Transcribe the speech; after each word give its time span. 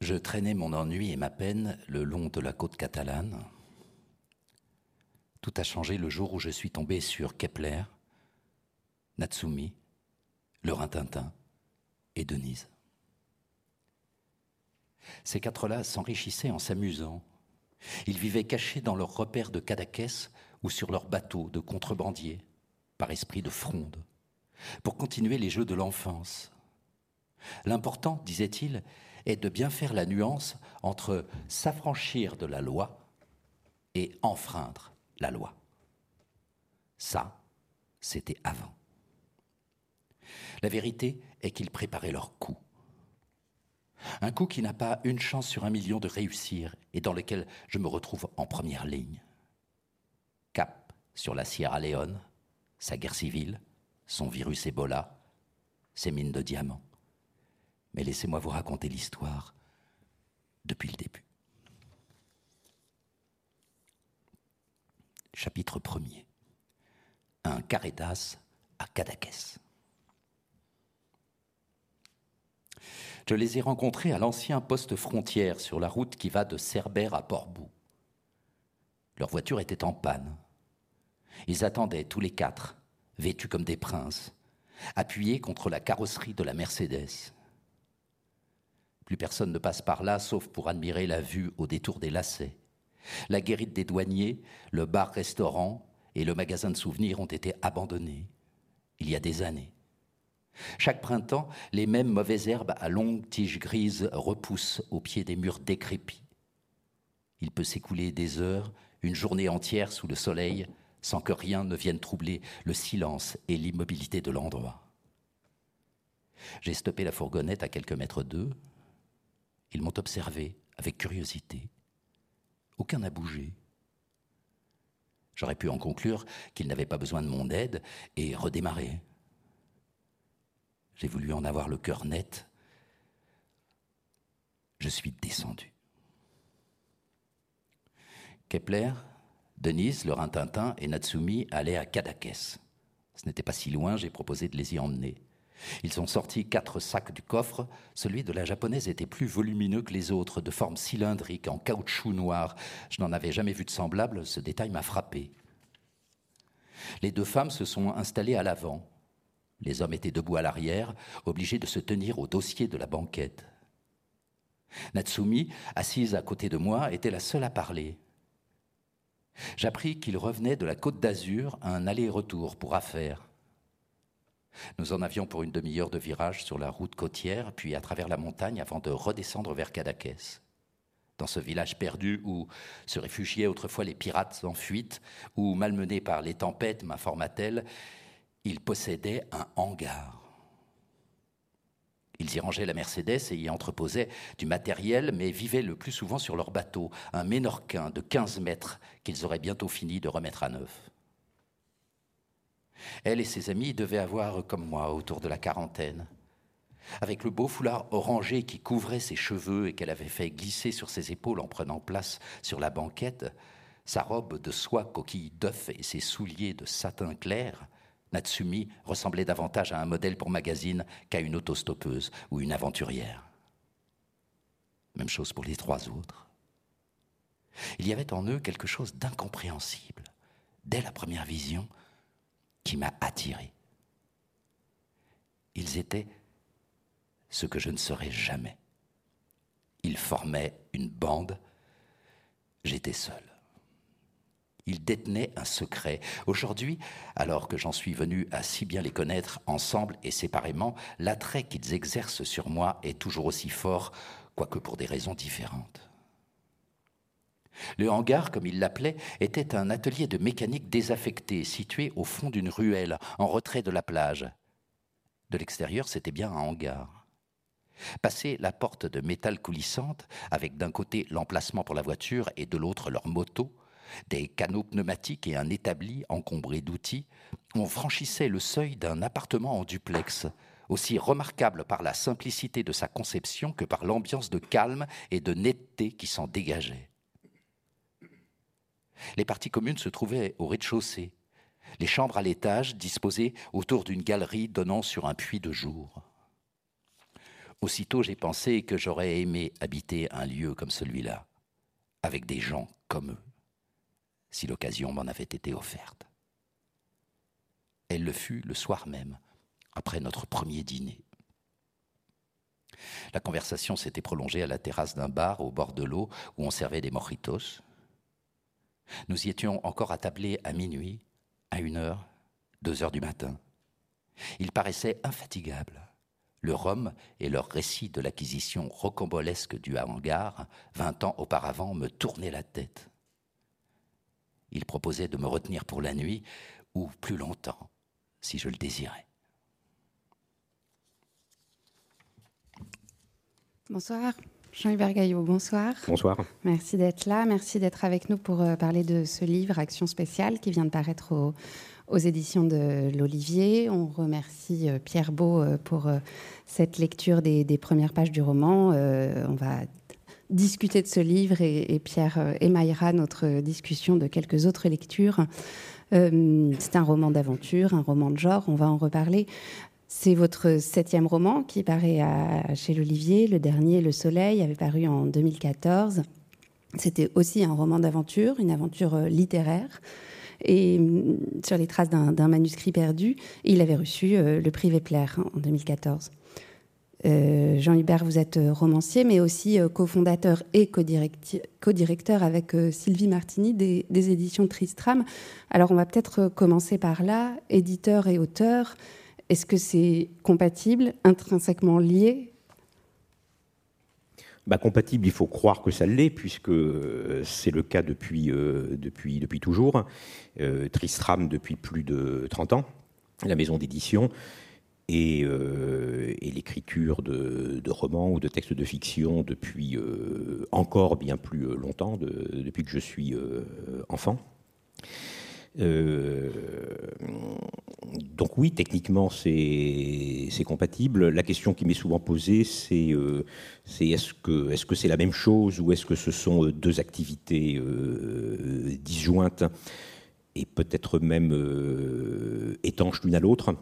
Je 0.00 0.14
traînais 0.14 0.54
mon 0.54 0.72
ennui 0.72 1.10
et 1.10 1.16
ma 1.16 1.30
peine 1.30 1.78
le 1.88 2.04
long 2.04 2.28
de 2.28 2.40
la 2.40 2.52
côte 2.52 2.76
catalane. 2.76 3.44
Tout 5.40 5.54
a 5.56 5.62
changé 5.62 5.98
le 5.98 6.08
jour 6.08 6.32
où 6.34 6.38
je 6.38 6.50
suis 6.50 6.70
tombé 6.70 7.00
sur 7.00 7.36
Kepler, 7.36 7.82
Natsumi, 9.18 9.74
le 10.62 10.72
Rintintin 10.72 11.32
et 12.16 12.24
Denise. 12.24 12.68
Ces 15.24 15.40
quatre-là 15.40 15.84
s'enrichissaient 15.84 16.50
en 16.50 16.58
s'amusant. 16.58 17.22
Ils 18.06 18.18
vivaient 18.18 18.44
cachés 18.44 18.80
dans 18.80 18.96
leurs 18.96 19.16
repères 19.16 19.50
de 19.50 19.60
Cadaquès 19.60 20.30
ou 20.62 20.70
sur 20.70 20.90
leurs 20.90 21.06
bateaux 21.06 21.48
de 21.50 21.60
contrebandiers, 21.60 22.38
par 22.98 23.10
esprit 23.10 23.42
de 23.42 23.50
fronde, 23.50 23.96
pour 24.82 24.96
continuer 24.96 25.38
les 25.38 25.50
jeux 25.50 25.64
de 25.64 25.74
l'enfance. 25.74 26.52
L'important, 27.64 28.20
disait-il, 28.26 28.82
est 29.28 29.36
de 29.36 29.48
bien 29.48 29.70
faire 29.70 29.92
la 29.92 30.06
nuance 30.06 30.56
entre 30.82 31.26
s'affranchir 31.46 32.36
de 32.36 32.46
la 32.46 32.60
loi 32.60 32.98
et 33.94 34.18
enfreindre 34.22 34.92
la 35.20 35.30
loi. 35.30 35.54
Ça, 36.96 37.40
c'était 38.00 38.38
avant. 38.42 38.74
La 40.62 40.68
vérité 40.68 41.20
est 41.42 41.50
qu'ils 41.50 41.70
préparaient 41.70 42.10
leur 42.10 42.38
coup. 42.38 42.56
Un 44.20 44.30
coup 44.30 44.46
qui 44.46 44.62
n'a 44.62 44.72
pas 44.72 45.00
une 45.04 45.18
chance 45.18 45.46
sur 45.46 45.64
un 45.64 45.70
million 45.70 46.00
de 46.00 46.08
réussir 46.08 46.74
et 46.92 47.00
dans 47.00 47.12
lequel 47.12 47.46
je 47.68 47.78
me 47.78 47.88
retrouve 47.88 48.28
en 48.36 48.46
première 48.46 48.86
ligne. 48.86 49.22
Cap 50.52 50.92
sur 51.14 51.34
la 51.34 51.44
Sierra 51.44 51.80
Leone, 51.80 52.20
sa 52.78 52.96
guerre 52.96 53.14
civile, 53.14 53.60
son 54.06 54.28
virus 54.28 54.66
Ebola, 54.66 55.18
ses 55.94 56.12
mines 56.12 56.32
de 56.32 56.42
diamants. 56.42 56.87
Mais 57.94 58.04
laissez-moi 58.04 58.38
vous 58.38 58.50
raconter 58.50 58.88
l'histoire 58.88 59.54
depuis 60.64 60.88
le 60.88 60.96
début. 60.96 61.24
Chapitre 65.34 65.78
1er. 65.78 66.24
Un 67.44 67.62
Caritas 67.62 68.38
à 68.78 68.86
Cadaquès. 68.86 69.58
Je 73.28 73.34
les 73.34 73.58
ai 73.58 73.60
rencontrés 73.60 74.12
à 74.12 74.18
l'ancien 74.18 74.60
poste 74.60 74.96
frontière 74.96 75.60
sur 75.60 75.80
la 75.80 75.88
route 75.88 76.16
qui 76.16 76.30
va 76.30 76.44
de 76.44 76.56
Cerbère 76.56 77.14
à 77.14 77.26
Portbou. 77.26 77.68
Leur 79.18 79.28
voiture 79.28 79.60
était 79.60 79.84
en 79.84 79.92
panne. 79.92 80.36
Ils 81.46 81.64
attendaient 81.64 82.04
tous 82.04 82.20
les 82.20 82.30
quatre, 82.30 82.76
vêtus 83.18 83.48
comme 83.48 83.64
des 83.64 83.76
princes, 83.76 84.32
appuyés 84.96 85.40
contre 85.40 85.70
la 85.70 85.78
carrosserie 85.78 86.34
de 86.34 86.42
la 86.42 86.54
Mercedes. 86.54 87.32
Plus 89.08 89.16
personne 89.16 89.52
ne 89.52 89.58
passe 89.58 89.80
par 89.80 90.02
là, 90.02 90.18
sauf 90.18 90.48
pour 90.48 90.68
admirer 90.68 91.06
la 91.06 91.22
vue 91.22 91.50
au 91.56 91.66
détour 91.66 91.98
des 91.98 92.10
lacets. 92.10 92.58
La 93.30 93.40
guérite 93.40 93.72
des 93.72 93.84
douaniers, 93.84 94.42
le 94.70 94.84
bar-restaurant 94.84 95.88
et 96.14 96.26
le 96.26 96.34
magasin 96.34 96.70
de 96.70 96.76
souvenirs 96.76 97.18
ont 97.18 97.24
été 97.24 97.54
abandonnés 97.62 98.28
il 98.98 99.08
y 99.08 99.16
a 99.16 99.20
des 99.20 99.40
années. 99.40 99.72
Chaque 100.76 101.00
printemps, 101.00 101.48
les 101.72 101.86
mêmes 101.86 102.12
mauvaises 102.12 102.48
herbes 102.48 102.74
à 102.76 102.90
longues 102.90 103.26
tiges 103.30 103.58
grises 103.58 104.10
repoussent 104.12 104.82
au 104.90 105.00
pied 105.00 105.24
des 105.24 105.36
murs 105.36 105.58
décrépits. 105.58 106.22
Il 107.40 107.50
peut 107.50 107.64
s'écouler 107.64 108.12
des 108.12 108.42
heures, 108.42 108.74
une 109.00 109.14
journée 109.14 109.48
entière 109.48 109.90
sous 109.90 110.06
le 110.06 110.16
soleil, 110.16 110.66
sans 111.00 111.22
que 111.22 111.32
rien 111.32 111.64
ne 111.64 111.76
vienne 111.76 111.98
troubler 111.98 112.42
le 112.64 112.74
silence 112.74 113.38
et 113.48 113.56
l'immobilité 113.56 114.20
de 114.20 114.30
l'endroit. 114.30 114.86
J'ai 116.60 116.74
stoppé 116.74 117.04
la 117.04 117.12
fourgonnette 117.12 117.62
à 117.62 117.70
quelques 117.70 117.92
mètres 117.94 118.22
d'eux. 118.22 118.50
Ils 119.72 119.82
m'ont 119.82 119.96
observé 119.96 120.56
avec 120.76 120.98
curiosité. 120.98 121.68
Aucun 122.78 123.00
n'a 123.00 123.10
bougé. 123.10 123.52
J'aurais 125.34 125.54
pu 125.54 125.68
en 125.68 125.78
conclure 125.78 126.24
qu'ils 126.54 126.66
n'avaient 126.66 126.86
pas 126.86 126.98
besoin 126.98 127.22
de 127.22 127.28
mon 127.28 127.48
aide 127.50 127.82
et 128.16 128.34
redémarrer. 128.34 129.00
J'ai 130.94 131.08
voulu 131.08 131.32
en 131.32 131.44
avoir 131.44 131.68
le 131.68 131.76
cœur 131.76 132.04
net. 132.04 132.48
Je 134.80 134.88
suis 134.88 135.12
descendu. 135.12 135.72
Kepler, 138.48 138.92
Denise, 139.58 140.04
le 140.04 140.12
Rintintin 140.12 140.74
et 140.78 140.88
Natsumi 140.88 141.46
allaient 141.50 141.76
à 141.76 141.84
Cadaquès. 141.86 142.58
Ce 143.14 143.26
n'était 143.26 143.42
pas 143.42 143.52
si 143.52 143.70
loin, 143.70 143.96
j'ai 143.96 144.10
proposé 144.10 144.48
de 144.48 144.56
les 144.56 144.74
y 144.74 144.78
emmener. 144.78 145.22
Ils 145.82 146.00
ont 146.00 146.06
sorti 146.06 146.48
quatre 146.48 146.80
sacs 146.80 147.12
du 147.12 147.22
coffre. 147.22 147.68
Celui 147.94 148.24
de 148.24 148.32
la 148.32 148.44
japonaise 148.44 148.88
était 148.88 149.06
plus 149.06 149.26
volumineux 149.26 149.82
que 149.82 149.92
les 149.92 150.12
autres, 150.12 150.40
de 150.40 150.50
forme 150.50 150.76
cylindrique, 150.76 151.48
en 151.48 151.58
caoutchouc 151.58 152.12
noir. 152.12 152.54
Je 152.90 153.02
n'en 153.02 153.12
avais 153.12 153.32
jamais 153.32 153.52
vu 153.52 153.64
de 153.64 153.70
semblable, 153.70 154.26
ce 154.26 154.40
détail 154.40 154.70
m'a 154.70 154.82
frappé. 154.82 155.32
Les 157.02 157.12
deux 157.12 157.24
femmes 157.24 157.50
se 157.50 157.64
sont 157.64 157.92
installées 157.94 158.36
à 158.36 158.42
l'avant. 158.42 158.88
Les 159.60 159.82
hommes 159.82 159.94
étaient 159.94 160.12
debout 160.12 160.36
à 160.36 160.42
l'arrière, 160.42 160.94
obligés 161.26 161.58
de 161.58 161.66
se 161.66 161.80
tenir 161.80 162.18
au 162.18 162.26
dossier 162.26 162.68
de 162.68 162.76
la 162.76 162.86
banquette. 162.86 163.44
Natsumi, 164.94 165.48
assise 165.74 166.14
à 166.14 166.22
côté 166.22 166.48
de 166.48 166.56
moi, 166.56 166.92
était 166.92 167.10
la 167.10 167.20
seule 167.20 167.44
à 167.44 167.50
parler. 167.50 167.98
J'appris 169.56 169.98
qu'il 169.98 170.16
revenait 170.16 170.56
de 170.56 170.66
la 170.66 170.74
côte 170.74 171.00
d'Azur 171.00 171.58
à 171.62 171.74
un 171.74 171.86
aller-retour 171.86 172.56
pour 172.56 172.74
affaires. 172.74 173.27
Nous 174.78 174.92
en 174.92 175.02
avions 175.02 175.26
pour 175.26 175.42
une 175.42 175.52
demi-heure 175.52 175.90
de 175.90 175.98
virage 175.98 176.44
sur 176.44 176.58
la 176.58 176.70
route 176.70 176.94
côtière, 176.94 177.52
puis 177.52 177.74
à 177.74 177.80
travers 177.80 178.08
la 178.08 178.16
montagne 178.16 178.60
avant 178.60 178.80
de 178.80 178.90
redescendre 178.90 179.54
vers 179.54 179.72
Cadaquès. 179.72 180.40
Dans 181.18 181.26
ce 181.26 181.40
village 181.40 181.78
perdu 181.78 182.20
où 182.24 182.46
se 182.86 183.00
réfugiaient 183.00 183.46
autrefois 183.46 183.84
les 183.84 183.94
pirates 183.94 184.40
en 184.44 184.54
fuite, 184.54 185.00
où, 185.36 185.54
malmenés 185.54 186.00
par 186.00 186.22
les 186.22 186.34
tempêtes, 186.34 186.84
m'informa-t-elle, 186.84 187.64
ils 188.44 188.60
possédaient 188.60 189.24
un 189.32 189.46
hangar. 189.56 190.22
Ils 192.20 192.34
y 192.34 192.40
rangeaient 192.40 192.66
la 192.66 192.74
Mercedes 192.74 193.30
et 193.30 193.36
y 193.36 193.48
entreposaient 193.48 194.08
du 194.38 194.46
matériel, 194.46 195.12
mais 195.12 195.30
vivaient 195.30 195.62
le 195.62 195.76
plus 195.76 195.92
souvent 195.92 196.18
sur 196.18 196.34
leur 196.34 196.50
bateau, 196.50 196.90
un 197.12 197.22
ménorquin 197.22 197.90
de 197.90 198.00
15 198.00 198.40
mètres 198.40 198.80
qu'ils 199.04 199.24
auraient 199.24 199.38
bientôt 199.38 199.68
fini 199.68 200.00
de 200.00 200.08
remettre 200.08 200.42
à 200.42 200.48
neuf. 200.48 200.87
Elle 203.04 203.20
et 203.20 203.24
ses 203.24 203.50
amis 203.50 203.74
devaient 203.74 203.98
avoir, 203.98 204.46
comme 204.46 204.66
moi, 204.66 204.92
autour 204.92 205.20
de 205.20 205.28
la 205.28 205.38
quarantaine. 205.38 206.06
Avec 207.00 207.24
le 207.24 207.30
beau 207.30 207.48
foulard 207.48 207.86
orangé 207.92 208.42
qui 208.42 208.60
couvrait 208.60 209.00
ses 209.00 209.16
cheveux 209.16 209.68
et 209.68 209.74
qu'elle 209.74 209.90
avait 209.90 210.08
fait 210.08 210.30
glisser 210.30 210.72
sur 210.72 210.90
ses 210.90 211.12
épaules 211.12 211.40
en 211.40 211.48
prenant 211.48 211.80
place 211.80 212.18
sur 212.42 212.60
la 212.60 212.70
banquette, 212.70 213.26
sa 213.84 214.02
robe 214.02 214.40
de 214.40 214.50
soie 214.50 214.84
coquille 214.84 215.30
d'œuf 215.30 215.70
et 215.70 215.82
ses 215.82 216.00
souliers 216.00 216.54
de 216.54 216.64
satin 216.64 217.14
clair, 217.14 217.68
Natsumi 218.12 218.68
ressemblait 218.84 219.24
davantage 219.24 219.72
à 219.72 219.80
un 219.80 219.86
modèle 219.86 220.16
pour 220.16 220.30
magazine 220.30 220.84
qu'à 221.10 221.20
une 221.20 221.36
autostoppeuse 221.36 222.10
ou 222.30 222.40
une 222.40 222.52
aventurière. 222.52 223.28
Même 224.94 225.08
chose 225.08 225.32
pour 225.32 225.44
les 225.44 225.56
trois 225.56 225.88
autres. 225.88 226.26
Il 227.78 227.86
y 227.86 227.92
avait 227.92 228.12
en 228.12 228.26
eux 228.26 228.38
quelque 228.38 228.66
chose 228.66 228.94
d'incompréhensible, 228.94 230.04
dès 230.64 230.80
la 230.80 230.92
première 230.92 231.24
vision, 231.24 231.68
qui 232.68 232.76
m'a 232.76 232.92
attiré. 233.00 233.54
Ils 235.54 235.78
étaient 235.78 236.06
ce 237.30 237.46
que 237.46 237.58
je 237.58 237.70
ne 237.70 237.78
serais 237.78 238.10
jamais. 238.10 238.58
Ils 239.84 239.96
formaient 239.96 240.54
une 240.74 240.90
bande, 240.90 241.38
j'étais 242.64 242.92
seul. 242.92 243.22
Ils 244.66 244.84
détenaient 244.84 245.30
un 245.36 245.46
secret. 245.46 246.00
Aujourd'hui, 246.26 246.78
alors 247.16 247.48
que 247.48 247.56
j'en 247.56 247.72
suis 247.72 247.94
venu 247.94 248.28
à 248.32 248.42
si 248.42 248.66
bien 248.66 248.82
les 248.82 248.90
connaître 248.90 249.40
ensemble 249.46 249.96
et 250.02 250.10
séparément, 250.10 250.74
l'attrait 250.98 251.44
qu'ils 251.44 251.72
exercent 251.72 252.24
sur 252.24 252.50
moi 252.50 252.78
est 252.82 252.98
toujours 252.98 253.24
aussi 253.24 253.48
fort, 253.48 253.92
quoique 254.36 254.58
pour 254.58 254.76
des 254.76 254.84
raisons 254.84 255.14
différentes. 255.14 255.87
Le 257.76 257.90
hangar, 257.90 258.30
comme 258.30 258.46
il 258.46 258.58
l'appelait, 258.58 258.96
était 259.20 259.54
un 259.54 259.70
atelier 259.70 260.06
de 260.06 260.18
mécanique 260.18 260.68
désaffecté, 260.68 261.44
situé 261.44 261.92
au 261.96 262.04
fond 262.04 262.30
d'une 262.30 262.48
ruelle, 262.48 262.98
en 263.18 263.26
retrait 263.26 263.62
de 263.62 263.70
la 263.70 263.82
plage. 263.82 264.30
De 265.30 265.38
l'extérieur, 265.38 265.88
c'était 265.88 266.12
bien 266.12 266.30
un 266.30 266.36
hangar. 266.36 267.06
Passer 268.02 268.36
la 268.40 268.52
porte 268.52 268.86
de 268.86 269.00
métal 269.00 269.40
coulissante, 269.40 270.08
avec 270.30 270.56
d'un 270.56 270.70
côté 270.70 271.06
l'emplacement 271.10 271.64
pour 271.64 271.74
la 271.74 271.82
voiture 271.82 272.30
et 272.36 272.46
de 272.46 272.56
l'autre 272.56 272.90
leur 272.90 273.06
moto, 273.06 273.52
des 274.08 274.28
canaux 274.28 274.64
pneumatiques 274.64 275.26
et 275.26 275.36
un 275.36 275.48
établi 275.48 276.04
encombré 276.08 276.60
d'outils, 276.60 277.06
on 277.54 277.66
franchissait 277.66 278.28
le 278.28 278.40
seuil 278.40 278.76
d'un 278.76 279.02
appartement 279.02 279.58
en 279.58 279.64
duplex, 279.64 280.26
aussi 280.68 280.98
remarquable 280.98 281.64
par 281.64 281.82
la 281.82 281.94
simplicité 281.94 282.62
de 282.62 282.72
sa 282.72 282.88
conception 282.88 283.52
que 283.52 283.64
par 283.64 283.84
l'ambiance 283.84 284.30
de 284.30 284.38
calme 284.38 284.86
et 285.10 285.20
de 285.20 285.34
netteté 285.34 285.92
qui 285.92 286.06
s'en 286.06 286.26
dégageait. 286.26 286.90
Les 289.16 289.24
parties 289.24 289.50
communes 289.50 289.78
se 289.78 289.88
trouvaient 289.88 290.34
au 290.38 290.46
rez-de-chaussée, 290.46 291.12
les 291.80 291.86
chambres 291.86 292.16
à 292.16 292.22
l'étage 292.22 292.76
disposées 292.76 293.34
autour 293.52 293.84
d'une 293.84 294.02
galerie 294.02 294.48
donnant 294.48 294.82
sur 294.82 295.06
un 295.06 295.14
puits 295.14 295.40
de 295.40 295.52
jour. 295.52 296.02
Aussitôt 297.60 298.02
j'ai 298.02 298.16
pensé 298.16 298.62
que 298.62 298.76
j'aurais 298.76 299.20
aimé 299.20 299.52
habiter 299.60 300.10
un 300.12 300.26
lieu 300.26 300.54
comme 300.54 300.70
celui-là, 300.70 301.26
avec 302.02 302.24
des 302.24 302.40
gens 302.40 302.68
comme 302.86 303.12
eux, 303.12 303.24
si 304.30 304.46
l'occasion 304.46 304.92
m'en 304.92 305.02
avait 305.02 305.24
été 305.24 305.52
offerte. 305.54 306.06
Elle 307.88 308.04
le 308.04 308.12
fut 308.12 308.40
le 308.42 308.54
soir 308.54 308.86
même, 308.86 309.18
après 309.72 310.00
notre 310.00 310.26
premier 310.26 310.62
dîner. 310.62 311.00
La 313.12 313.20
conversation 313.20 313.76
s'était 313.76 314.02
prolongée 314.02 314.42
à 314.42 314.46
la 314.46 314.58
terrasse 314.58 314.94
d'un 314.94 315.08
bar 315.08 315.40
au 315.40 315.50
bord 315.50 315.72
de 315.72 315.84
l'eau 315.84 316.08
où 316.36 316.44
on 316.44 316.50
servait 316.50 316.80
des 316.80 316.90
mojitos. 316.90 317.60
Nous 319.08 319.26
y 319.26 319.30
étions 319.30 319.64
encore 319.66 319.92
attablés 319.92 320.38
à 320.44 320.52
minuit, 320.52 321.00
à 321.50 321.60
une 321.60 321.76
heure, 321.76 322.08
deux 322.62 322.82
heures 322.82 322.90
du 322.90 323.00
matin. 323.00 323.38
Il 324.38 324.52
paraissait 324.52 325.00
infatigable. 325.04 325.88
Le 326.40 326.54
rhum 326.54 326.92
et 327.18 327.28
leur 327.28 327.48
récit 327.48 327.88
de 327.88 328.00
l'acquisition 328.00 328.68
rocambolesque 328.68 329.58
du 329.60 329.76
hangar, 329.76 330.46
vingt 330.74 331.02
ans 331.04 331.14
auparavant, 331.18 331.74
me 331.74 331.88
tournaient 331.88 332.30
la 332.30 332.42
tête. 332.42 332.90
Il 334.50 334.64
proposait 334.64 335.08
de 335.08 335.16
me 335.16 335.26
retenir 335.26 335.64
pour 335.64 335.82
la 335.82 335.94
nuit, 335.94 336.22
ou 336.74 336.88
plus 337.00 337.16
longtemps, 337.16 337.70
si 338.20 338.38
je 338.38 338.48
le 338.48 338.56
désirais. 338.56 339.06
Bonsoir. 343.68 344.14
Jean-Hubert 344.60 344.92
Gaillot, 344.92 345.22
bonsoir. 345.22 345.72
Bonsoir. 345.86 346.16
Merci 346.42 346.76
d'être 346.76 347.06
là. 347.06 347.24
Merci 347.26 347.60
d'être 347.60 347.84
avec 347.84 348.10
nous 348.10 348.16
pour 348.18 348.40
euh, 348.40 348.56
parler 348.56 348.82
de 348.82 349.04
ce 349.04 349.24
livre, 349.24 349.56
Action 349.60 349.86
spéciale, 349.86 350.40
qui 350.40 350.50
vient 350.50 350.64
de 350.64 350.70
paraître 350.70 351.32
aux 351.86 351.96
éditions 351.96 352.42
de 352.42 352.90
l'Olivier. 352.98 353.70
On 353.70 353.86
remercie 353.86 354.68
euh, 354.68 354.80
Pierre 354.84 355.12
Beau 355.12 355.40
euh, 355.40 355.58
pour 355.62 355.88
cette 356.46 356.78
lecture 356.78 357.22
des, 357.22 357.58
premières 357.58 357.92
pages 357.92 358.10
du 358.10 358.20
roman. 358.20 358.70
On 358.70 359.36
va 359.36 359.60
discuter 360.28 360.82
de 360.82 360.88
ce 360.88 360.98
livre 360.98 361.40
et, 361.40 361.80
Pierre 361.84 362.34
émaillera 362.40 362.92
notre 362.92 363.40
discussion 363.40 363.94
de 363.94 364.08
quelques 364.08 364.46
autres 364.46 364.68
lectures. 364.68 365.24
C'est 365.92 366.76
un 366.76 366.82
roman 366.82 367.10
d'aventure, 367.10 367.74
un 367.74 367.80
roman 367.82 368.10
de 368.10 368.18
genre, 368.18 368.44
on 368.48 368.54
va 368.54 368.68
en 368.68 368.76
reparler. 368.76 369.26
C'est 369.88 370.14
votre 370.14 370.60
septième 370.60 371.06
roman 371.06 371.42
qui 371.42 371.62
paraît 371.62 372.02
chez 372.54 372.74
l'Olivier. 372.74 373.26
Le 373.26 373.38
dernier, 373.38 373.80
Le 373.80 373.90
Soleil, 373.90 374.42
avait 374.42 374.54
paru 374.54 374.86
en 374.86 375.06
2014. 375.06 376.02
C'était 376.76 377.10
aussi 377.14 377.44
un 377.44 377.52
roman 377.52 377.78
d'aventure, 377.78 378.38
une 378.38 378.50
aventure 378.50 378.94
euh, 378.94 379.08
littéraire, 379.08 379.80
et 380.44 380.78
mm, 380.78 381.18
sur 381.44 381.56
les 381.56 381.66
traces 381.66 381.88
d'un 381.88 382.28
manuscrit 382.28 382.72
perdu. 382.72 383.16
il 383.44 383.60
avait 383.60 383.76
reçu 383.76 384.16
euh, 384.16 384.40
le 384.40 384.50
prix 384.50 384.70
Vepler 384.70 385.06
en 385.34 385.38
2014. 385.38 386.10
Euh, 387.06 387.58
Jean 387.58 387.74
Hubert, 387.74 388.04
vous 388.04 388.18
êtes 388.18 388.38
romancier, 388.50 389.04
mais 389.04 389.20
aussi 389.20 389.58
cofondateur 389.72 390.42
et 390.52 390.68
co-directeur 390.68 392.22
avec 392.24 392.56
Sylvie 392.72 393.06
Martini 393.06 393.54
des, 393.54 393.86
éditions 394.10 394.48
Tristram. 394.48 395.04
Alors, 395.50 395.70
on 395.70 395.76
va 395.76 395.86
peut-être 395.86 396.28
commencer 396.28 396.76
par 396.76 397.04
là, 397.04 397.36
éditeur 397.50 398.08
et 398.08 398.18
auteur. 398.18 398.76
Est-ce 399.28 399.44
que 399.44 399.56
c'est 399.56 400.08
compatible, 400.22 400.94
intrinsèquement 401.04 401.78
lié? 401.78 402.32
Bah, 404.46 404.56
compatible, 404.56 405.06
il 405.06 405.12
faut 405.12 405.26
croire 405.26 405.60
que 405.60 405.70
ça 405.70 405.84
l'est, 405.84 406.08
puisque 406.08 406.48
euh, 406.48 407.22
c'est 407.22 407.50
le 407.50 407.62
cas 407.62 407.82
depuis, 407.82 408.30
euh, 408.30 408.78
toujours. 409.42 409.84
Euh, 410.40 410.70
Tristram 410.70 411.28
depuis 411.28 411.56
plus 411.56 411.84
de 411.84 412.26
30 412.30 412.54
ans, 412.54 412.64
la 413.26 413.36
maison 413.36 413.58
d'édition, 413.58 414.08
et, 414.88 415.26
l'écriture 416.22 417.02
de, 417.02 417.70
romans 417.70 418.10
ou 418.10 418.20
de 418.20 418.28
textes 418.28 418.54
de 418.54 418.64
fiction 418.64 419.22
depuis 419.22 419.76
encore 420.50 420.96
bien 420.96 421.18
plus 421.18 421.40
longtemps, 421.40 421.98
depuis 421.98 422.64
que 422.64 422.70
je 422.70 422.78
suis 422.78 423.14
enfant. 423.90 424.18
Euh, 425.60 426.30
donc 428.16 428.36
oui, 428.38 428.52
techniquement, 428.52 429.10
c'est 429.10 430.44
compatible. 430.44 431.08
La 431.08 431.22
question 431.22 431.54
qui 431.54 431.64
m'est 431.64 431.74
souvent 431.74 431.98
posée, 431.98 432.44
c'est 432.44 432.92
euh, 432.92 433.24
est-ce 433.80 434.14
que 434.14 434.48
c'est 434.50 434.66
-ce 434.66 434.74
c'est 434.74 434.88
la 434.88 434.96
même 434.96 435.12
chose 435.12 435.60
ou 435.60 435.72
est-ce 435.72 435.86
que 435.86 435.94
ce 435.94 436.10
sont 436.10 436.44
euh, 436.44 436.52
deux 436.52 436.80
activités 436.80 437.60
disjointes 438.82 439.44
et 440.34 440.44
peut-être 440.46 441.00
même 441.00 441.32
étanches 442.62 443.02
l'une 443.02 443.14
à 443.14 443.20
l'autre 443.20 443.56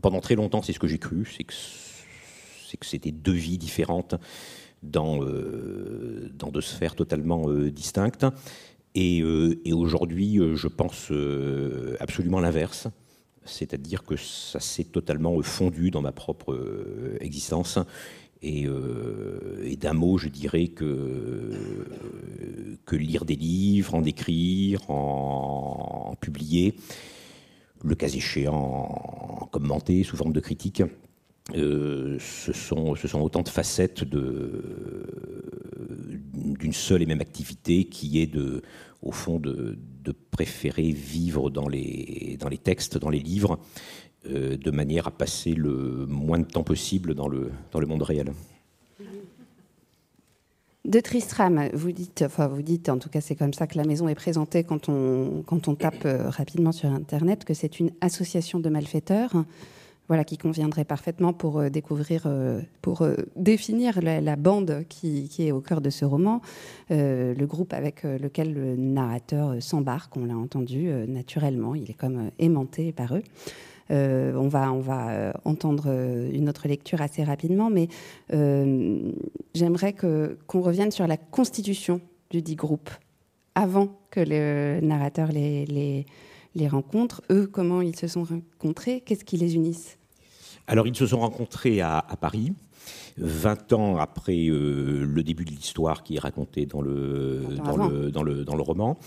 Pendant 0.00 0.20
très 0.20 0.36
longtemps, 0.36 0.62
c'est 0.62 0.72
ce 0.72 0.78
que 0.78 0.88
j'ai 0.88 0.98
cru, 0.98 1.26
c'est 1.26 1.44
que 2.78 2.86
c'était 2.86 3.12
deux 3.12 3.32
vies 3.32 3.58
différentes 3.58 4.14
dans 4.82 5.20
deux 6.50 6.60
sphères 6.62 6.94
totalement 6.94 7.50
distinctes. 7.68 8.24
Euh, 8.96 9.54
et, 9.64 9.72
aujourd'hui, 9.72 10.38
euh, 10.38 10.54
je 10.54 10.68
pense 10.68 11.08
euh, 11.10 11.96
absolument 12.00 12.40
l'inverse. 12.40 12.88
C'est-à-dire 13.44 14.04
que 14.04 14.16
ça 14.16 14.60
s'est 14.60 14.84
totalement 14.84 15.40
fondu 15.42 15.90
dans 15.90 16.02
ma 16.02 16.12
propre 16.12 16.56
existence. 17.20 17.78
Et, 18.40 18.68
d'un 19.80 19.94
mot, 19.94 20.16
je 20.16 20.28
dirais 20.28 20.68
que, 20.68 21.50
que 22.84 22.94
lire 22.94 23.24
des 23.24 23.34
livres, 23.34 23.94
en 23.96 24.04
écrire, 24.04 24.88
en, 24.88 26.14
publier, 26.20 26.76
le 27.82 27.96
cas 27.96 28.08
échéant, 28.08 28.54
en 29.40 29.46
commenter 29.46 30.04
sous 30.04 30.16
forme 30.16 30.32
de 30.32 30.40
critique, 30.40 30.84
ce, 31.50 32.52
sont, 32.52 32.94
ce 32.94 33.08
sont 33.08 33.20
autant 33.20 33.42
de 33.42 33.48
facettes 33.48 34.04
d'une 34.04 35.02
seule 36.72 37.02
et 37.02 37.06
même 37.06 37.20
activité 37.20 37.84
qui 37.84 38.20
est 38.20 38.26
de, 38.26 38.62
au 39.02 39.12
fond 39.12 39.38
de, 39.38 39.78
préférer 40.30 40.90
vivre 40.90 41.50
dans 41.50 41.68
les, 41.68 42.38
textes, 42.62 42.96
dans 42.96 43.10
les 43.10 43.18
livres, 43.18 43.58
euh, 44.26 44.56
de 44.56 44.70
manière 44.70 45.06
à 45.06 45.10
passer 45.10 45.52
le 45.52 46.06
moins 46.06 46.38
de 46.38 46.44
temps 46.44 46.62
possible 46.62 47.14
dans 47.14 47.28
le, 47.28 47.50
monde 47.86 48.02
réel. 48.02 48.32
De 50.84 51.00
Tristram, 51.00 51.68
vous 51.74 51.92
dites, 51.92 52.24
enfin 52.26 52.48
vous 52.48 52.62
dites, 52.62 52.88
en 52.88 52.98
tout 52.98 53.08
cas 53.08 53.20
c'est 53.20 53.36
comme 53.36 53.52
ça 53.52 53.66
que 53.66 53.76
la 53.76 53.84
maison 53.84 54.08
est 54.08 54.16
présentée 54.16 54.64
quand 54.64 54.88
on, 54.88 55.44
quand 55.46 55.68
on 55.68 55.76
tape 55.76 56.04
euh, 56.06 56.28
rapidement 56.28 56.72
sur 56.72 56.90
Internet, 56.90 57.44
que 57.44 57.54
c'est 57.54 57.78
une 57.78 57.92
association 58.00 58.58
de 58.58 58.68
malfaiteurs 58.68 59.44
voilà, 60.12 60.24
qui 60.24 60.36
conviendrait 60.36 60.84
parfaitement 60.84 61.32
pour 61.32 61.58
euh, 61.58 61.70
découvrir, 61.70 62.24
euh, 62.26 62.60
pour 62.82 63.00
euh, 63.00 63.16
définir 63.34 64.02
la, 64.02 64.36
bande 64.36 64.84
qui, 64.86 65.30
est 65.38 65.52
au 65.52 65.62
cœur 65.62 65.80
de 65.80 65.88
ce 65.88 66.04
roman, 66.04 66.42
le 66.90 67.44
groupe 67.46 67.72
avec 67.72 68.02
lequel 68.02 68.52
le 68.52 68.76
narrateur 68.76 69.54
s'embarque, 69.62 70.14
on 70.18 70.26
l'a 70.26 70.36
entendu 70.36 70.90
naturellement, 71.08 71.74
il 71.74 71.90
est 71.90 71.94
comme 71.94 72.30
aimanté 72.38 72.92
par 72.92 73.16
eux. 73.16 73.22
on 73.88 74.48
va, 74.48 74.70
on 74.70 74.80
va 74.80 75.32
entendre 75.46 75.88
une 76.30 76.50
autre 76.50 76.68
lecture 76.68 77.00
assez 77.00 77.24
rapidement, 77.24 77.70
mais 77.70 77.88
j'aimerais 79.54 79.94
qu'on 79.94 80.60
revienne 80.60 80.90
sur 80.90 81.06
la 81.06 81.16
constitution 81.16 82.02
du 82.30 82.42
dit 82.42 82.56
groupe 82.56 82.90
avant 83.54 83.88
que 84.10 84.20
le 84.20 84.80
narrateur 84.82 85.32
les, 85.32 85.64
les 85.64 86.04
les 86.54 86.68
rencontres. 86.68 87.22
Eux, 87.30 87.46
comment 87.46 87.80
ils 87.80 87.96
se 87.96 88.06
sont 88.06 88.24
rencontrés? 88.24 89.00
Qu'est-ce 89.00 89.24
qui 89.24 89.36
les 89.36 89.54
unissent? 89.54 89.98
Alors, 90.72 90.86
ils 90.86 90.96
se 90.96 91.06
sont 91.06 91.18
rencontrés 91.18 91.82
à, 91.82 92.02
Paris. 92.18 92.54
20 93.18 93.74
ans 93.74 93.98
après 93.98 94.48
euh, 94.48 95.04
le 95.04 95.22
début 95.22 95.44
de 95.44 95.50
l'histoire 95.50 96.02
qui 96.02 96.16
est 96.16 96.18
raconté 96.18 96.64
dans 96.64 96.80
le, 96.80 97.42
dans 97.62 97.76
le, 97.76 98.10
dans 98.10 98.22
le, 98.22 98.42
dans 98.42 98.56
le, 98.56 98.62
roman. 98.62 98.98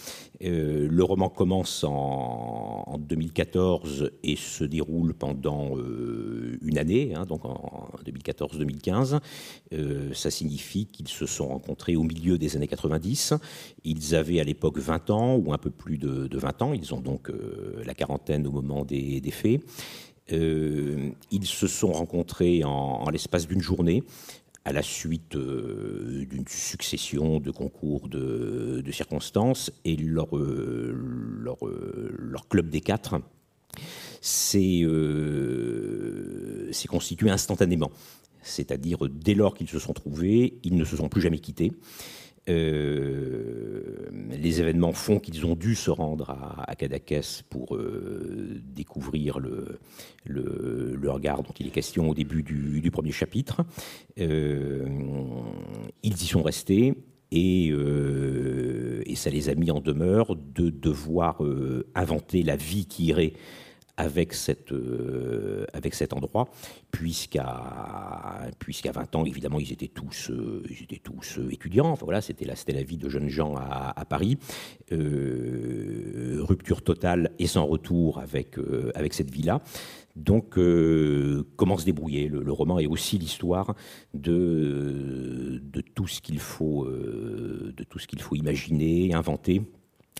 Euh, 0.44 0.88
le 0.88 1.04
roman 1.04 1.28
commence 1.28 1.84
en, 1.84 3.00
2014 3.00 4.12
et 4.22 4.36
se 4.36 4.64
déroule 4.64 5.16
pendant 5.16 5.76
euh, 5.76 6.60
une 6.62 6.78
année, 6.78 7.16
hein, 7.16 7.26
donc 7.26 7.46
en 7.46 7.90
2014-2015. 8.06 9.20
ça 10.14 10.30
signifie 10.30 10.86
qu'ils 10.86 11.08
se 11.08 11.26
sont 11.26 11.48
rencontrés 11.48 11.96
au 11.96 12.04
milieu 12.04 12.38
des 12.38 12.56
années 12.56 12.68
90. 12.68 13.34
Ils 13.86 14.14
avaient 14.14 14.40
à 14.40 14.44
l'époque 14.44 14.78
20 14.78 15.10
ans 15.10 15.36
ou 15.36 15.52
un 15.52 15.58
peu 15.58 15.72
plus 15.72 15.98
de, 15.98 16.30
20 16.32 16.62
ans. 16.62 16.74
Ils 16.74 16.94
ont 16.94 17.02
donc 17.02 17.32
la 17.84 17.96
quarantaine 17.96 18.46
au 18.46 18.52
moment 18.52 18.86
des, 18.86 19.20
des 19.20 19.32
faits. 19.32 19.62
Euh, 20.32 21.12
ils 21.30 21.46
se 21.46 21.68
sont 21.68 21.92
rencontrés 21.92 22.64
en, 22.64 23.08
l'espace 23.12 23.48
d'une 23.48 23.62
journée 23.62 24.04
à 24.68 24.74
la 24.74 24.82
suite 24.82 25.36
euh, 25.36 26.26
d'une 26.28 26.48
succession 26.48 27.40
de 27.40 27.52
concours 27.52 28.10
de, 28.10 28.84
circonstances 28.92 29.72
et 29.84 29.96
euh, 30.00 30.96
leur, 32.18 32.48
club 32.50 32.70
des 32.70 32.82
quatre 32.82 33.22
s'est 34.22 34.82
constitué 36.88 37.30
instantanément. 37.30 37.92
C'est-à-dire, 38.42 38.98
dès 39.10 39.36
lors 39.36 39.54
qu'ils 39.54 39.70
se 39.70 39.78
sont 39.78 39.94
trouvés, 39.94 40.58
ils 40.64 40.76
ne 40.76 40.86
se 40.86 40.98
sont 40.98 41.10
plus 41.10 41.22
jamais 41.22 41.40
quittés. 41.40 41.72
Les 42.48 42.54
événements 44.60 44.94
font 44.94 45.20
qu'ils 45.20 45.46
ont 45.46 45.56
dû 45.56 45.76
se 45.76 45.90
rendre 45.90 46.30
à, 46.30 46.70
à 46.70 46.76
pour 47.50 47.78
découvrir 48.76 49.40
le, 49.40 49.80
regard 51.10 51.44
dont 51.44 51.54
il 51.60 51.68
est 51.68 51.72
question 51.72 52.10
au 52.10 52.14
début 52.14 52.44
du, 52.44 52.92
premier 52.92 53.12
chapitre. 53.12 53.64
ils 54.18 54.26
y 56.04 56.28
sont 56.28 56.44
restés 56.44 56.94
et, 57.32 57.72
euh, 57.72 59.02
ça 59.16 59.30
les 59.30 59.50
a 59.50 59.56
mis 59.56 59.72
en 59.72 59.80
demeure 59.80 60.36
de 60.36 60.70
devoir 60.70 61.44
euh, 61.44 61.88
inventer 61.96 62.44
la 62.44 62.58
vie 62.58 62.86
qui 62.86 63.06
irait 63.06 63.34
avec, 63.98 64.34
cette, 64.34 64.72
euh, 64.72 65.66
avec 65.74 65.94
cet 65.94 66.14
endroit, 66.14 66.50
puisqu'à 66.92 68.50
puisqu'à 68.60 68.92
20 68.92 69.16
ans, 69.16 69.26
évidemment, 69.26 69.60
ils 69.60 69.72
étaient 69.72 69.88
tous, 69.88 70.32
ils 70.70 70.84
étaient 70.84 71.02
tous 71.04 71.40
étudiants. 71.52 71.88
Enfin, 71.88 72.06
voilà, 72.06 72.22
c'était 72.22 72.46
la, 72.46 72.56
la 72.68 72.84
vie 72.84 72.98
de 72.98 73.10
jeunes 73.10 73.30
gens 73.30 73.56
à, 73.56 74.06
Paris. 74.06 74.38
rupture 74.92 76.82
totale 76.82 77.32
et 77.40 77.48
sans 77.48 77.66
retour 77.66 78.20
avec, 78.20 78.58
avec 78.96 79.14
cette 79.14 79.32
vie-là. 79.32 79.62
Donc, 80.16 80.58
euh, 80.58 81.44
comment 81.58 81.78
se 81.78 81.86
débrouiller? 81.86 82.30
Le, 82.30 82.52
roman 82.52 82.80
est 82.80 82.86
aussi 82.86 83.18
l'histoire 83.18 83.76
de, 84.14 85.62
de, 85.62 85.82
tout 85.82 86.08
ce 86.08 86.22
qu'il 86.22 86.40
faut, 86.40 86.86
euh, 86.86 87.74
de 87.76 87.84
tout 87.84 88.00
ce 88.00 88.08
qu'il 88.08 88.22
faut 88.22 88.36
imaginer, 88.36 89.14
inventer, 89.14 89.62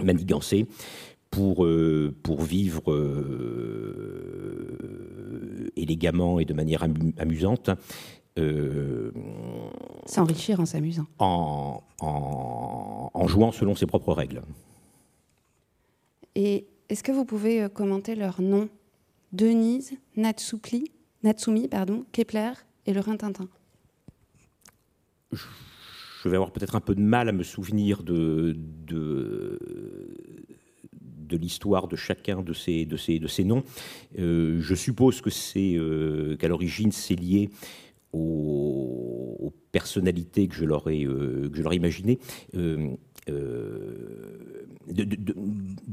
manigancer 0.04 0.68
pour, 1.36 1.66
euh, 1.66 2.16
pour 2.24 2.42
vivre 2.42 2.84
élégamment 5.76 6.40
et 6.40 6.46
de 6.46 6.54
manière 6.54 6.84
amusante. 7.18 7.70
S'enrichir 10.06 10.60
en 10.60 10.66
s'amusant. 10.66 11.08
En, 11.20 11.82
en, 12.00 13.12
en 13.14 13.28
jouant 13.28 13.52
selon 13.52 13.76
ses 13.76 13.86
propres 13.86 14.14
règles. 14.14 14.42
Et 16.36 16.68
est-ce 16.90 17.04
que 17.04 17.12
vous 17.12 17.26
pouvez 17.26 17.68
commenter 17.74 18.16
leur 18.16 18.42
nom? 18.42 18.70
Denise, 19.32 19.94
Natsupli, 20.16 20.92
Natsumi, 21.24 21.68
pardon, 21.68 22.06
Kepler 22.14 22.54
et 22.86 22.94
le 22.94 23.02
Rintintin. 23.02 23.50
Je 25.32 26.30
vais 26.30 26.36
avoir 26.36 26.52
peut-être 26.52 26.76
un 26.76 26.82
peu 26.82 26.96
de 26.96 27.02
mal 27.02 27.28
à 27.30 27.32
me 27.32 27.44
souvenir 27.44 28.04
de, 28.04 28.56
de, 28.88 29.60
l'histoire 31.38 31.88
de 31.88 31.96
chacun 31.96 32.42
de 32.42 32.54
ces, 32.54 32.86
de 32.86 32.98
ces, 32.98 33.20
de 33.20 33.28
ces 33.28 33.44
noms. 33.44 33.64
Euh, 34.20 34.60
je 34.62 34.76
suppose 34.76 35.22
que 35.22 35.30
c'est 35.30 35.76
euh, 35.76 36.36
qu'à 36.38 36.48
l'origine 36.48 36.92
c'est 36.92 37.16
lié 37.16 37.50
aux, 38.14 39.54
personnalités 39.72 40.48
que 40.48 40.56
je 40.56 40.64
leur 40.64 40.90
ai, 40.90 41.04
euh, 41.04 41.52
ai 41.54 41.76
imaginées. 41.76 42.18
De, 42.54 42.98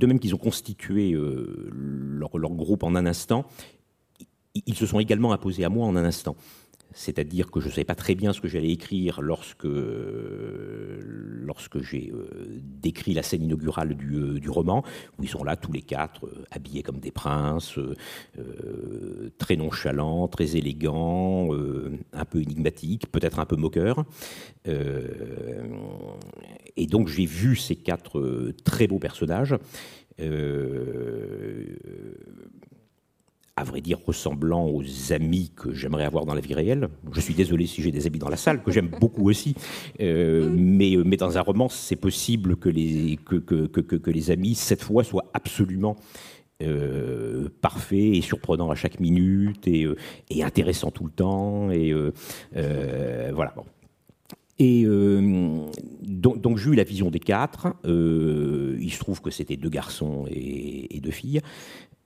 même 0.07 0.21
qu'ils 0.21 0.35
ont 0.35 0.39
constitué 0.39 1.17
leur, 1.17 2.31
groupe 2.31 2.85
en 2.85 2.95
un 2.95 3.07
instant, 3.07 3.45
ils 4.55 4.77
se 4.77 4.87
sont 4.87 5.01
également 5.01 5.33
imposés 5.33 5.65
à 5.65 5.69
moi 5.69 5.85
en 5.85 5.97
un 5.97 6.05
instant 6.05 6.37
c'est-à-dire 6.95 7.51
que 7.51 7.61
je 7.61 7.67
ne 7.67 7.71
savais 7.71 7.85
pas 7.85 7.95
très 7.95 8.15
bien 8.15 8.33
ce 8.33 8.41
que 8.41 8.49
j'allais 8.49 8.71
écrire 8.71 9.21
lorsque, 9.21 9.67
lorsque 11.01 11.81
j'ai 11.83 12.13
euh, 12.13 12.61
décrit 12.61 13.15
la 13.15 13.23
scène 13.23 13.43
inaugurale 13.43 13.95
du, 13.95 14.15
euh, 14.15 14.39
du, 14.39 14.51
roman, 14.51 14.85
où 15.19 15.23
ils 15.23 15.29
sont 15.29 15.45
là 15.45 15.57
tous 15.57 15.73
les 15.73 15.83
quatre, 15.83 16.27
euh, 16.27 16.45
habillés 16.51 16.83
comme 16.83 16.99
des 16.99 17.11
princes, 17.11 17.79
très 19.39 19.57
nonchalants, 19.57 20.29
très 20.29 20.57
élégants, 20.57 21.51
un 22.13 22.25
peu 22.25 22.41
énigmatiques, 22.41 23.11
peut-être 23.11 23.39
un 23.39 23.47
peu 23.47 23.57
moqueurs. 23.57 24.05
et 26.77 26.87
donc 26.87 27.09
j'ai 27.09 27.27
vu 27.27 27.57
ces 27.57 27.77
quatre 27.77 28.53
très 28.65 28.87
beaux 28.87 28.99
personnages 28.99 29.57
à 33.57 33.65
vrai 33.65 33.83
dire, 33.83 33.99
ressemblant 34.07 34.67
aux 34.67 34.83
amis 35.13 35.53
que 35.55 35.75
j'aimerais 35.75 36.05
avoir 36.05 36.25
dans 36.25 36.35
la 36.35 36.41
vie 36.41 36.55
réelle. 36.55 36.89
Je 37.13 37.21
suis 37.21 37.35
désolé 37.35 37.67
si 37.67 37.83
j'ai 37.83 37.91
des 37.91 38.07
amis 38.07 38.19
dans 38.19 38.31
la 38.31 38.37
salle, 38.39 38.63
que 38.63 38.71
j'aime 38.71 38.89
beaucoup 39.01 39.29
aussi. 39.29 39.55
Euh, 40.01 40.51
mais, 40.57 40.97
euh, 40.97 41.03
mais 41.05 41.17
dans 41.17 41.37
un 41.37 41.41
roman, 41.43 41.69
c'est 41.69 41.97
possible 41.97 42.57
que 42.57 42.71
les, 42.71 43.19
que, 43.25 43.37
que, 43.37 43.67
que, 43.67 43.81
que, 43.81 44.11
les 44.11 44.31
amis, 44.31 44.55
cette 44.55 44.83
fois, 44.83 45.05
soient 45.05 45.31
absolument 45.35 45.97
euh, 46.63 47.51
parfaits 47.61 47.99
et 47.99 48.23
surprenants 48.23 48.71
à 48.71 48.75
chaque 48.75 49.01
minute 49.01 49.69
et, 49.69 49.87
et 50.31 50.43
intéressants 50.43 50.91
tout 50.91 51.05
le 51.05 51.13
temps. 51.13 51.71
Et 51.71 51.93
voilà. 52.53 53.53
Bon. 53.55 53.65
Et 54.65 54.87
donc, 56.03 56.41
donc 56.41 56.57
j'ai 56.57 56.71
eu 56.71 56.75
la 56.77 56.85
vision 56.85 57.11
des 57.11 57.19
quatre. 57.19 57.75
il 57.85 58.93
se 58.93 58.99
trouve 59.01 59.21
que 59.21 59.31
c'était 59.31 59.57
deux 59.57 59.71
garçons 59.71 60.25
et, 60.31 61.01
deux 61.03 61.11
filles. 61.11 61.41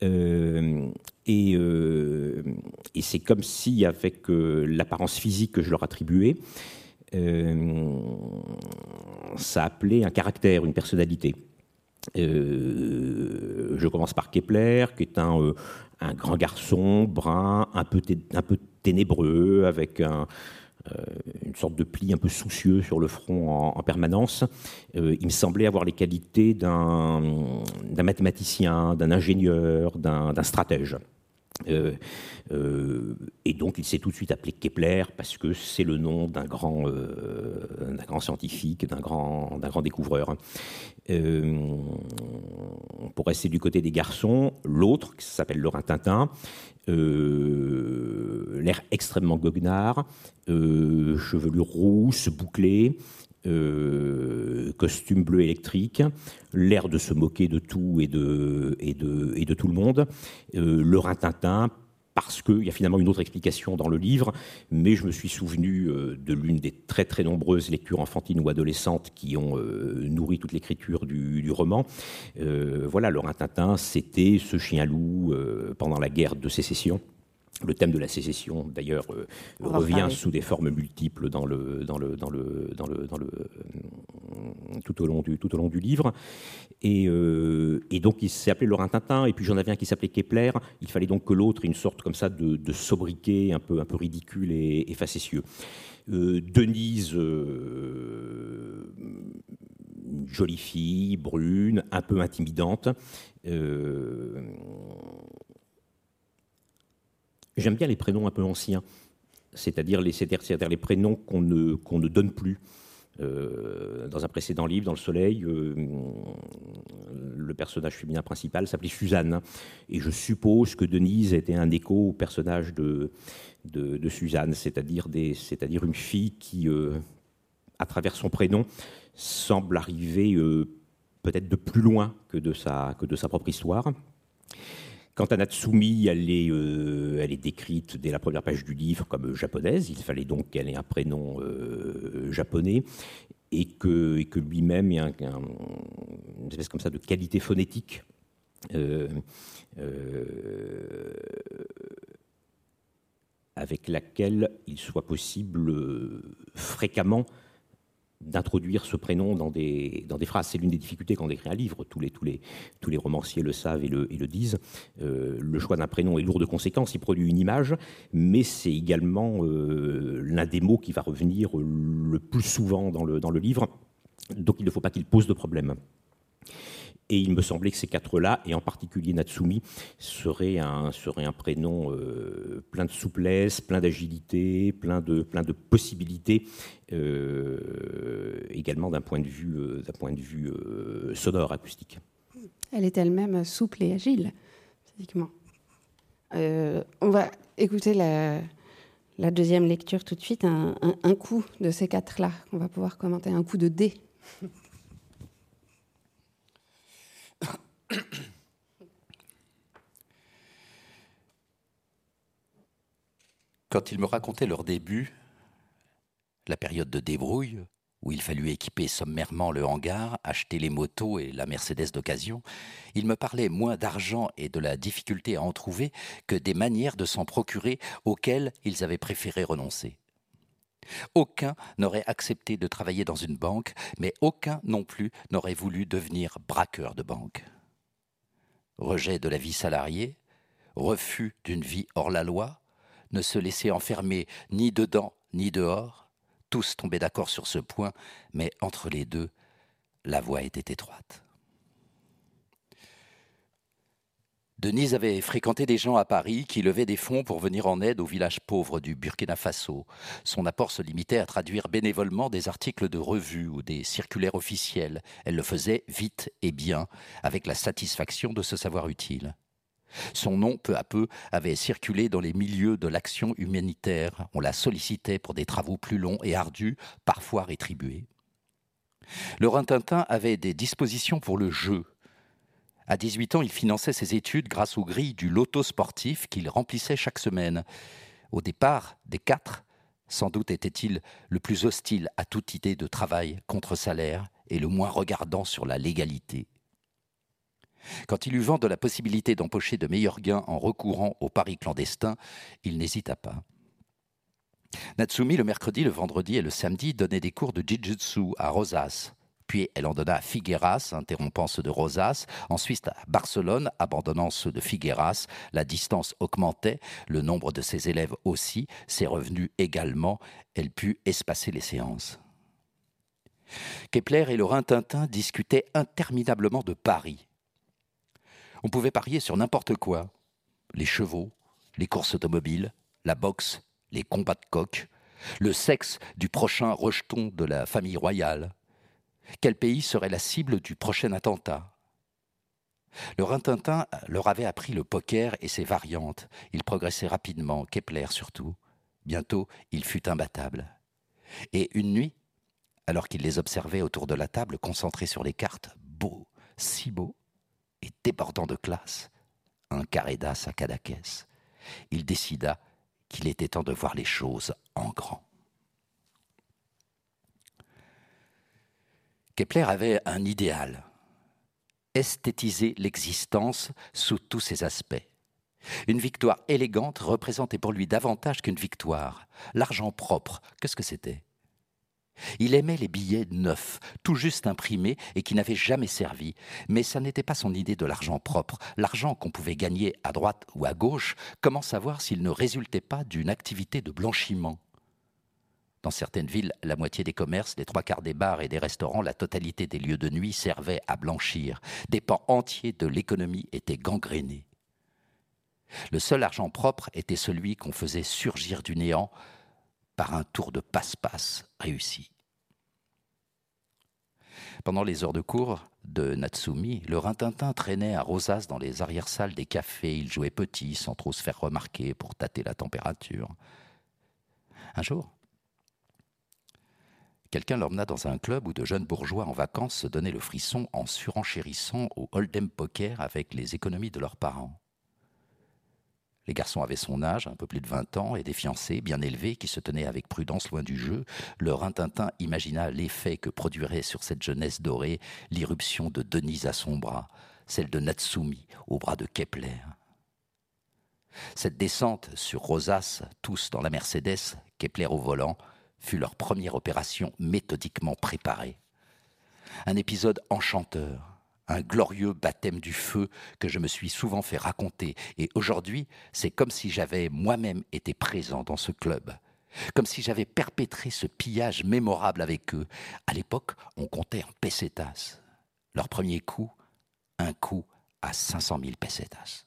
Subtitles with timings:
[0.02, 0.88] Euh,
[1.26, 2.42] et, euh,
[3.00, 6.36] c'est comme si, avec euh, l'apparence physique que je leur attribuais,
[9.36, 11.34] ça appelait un caractère, une personnalité.
[12.14, 15.54] je commence par Kepler, qui est un,
[16.14, 18.00] grand garçon, brun, un peu,
[18.82, 20.26] ténébreux, avec un, euh,
[21.44, 24.44] une sorte de pli un peu soucieux sur le front en, permanence.
[24.96, 27.22] Euh, il me semblait avoir les qualités d'un
[27.96, 30.96] mathématicien, d'un ingénieur, d'un stratège.
[31.68, 33.14] Euh,
[33.46, 36.44] et donc il s'est tout de suite appelé Kepler parce que c'est le nom d'un
[36.44, 36.84] grand,
[38.06, 40.36] grand scientifique, d'un grand, grand découvreur.
[43.14, 50.06] pour rester du côté des garçons, l'autre, qui s'appelle Laurent Tintin, euh, l'air extrêmement goguenard,
[50.48, 52.98] euh, chevelure rousse, bouclée,
[53.46, 56.02] euh, costume bleu électrique,
[56.52, 60.06] l'air de se moquer de tout et de, tout le monde,
[60.52, 61.70] le rintintin,
[62.16, 64.32] parce qu'il y a finalement une autre explication dans le livre,
[64.70, 68.48] mais je me suis souvenu euh, de l'une des très très nombreuses lectures enfantines ou
[68.48, 71.84] adolescentes qui ont euh, nourri toute l'écriture du, roman.
[72.40, 75.34] Euh, voilà, Laurent Tintin, c'était ce chien-loup
[75.78, 77.00] pendant la guerre de sécession.
[77.64, 79.26] Le thème de la sécession, d'ailleurs, euh,
[79.60, 83.26] revient sous des formes multiples dans le, dans le, dans le, dans le, dans le,
[83.26, 86.12] euh, tout, au long du, tout au long du livre.
[86.82, 89.86] Et, euh, et donc, il s'est appelé Laurent Tintin, et puis j'en avais un qui
[89.86, 90.50] s'appelait Kepler.
[90.82, 93.80] Il fallait donc que l'autre ait une sorte comme ça de, de, sobriquet un peu,
[93.80, 95.42] un peu ridicule et, et facétieux.
[96.08, 97.16] Denise,
[100.26, 102.88] jolie fille, brune, un peu intimidante.
[107.56, 108.82] J'aime bien les prénoms un peu anciens,
[109.54, 110.12] c'est-à-dire les,
[110.68, 112.58] les prénoms qu'on ne, qu'on ne donne plus.
[113.20, 115.74] Euh, dans un précédent livre, dans Le Soleil, euh,
[117.34, 119.40] le personnage féminin principal s'appelait Suzanne.
[119.88, 123.10] Et je suppose que Denise était un écho au personnage de,
[124.10, 125.06] Suzanne, c'est-à-dire,
[125.82, 126.98] une fille qui, euh,
[127.78, 128.66] à travers son prénom,
[129.14, 130.36] semble arriver
[131.22, 132.94] peut-être de plus loin que de sa
[133.30, 133.92] propre histoire.
[135.16, 139.06] Quant à Natsumi, elle est, euh, elle est décrite dès la première page du livre
[139.06, 139.88] comme japonaise.
[139.88, 142.84] Il fallait donc qu'elle ait un prénom euh, japonais.
[143.50, 148.04] et que, lui-même ait un, une espèce comme ça de qualité phonétique
[148.74, 149.08] euh,
[149.78, 151.12] euh,
[153.54, 157.24] avec laquelle il soit possible euh, fréquemment
[158.20, 160.48] d'introduire ce prénom dans des, phrases.
[160.48, 163.88] C'est l'une des difficultés quand on écrit un livre, tous les, romanciers le savent et
[163.88, 164.58] le, et le disent.
[165.02, 167.74] Euh, le choix d'un prénom est lourd de conséquences, il produit une image,
[168.12, 173.20] mais c'est également euh, l'un des mots qui va revenir le plus souvent dans le,
[173.20, 173.68] dans le livre,
[174.36, 175.74] donc il ne faut pas qu'il pose de problème.
[177.08, 179.62] Et il me semblait que ces quatre-là, et en particulier Natsumi,
[179.98, 185.52] seraient un, serait un prénom euh, plein de souplesse, plein d'agilité, plein de, plein de
[185.52, 186.48] possibilités,
[186.92, 190.50] euh, également d'un point de vue, euh, point de vue
[191.14, 192.00] sonore, acoustique.
[192.72, 194.32] Elle est elle-même souple et agile,
[194.84, 195.30] physiquement.
[196.32, 201.86] On va écouter la, deuxième lecture tout de suite, un, un, un coup de ces
[201.86, 203.94] quatre-là, qu'on va pouvoir commenter, un coup de dé.
[213.70, 215.12] Quand ils me racontaient leur début,
[216.46, 217.66] la période de débrouille,
[218.02, 222.42] où il fallut équiper sommairement le hangar, acheter les motos et la Mercedes d'occasion,
[222.94, 225.92] ils me parlaient moins d'argent et de la difficulté à en trouver
[226.26, 229.96] que des manières de s'en procurer auxquelles ils avaient préféré renoncer.
[231.14, 236.38] Aucun n'aurait accepté de travailler dans une banque, mais aucun non plus n'aurait voulu devenir
[236.46, 237.44] braqueur de banque.
[238.78, 240.16] Rejet de la vie salariée,
[240.74, 242.60] refus d'une vie hors la loi,
[243.12, 246.08] ne se laisser enfermer ni dedans ni dehors,
[246.50, 247.92] tous tombaient d'accord sur ce point,
[248.32, 249.30] mais entre les deux,
[250.04, 251.25] la voie était étroite.
[254.58, 258.00] Denise avait fréquenté des gens à Paris qui levaient des fonds pour venir en aide
[258.00, 259.84] aux villages pauvres du Burkina Faso.
[260.24, 265.02] Son apport se limitait à traduire bénévolement des articles de revue ou des circulaires officiels.
[265.26, 266.86] Elle le faisait vite et bien,
[267.22, 269.34] avec la satisfaction de se savoir utile.
[270.14, 274.26] Son nom, peu à peu, avait circulé dans les milieux de l'action humanitaire.
[274.32, 278.06] On la sollicitait pour des travaux plus longs et ardus, parfois rétribués.
[279.38, 281.84] Le Rintintin avait des dispositions pour le jeu,
[282.86, 286.96] à 18 ans, il finançait ses études grâce aux grilles du loto sportif qu'il remplissait
[286.96, 287.64] chaque semaine.
[288.30, 289.64] Au départ, des quatre,
[290.08, 294.68] sans doute était-il le plus hostile à toute idée de travail contre salaire et le
[294.68, 296.46] moins regardant sur la légalité.
[298.08, 301.56] Quand il eut vent de la possibilité d'empocher de meilleurs gains en recourant au paris
[301.56, 302.16] clandestin,
[302.64, 303.42] il n'hésita pas.
[304.98, 309.14] Natsumi, le mercredi, le vendredi et le samedi, donnait des cours de jiu-jitsu à Rosas,
[309.46, 314.52] puis elle en donna à Figueras, interrompant ceux de Rosas, ensuite à Barcelone, abandonnant ceux
[314.52, 315.26] de Figueras.
[315.52, 320.18] La distance augmentait, le nombre de ses élèves aussi, ses revenus également.
[320.54, 322.18] Elle put espacer les séances.
[323.92, 327.28] Kepler et le Rintintin discutaient interminablement de paris.
[328.64, 330.08] On pouvait parier sur n'importe quoi
[330.74, 331.30] les chevaux,
[331.76, 332.72] les courses automobiles,
[333.04, 334.88] la boxe, les combats de coq,
[335.40, 338.52] le sexe du prochain rejeton de la famille royale,
[339.40, 341.72] quel pays serait la cible du prochain attentat?
[343.18, 346.28] Le Rintintin leur avait appris le poker et ses variantes.
[346.52, 348.54] Il progressait rapidement, Kepler surtout.
[349.04, 350.74] Bientôt, il fut imbattable.
[351.52, 352.14] Et une nuit,
[352.86, 357.16] alors qu'il les observait autour de la table, concentrés sur les cartes, beau, si beau,
[357.82, 359.10] et débordant de classe,
[359.70, 361.26] un carré d'as à Cadaquès,
[361.90, 362.58] il décida
[363.08, 365.22] qu'il était temps de voir les choses en grand.
[369.36, 370.82] Kepler avait un idéal,
[371.92, 375.10] esthétiser l'existence sous tous ses aspects.
[375.88, 379.28] Une victoire élégante représentait pour lui davantage qu'une victoire.
[379.52, 381.22] L'argent propre, qu'est-ce que c'était?
[382.38, 386.34] Il aimait les billets neufs, tout juste imprimés et qui n'avaient jamais servi.
[386.70, 388.56] Mais ça n'était pas son idée de l'argent propre.
[388.78, 393.04] L'argent qu'on pouvait gagner à droite ou à gauche, comment savoir s'il ne résultait pas
[393.04, 394.58] d'une activité de blanchiment?
[395.86, 399.02] Dans certaines villes, la moitié des commerces, les trois quarts des bars et des restaurants,
[399.02, 401.60] la totalité des lieux de nuit servaient à blanchir.
[401.90, 404.48] Des pans entiers de l'économie étaient gangrénés.
[405.92, 409.12] Le seul argent propre était celui qu'on faisait surgir du néant
[409.94, 412.10] par un tour de passe-passe réussi.
[414.64, 419.34] Pendant les heures de cours de Natsumi, le rintintin traînait à Rosas dans les arrière-salles
[419.34, 419.96] des cafés.
[419.96, 423.36] Il jouait petit, sans trop se faire remarquer pour tâter la température.
[424.74, 425.15] Un jour,
[427.30, 430.68] Quelqu'un l'emmena dans un club où de jeunes bourgeois en vacances se donnaient le frisson
[430.72, 434.60] en surenchérissant au hold'em poker avec les économies de leurs parents.
[436.26, 439.00] Les garçons avaient son âge, un peu plus de 20 ans, et des fiancés bien
[439.00, 441.04] élevés qui se tenaient avec prudence loin du jeu.
[441.38, 444.98] Le Rintintin imagina l'effet que produirait sur cette jeunesse dorée
[445.30, 447.08] l'irruption de Denise à son bras,
[447.46, 449.62] celle de Natsumi au bras de Kepler.
[451.34, 455.38] Cette descente sur Rosas, tous dans la Mercedes, Kepler au volant,
[455.86, 458.58] fut leur première opération méthodiquement préparée.
[459.66, 461.16] Un épisode enchanteur
[461.48, 466.30] un glorieux baptême du feu que je me suis souvent fait raconter, et aujourd'hui, c'est
[466.30, 469.12] comme si j'avais moi-même été présent dans ce club,
[469.74, 472.66] comme si j'avais perpétré ce pillage mémorable avec eux.
[473.06, 475.20] À l'époque, on comptait en pesetas.
[475.74, 476.50] Leur premier coup,
[477.18, 477.64] un coup
[478.02, 479.45] à 500 000 pesetas.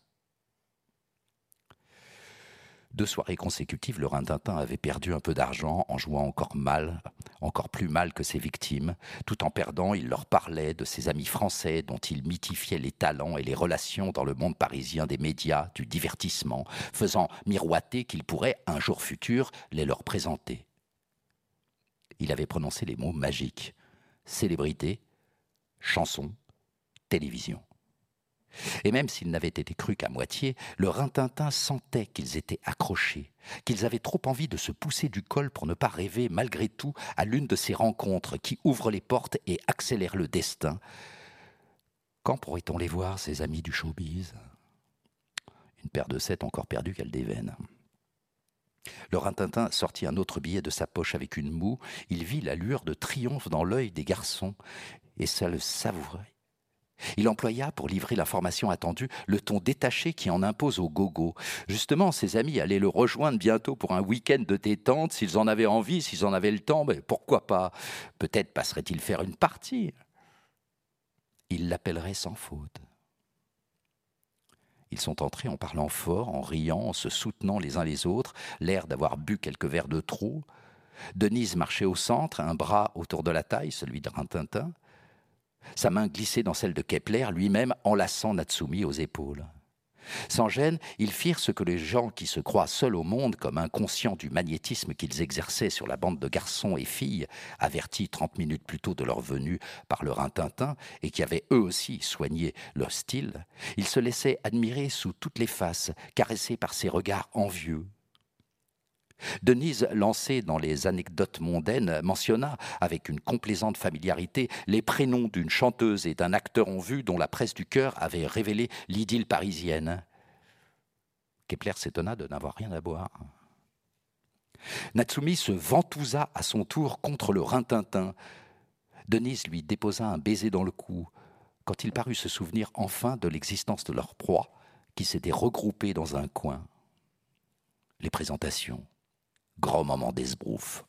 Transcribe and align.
Deux 2.94 3.06
soirées 3.06 3.36
consécutives, 3.36 4.00
le 4.00 4.08
Rintintin 4.08 4.58
avait 4.58 4.78
perdu 4.78 5.14
un 5.14 5.20
peu 5.20 5.34
d'argent 5.34 5.86
en 5.88 5.98
jouant 5.98 6.24
encore 6.24 6.56
mal, 6.56 7.02
encore 7.40 7.70
plus 7.70 7.88
mal 7.88 8.14
que 8.14 8.24
ses 8.24 8.40
victimes. 8.40 8.96
Tout 9.26 9.44
en 9.44 9.52
perdant, 9.52 9.94
il 9.94 10.08
leur 10.10 10.26
parlait 10.26 10.74
de 10.74 10.86
ses 10.86 11.08
amis 11.08 11.26
français 11.26 11.82
dont 11.82 11.98
il 11.98 12.28
mythifiait 12.28 12.80
les 12.80 12.92
talents 12.92 13.38
et 13.38 13.44
les 13.44 13.54
relations 13.54 14.12
dans 14.12 14.24
le 14.24 14.34
monde 14.34 14.58
parisien 14.58 15.06
des 15.06 15.18
médias, 15.18 15.70
du 15.76 15.86
divertissement, 15.86 16.66
faisant 16.92 17.30
miroiter 17.46 18.06
qu'il 18.06 18.24
pourrait, 18.24 18.58
un 18.66 18.80
jour 18.80 19.02
futur, 19.02 19.52
les 19.72 19.86
leur 19.86 20.04
présenter. 20.04 20.66
Il 22.20 22.32
avait 22.32 22.48
prononcé 22.48 22.86
les 22.86 22.96
mots 22.96 23.14
magiques 23.14 23.76
célébrité, 24.30 25.02
chanson, 25.80 26.34
télévision. 27.10 27.62
Et 28.84 28.92
même 28.92 29.10
s'ils 29.10 29.30
n'avaient 29.30 29.48
été 29.48 29.74
crus 29.74 29.96
qu'à 29.98 30.10
moitié, 30.10 30.56
le 30.78 30.90
Rintintin 30.90 31.52
sentait 31.52 32.08
qu'ils 32.08 32.38
étaient 32.38 32.60
accrochés, 32.64 33.32
qu'ils 33.66 33.86
avaient 33.86 34.00
trop 34.00 34.22
envie 34.26 34.48
de 34.48 34.58
se 34.58 34.72
pousser 34.72 35.10
du 35.10 35.22
col 35.22 35.50
pour 35.50 35.66
ne 35.66 35.74
pas 35.74 35.88
rêver 35.88 36.30
malgré 36.30 36.70
tout 36.70 36.94
à 37.18 37.26
l'une 37.26 37.48
de 37.48 37.56
ces 37.56 37.74
rencontres 37.74 38.38
qui 38.38 38.60
ouvrent 38.64 38.92
les 38.92 39.02
portes 39.02 39.38
et 39.48 39.60
accélèrent 39.68 40.16
le 40.16 40.28
destin. 40.28 40.80
Quand 42.24 42.38
pourrait-on 42.38 42.78
les 42.78 42.88
voir, 42.88 43.20
ces 43.20 43.42
amis 43.42 43.62
du 43.62 43.72
showbiz? 43.72 44.34
Une 45.84 45.90
paire 45.90 46.08
de 46.08 46.20
sept 46.20 46.44
encore 46.44 46.68
perdue 46.68 46.94
qu'elle 46.94 47.12
déveine. 47.12 47.56
Le 49.12 49.18
Rintintin 49.18 49.72
sortit 49.72 50.06
un 50.06 50.18
autre 50.18 50.40
billet 50.40 50.62
de 50.62 50.70
sa 50.70 50.88
poche 50.88 51.16
avec 51.16 51.38
une 51.38 51.52
moue. 51.52 51.80
Il 52.10 52.24
vit 52.24 52.42
la 52.42 52.56
lueur 52.56 52.84
de 52.84 52.94
triomphe 52.94 53.50
dans 53.50 53.64
l'œil 53.64 53.92
des 53.92 54.04
garçons, 54.04 54.56
et 55.18 55.26
ça 55.26 55.48
le 55.48 55.60
savourait. 55.60 56.34
Il 57.18 57.28
employa, 57.28 57.72
pour 57.72 57.88
livrer 57.88 58.16
l'information 58.16 58.70
attendue, 58.70 59.10
le 59.28 59.40
ton 59.40 59.60
détaché 59.60 60.14
qui 60.14 60.30
en 60.30 60.44
impose 60.44 60.80
au 60.80 60.90
gogo. 60.90 61.36
Justement, 61.68 62.12
ses 62.12 62.38
amis 62.38 62.60
allaient 62.60 62.80
le 62.80 62.88
rejoindre 62.88 63.38
bientôt 63.38 63.76
pour 63.76 63.94
un 63.94 64.02
week-end 64.02 64.44
de 64.48 64.58
détente, 64.58 65.14
s'ils 65.14 65.38
en 65.38 65.48
avaient 65.48 65.66
envie, 65.66 66.02
s'ils 66.02 66.26
en 66.26 66.34
avaient 66.34 66.52
le 66.52 66.60
temps, 66.60 66.86
mais 66.86 67.02
pourquoi 67.02 67.48
pas? 67.48 67.72
Peut-être 68.18 68.54
passerait-il 68.54 69.00
faire 69.00 69.22
une 69.22 69.36
partie. 69.36 69.94
Il 71.50 71.70
l'appellerait 71.70 72.14
sans 72.14 72.36
faute. 72.36 72.80
Ils 74.92 75.00
sont 75.00 75.22
entrés 75.22 75.50
en 75.50 75.58
parlant 75.58 75.90
fort, 75.90 76.30
en 76.30 76.42
riant, 76.42 76.80
en 76.80 76.94
se 76.94 77.10
soutenant 77.10 77.60
les 77.60 77.78
uns 77.78 77.84
les 77.84 78.08
autres, 78.08 78.34
l'air 78.60 78.88
d'avoir 78.88 79.18
bu 79.18 79.38
quelques 79.38 79.66
verres 79.66 79.88
de 79.88 80.02
trop. 80.02 80.44
Denise 81.16 81.56
marchait 81.56 81.86
au 81.86 81.96
centre, 81.96 82.42
un 82.42 82.56
bras 82.56 82.92
autour 82.96 83.24
de 83.24 83.32
la 83.32 83.44
taille, 83.44 83.72
celui 83.72 84.02
de 84.02 84.10
Rintintin. 84.10 84.72
Sa 85.76 85.90
main 85.90 86.08
glissait 86.08 86.44
dans 86.44 86.54
celle 86.54 86.74
de 86.74 86.82
Kepler, 86.82 87.28
lui-même 87.34 87.74
enlaçant 87.84 88.34
Natsumi 88.34 88.86
aux 88.86 88.92
épaules. 88.92 89.46
Sans 90.28 90.50
gêne, 90.50 90.80
ils 90.98 91.12
firent 91.12 91.40
ce 91.40 91.52
que 91.52 91.64
les 91.64 91.78
gens 91.78 92.10
qui 92.10 92.28
se 92.28 92.40
croient 92.40 92.68
seuls 92.68 92.96
au 92.96 93.04
monde, 93.04 93.36
comme 93.36 93.58
inconscients 93.58 94.16
du 94.16 94.30
magnétisme 94.30 94.94
qu'ils 94.94 95.22
exerçaient 95.22 95.70
sur 95.70 95.88
la 95.88 95.98
bande 95.98 96.20
de 96.20 96.28
garçons 96.28 96.78
et 96.78 96.86
filles, 96.86 97.28
avertis 97.60 98.10
trente 98.10 98.38
minutes 98.38 98.66
plus 98.66 98.80
tôt 98.80 98.96
de 98.96 99.04
leur 99.04 99.22
venue 99.22 99.60
par 99.88 100.04
le 100.04 100.12
Rintintin, 100.12 100.76
et 101.04 101.12
qui 101.12 101.24
avaient 101.24 101.46
eux 101.52 101.60
aussi 101.60 102.00
soigné 102.02 102.54
leur 102.76 102.92
style, 102.92 103.46
ils 103.78 103.88
se 103.88 104.00
laissaient 104.00 104.40
admirer 104.44 104.90
sous 104.90 105.14
toutes 105.14 105.40
les 105.40 105.48
faces, 105.48 105.92
caressés 106.16 106.58
par 106.58 106.74
ces 106.74 106.90
regards 106.90 107.30
envieux, 107.34 107.86
Denise, 109.44 109.88
lancée 109.92 110.42
dans 110.42 110.58
les 110.58 110.88
anecdotes 110.88 111.40
mondaines, 111.40 112.02
mentionna, 112.04 112.58
avec 112.82 113.10
une 113.10 113.20
complaisante 113.20 113.78
familiarité, 113.78 114.50
les 114.68 114.82
prénoms 114.82 115.28
d'une 115.28 115.50
chanteuse 115.50 116.08
et 116.08 116.16
d'un 116.16 116.34
acteur 116.34 116.68
en 116.68 116.80
vue 116.80 117.04
dont 117.04 117.18
la 117.18 117.28
presse 117.28 117.54
du 117.54 117.66
cœur 117.66 117.94
avait 118.02 118.28
révélé 118.28 118.70
l'idylle 118.88 119.26
parisienne. 119.26 120.04
Kepler 121.48 121.74
s'étonna 121.76 122.16
de 122.16 122.28
n'avoir 122.28 122.56
rien 122.56 122.72
à 122.72 122.82
boire. 122.82 123.10
Natsumi 124.94 125.36
se 125.36 125.52
ventousa 125.52 126.30
à 126.36 126.44
son 126.44 126.66
tour 126.66 127.02
contre 127.02 127.34
le 127.34 127.42
rintintin. 127.42 128.14
Denise 129.08 129.48
lui 129.48 129.64
déposa 129.64 130.08
un 130.08 130.18
baiser 130.18 130.50
dans 130.50 130.64
le 130.64 130.72
cou, 130.72 131.08
quand 131.66 131.84
il 131.84 131.92
parut 131.92 132.16
se 132.16 132.30
souvenir 132.30 132.72
enfin 132.74 133.18
de 133.18 133.28
l'existence 133.28 133.84
de 133.84 133.94
leur 133.94 134.16
proie, 134.16 134.52
qui 134.96 135.06
s'était 135.06 135.32
regroupée 135.32 135.94
dans 135.94 136.16
un 136.16 136.28
coin. 136.28 136.66
Les 138.00 138.10
présentations, 138.10 138.86
Grand 139.60 139.84
moment 139.84 140.12
d'esbrouf. 140.12 140.84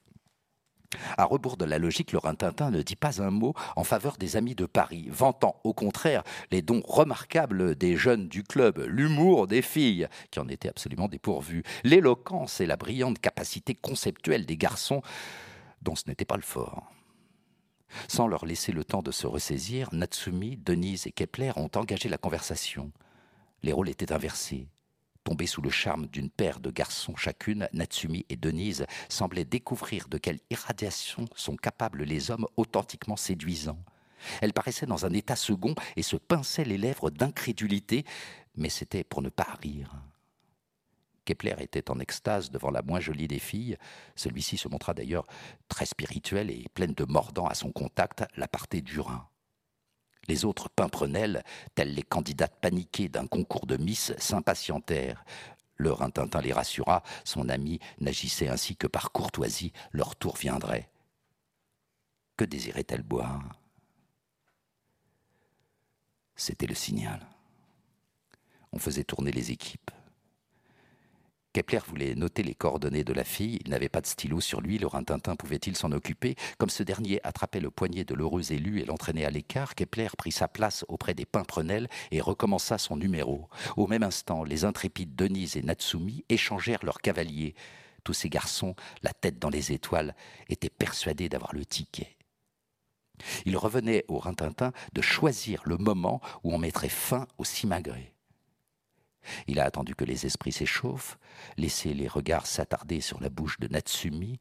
À 1.16 1.24
rebours 1.24 1.56
de 1.56 1.64
la 1.64 1.78
logique, 1.78 2.12
le 2.12 2.18
Rintintin 2.18 2.70
ne 2.70 2.82
dit 2.82 2.96
pas 2.96 3.22
un 3.22 3.30
mot 3.30 3.54
en 3.76 3.84
faveur 3.84 4.16
des 4.16 4.36
amis 4.36 4.56
de 4.56 4.66
Paris, 4.66 5.06
vantant 5.08 5.60
au 5.62 5.72
contraire 5.72 6.24
les 6.50 6.62
dons 6.62 6.82
remarquables 6.84 7.76
des 7.76 7.96
jeunes 7.96 8.28
du 8.28 8.42
club, 8.42 8.84
l'humour 8.88 9.46
des 9.46 9.62
filles, 9.62 10.08
qui 10.30 10.40
en 10.40 10.48
étaient 10.48 10.68
absolument 10.68 11.08
dépourvues, 11.08 11.62
l'éloquence 11.84 12.60
et 12.60 12.66
la 12.66 12.76
brillante 12.76 13.20
capacité 13.20 13.74
conceptuelle 13.74 14.46
des 14.46 14.56
garçons, 14.56 15.02
dont 15.82 15.94
ce 15.94 16.08
n'était 16.08 16.24
pas 16.24 16.36
le 16.36 16.42
fort. 16.42 16.90
Sans 18.08 18.26
leur 18.26 18.44
laisser 18.44 18.72
le 18.72 18.84
temps 18.84 19.02
de 19.02 19.10
se 19.10 19.26
ressaisir, 19.26 19.88
Natsumi, 19.92 20.56
Denise 20.56 21.06
et 21.06 21.12
Kepler 21.12 21.52
ont 21.56 21.70
engagé 21.74 22.08
la 22.08 22.18
conversation. 22.18 22.92
Les 23.62 23.72
rôles 23.72 23.88
étaient 23.88 24.12
inversés. 24.12 24.68
Tombés 25.24 25.46
sous 25.46 25.60
le 25.60 25.70
charme 25.70 26.06
d'une 26.06 26.30
paire 26.30 26.60
de 26.60 26.70
garçons 26.70 27.14
chacune, 27.14 27.68
Natsumi 27.72 28.24
et 28.28 28.36
Denise 28.36 28.86
semblaient 29.08 29.44
découvrir 29.44 30.08
de 30.08 30.18
quelle 30.18 30.40
irradiation 30.50 31.26
sont 31.36 31.56
capables 31.56 32.04
les 32.04 32.30
hommes 32.30 32.46
authentiquement 32.56 33.16
séduisants. 33.16 33.84
Elle 34.40 34.52
paraissait 34.52 34.86
dans 34.86 35.06
un 35.06 35.12
état 35.12 35.36
second 35.36 35.74
et 35.96 36.02
se 36.02 36.16
pinçait 36.16 36.64
les 36.64 36.78
lèvres 36.78 37.10
d'incrédulité, 37.10 38.04
mais 38.56 38.68
c'était 38.68 39.04
pour 39.04 39.22
ne 39.22 39.28
pas 39.28 39.56
rire. 39.60 39.94
Kepler 41.24 41.56
était 41.60 41.90
en 41.90 42.00
extase 42.00 42.50
devant 42.50 42.70
la 42.70 42.82
moins 42.82 43.00
jolie 43.00 43.28
des 43.28 43.38
filles. 43.38 43.76
Celui-ci 44.16 44.56
se 44.56 44.68
montra 44.68 44.94
d'ailleurs 44.94 45.26
très 45.68 45.86
spirituel 45.86 46.50
et 46.50 46.66
pleine 46.74 46.94
de 46.94 47.04
mordants 47.04 47.46
à 47.46 47.54
son 47.54 47.70
contact, 47.72 48.24
la 48.36 48.48
partie 48.48 48.82
du 48.82 49.00
Rhin. 49.00 49.29
Les 50.28 50.44
autres 50.44 50.68
pimprenelles, 50.68 51.42
telles 51.74 51.94
les 51.94 52.02
candidates 52.02 52.60
paniquées 52.60 53.08
d'un 53.08 53.26
concours 53.26 53.66
de 53.66 53.76
Miss, 53.76 54.12
s'impatientèrent. 54.18 55.24
Le 55.76 55.92
Rintintin 55.92 56.40
les 56.40 56.52
rassura, 56.52 57.02
son 57.24 57.48
ami 57.48 57.80
n'agissait 58.00 58.48
ainsi 58.48 58.76
que 58.76 58.86
par 58.86 59.12
courtoisie, 59.12 59.72
leur 59.92 60.14
tour 60.14 60.36
viendrait. 60.36 60.90
Que 62.36 62.44
désirait-elle 62.44 63.02
boire? 63.02 63.42
C'était 66.36 66.66
le 66.66 66.74
signal. 66.74 67.26
On 68.72 68.78
faisait 68.78 69.04
tourner 69.04 69.32
les 69.32 69.50
équipes. 69.50 69.90
Kepler 71.52 71.80
voulait 71.86 72.14
noter 72.14 72.44
les 72.44 72.54
coordonnées 72.54 73.02
de 73.02 73.12
la 73.12 73.24
fille. 73.24 73.58
Il 73.64 73.70
n'avait 73.70 73.88
pas 73.88 74.00
de 74.00 74.06
stylo 74.06 74.40
sur 74.40 74.60
lui. 74.60 74.78
Le 74.78 74.86
Rintintin 74.86 75.34
pouvait-il 75.34 75.76
s'en 75.76 75.90
occuper? 75.90 76.36
Comme 76.58 76.70
ce 76.70 76.84
dernier 76.84 77.20
attrapait 77.24 77.58
le 77.58 77.72
poignet 77.72 78.04
de 78.04 78.14
l'heureux 78.14 78.52
élu 78.52 78.80
et 78.80 78.84
l'entraînait 78.84 79.24
à 79.24 79.30
l'écart, 79.30 79.74
Kepler 79.74 80.08
prit 80.16 80.30
sa 80.30 80.46
place 80.46 80.84
auprès 80.88 81.14
des 81.14 81.26
pimprenelles 81.26 81.88
et 82.12 82.20
recommença 82.20 82.78
son 82.78 82.96
numéro. 82.96 83.48
Au 83.76 83.88
même 83.88 84.04
instant, 84.04 84.44
les 84.44 84.64
intrépides 84.64 85.16
Denise 85.16 85.56
et 85.56 85.62
Natsumi 85.62 86.24
échangèrent 86.28 86.84
leurs 86.84 87.00
cavaliers. 87.00 87.54
Tous 88.04 88.14
ces 88.14 88.28
garçons, 88.28 88.76
la 89.02 89.12
tête 89.12 89.38
dans 89.38 89.50
les 89.50 89.72
étoiles, 89.72 90.14
étaient 90.48 90.70
persuadés 90.70 91.28
d'avoir 91.28 91.52
le 91.52 91.64
ticket. 91.64 92.16
Il 93.44 93.56
revenait 93.56 94.04
au 94.08 94.18
Rintintin 94.18 94.72
de 94.92 95.02
choisir 95.02 95.62
le 95.64 95.76
moment 95.76 96.20
où 96.44 96.54
on 96.54 96.58
mettrait 96.58 96.88
fin 96.88 97.26
au 97.38 97.44
simagrée. 97.44 98.14
Il 99.46 99.60
a 99.60 99.64
attendu 99.64 99.94
que 99.94 100.04
les 100.04 100.26
esprits 100.26 100.52
s'échauffent, 100.52 101.18
laissé 101.56 101.94
les 101.94 102.08
regards 102.08 102.46
s'attarder 102.46 103.00
sur 103.00 103.20
la 103.20 103.28
bouche 103.28 103.58
de 103.60 103.68
Natsumi 103.68 104.38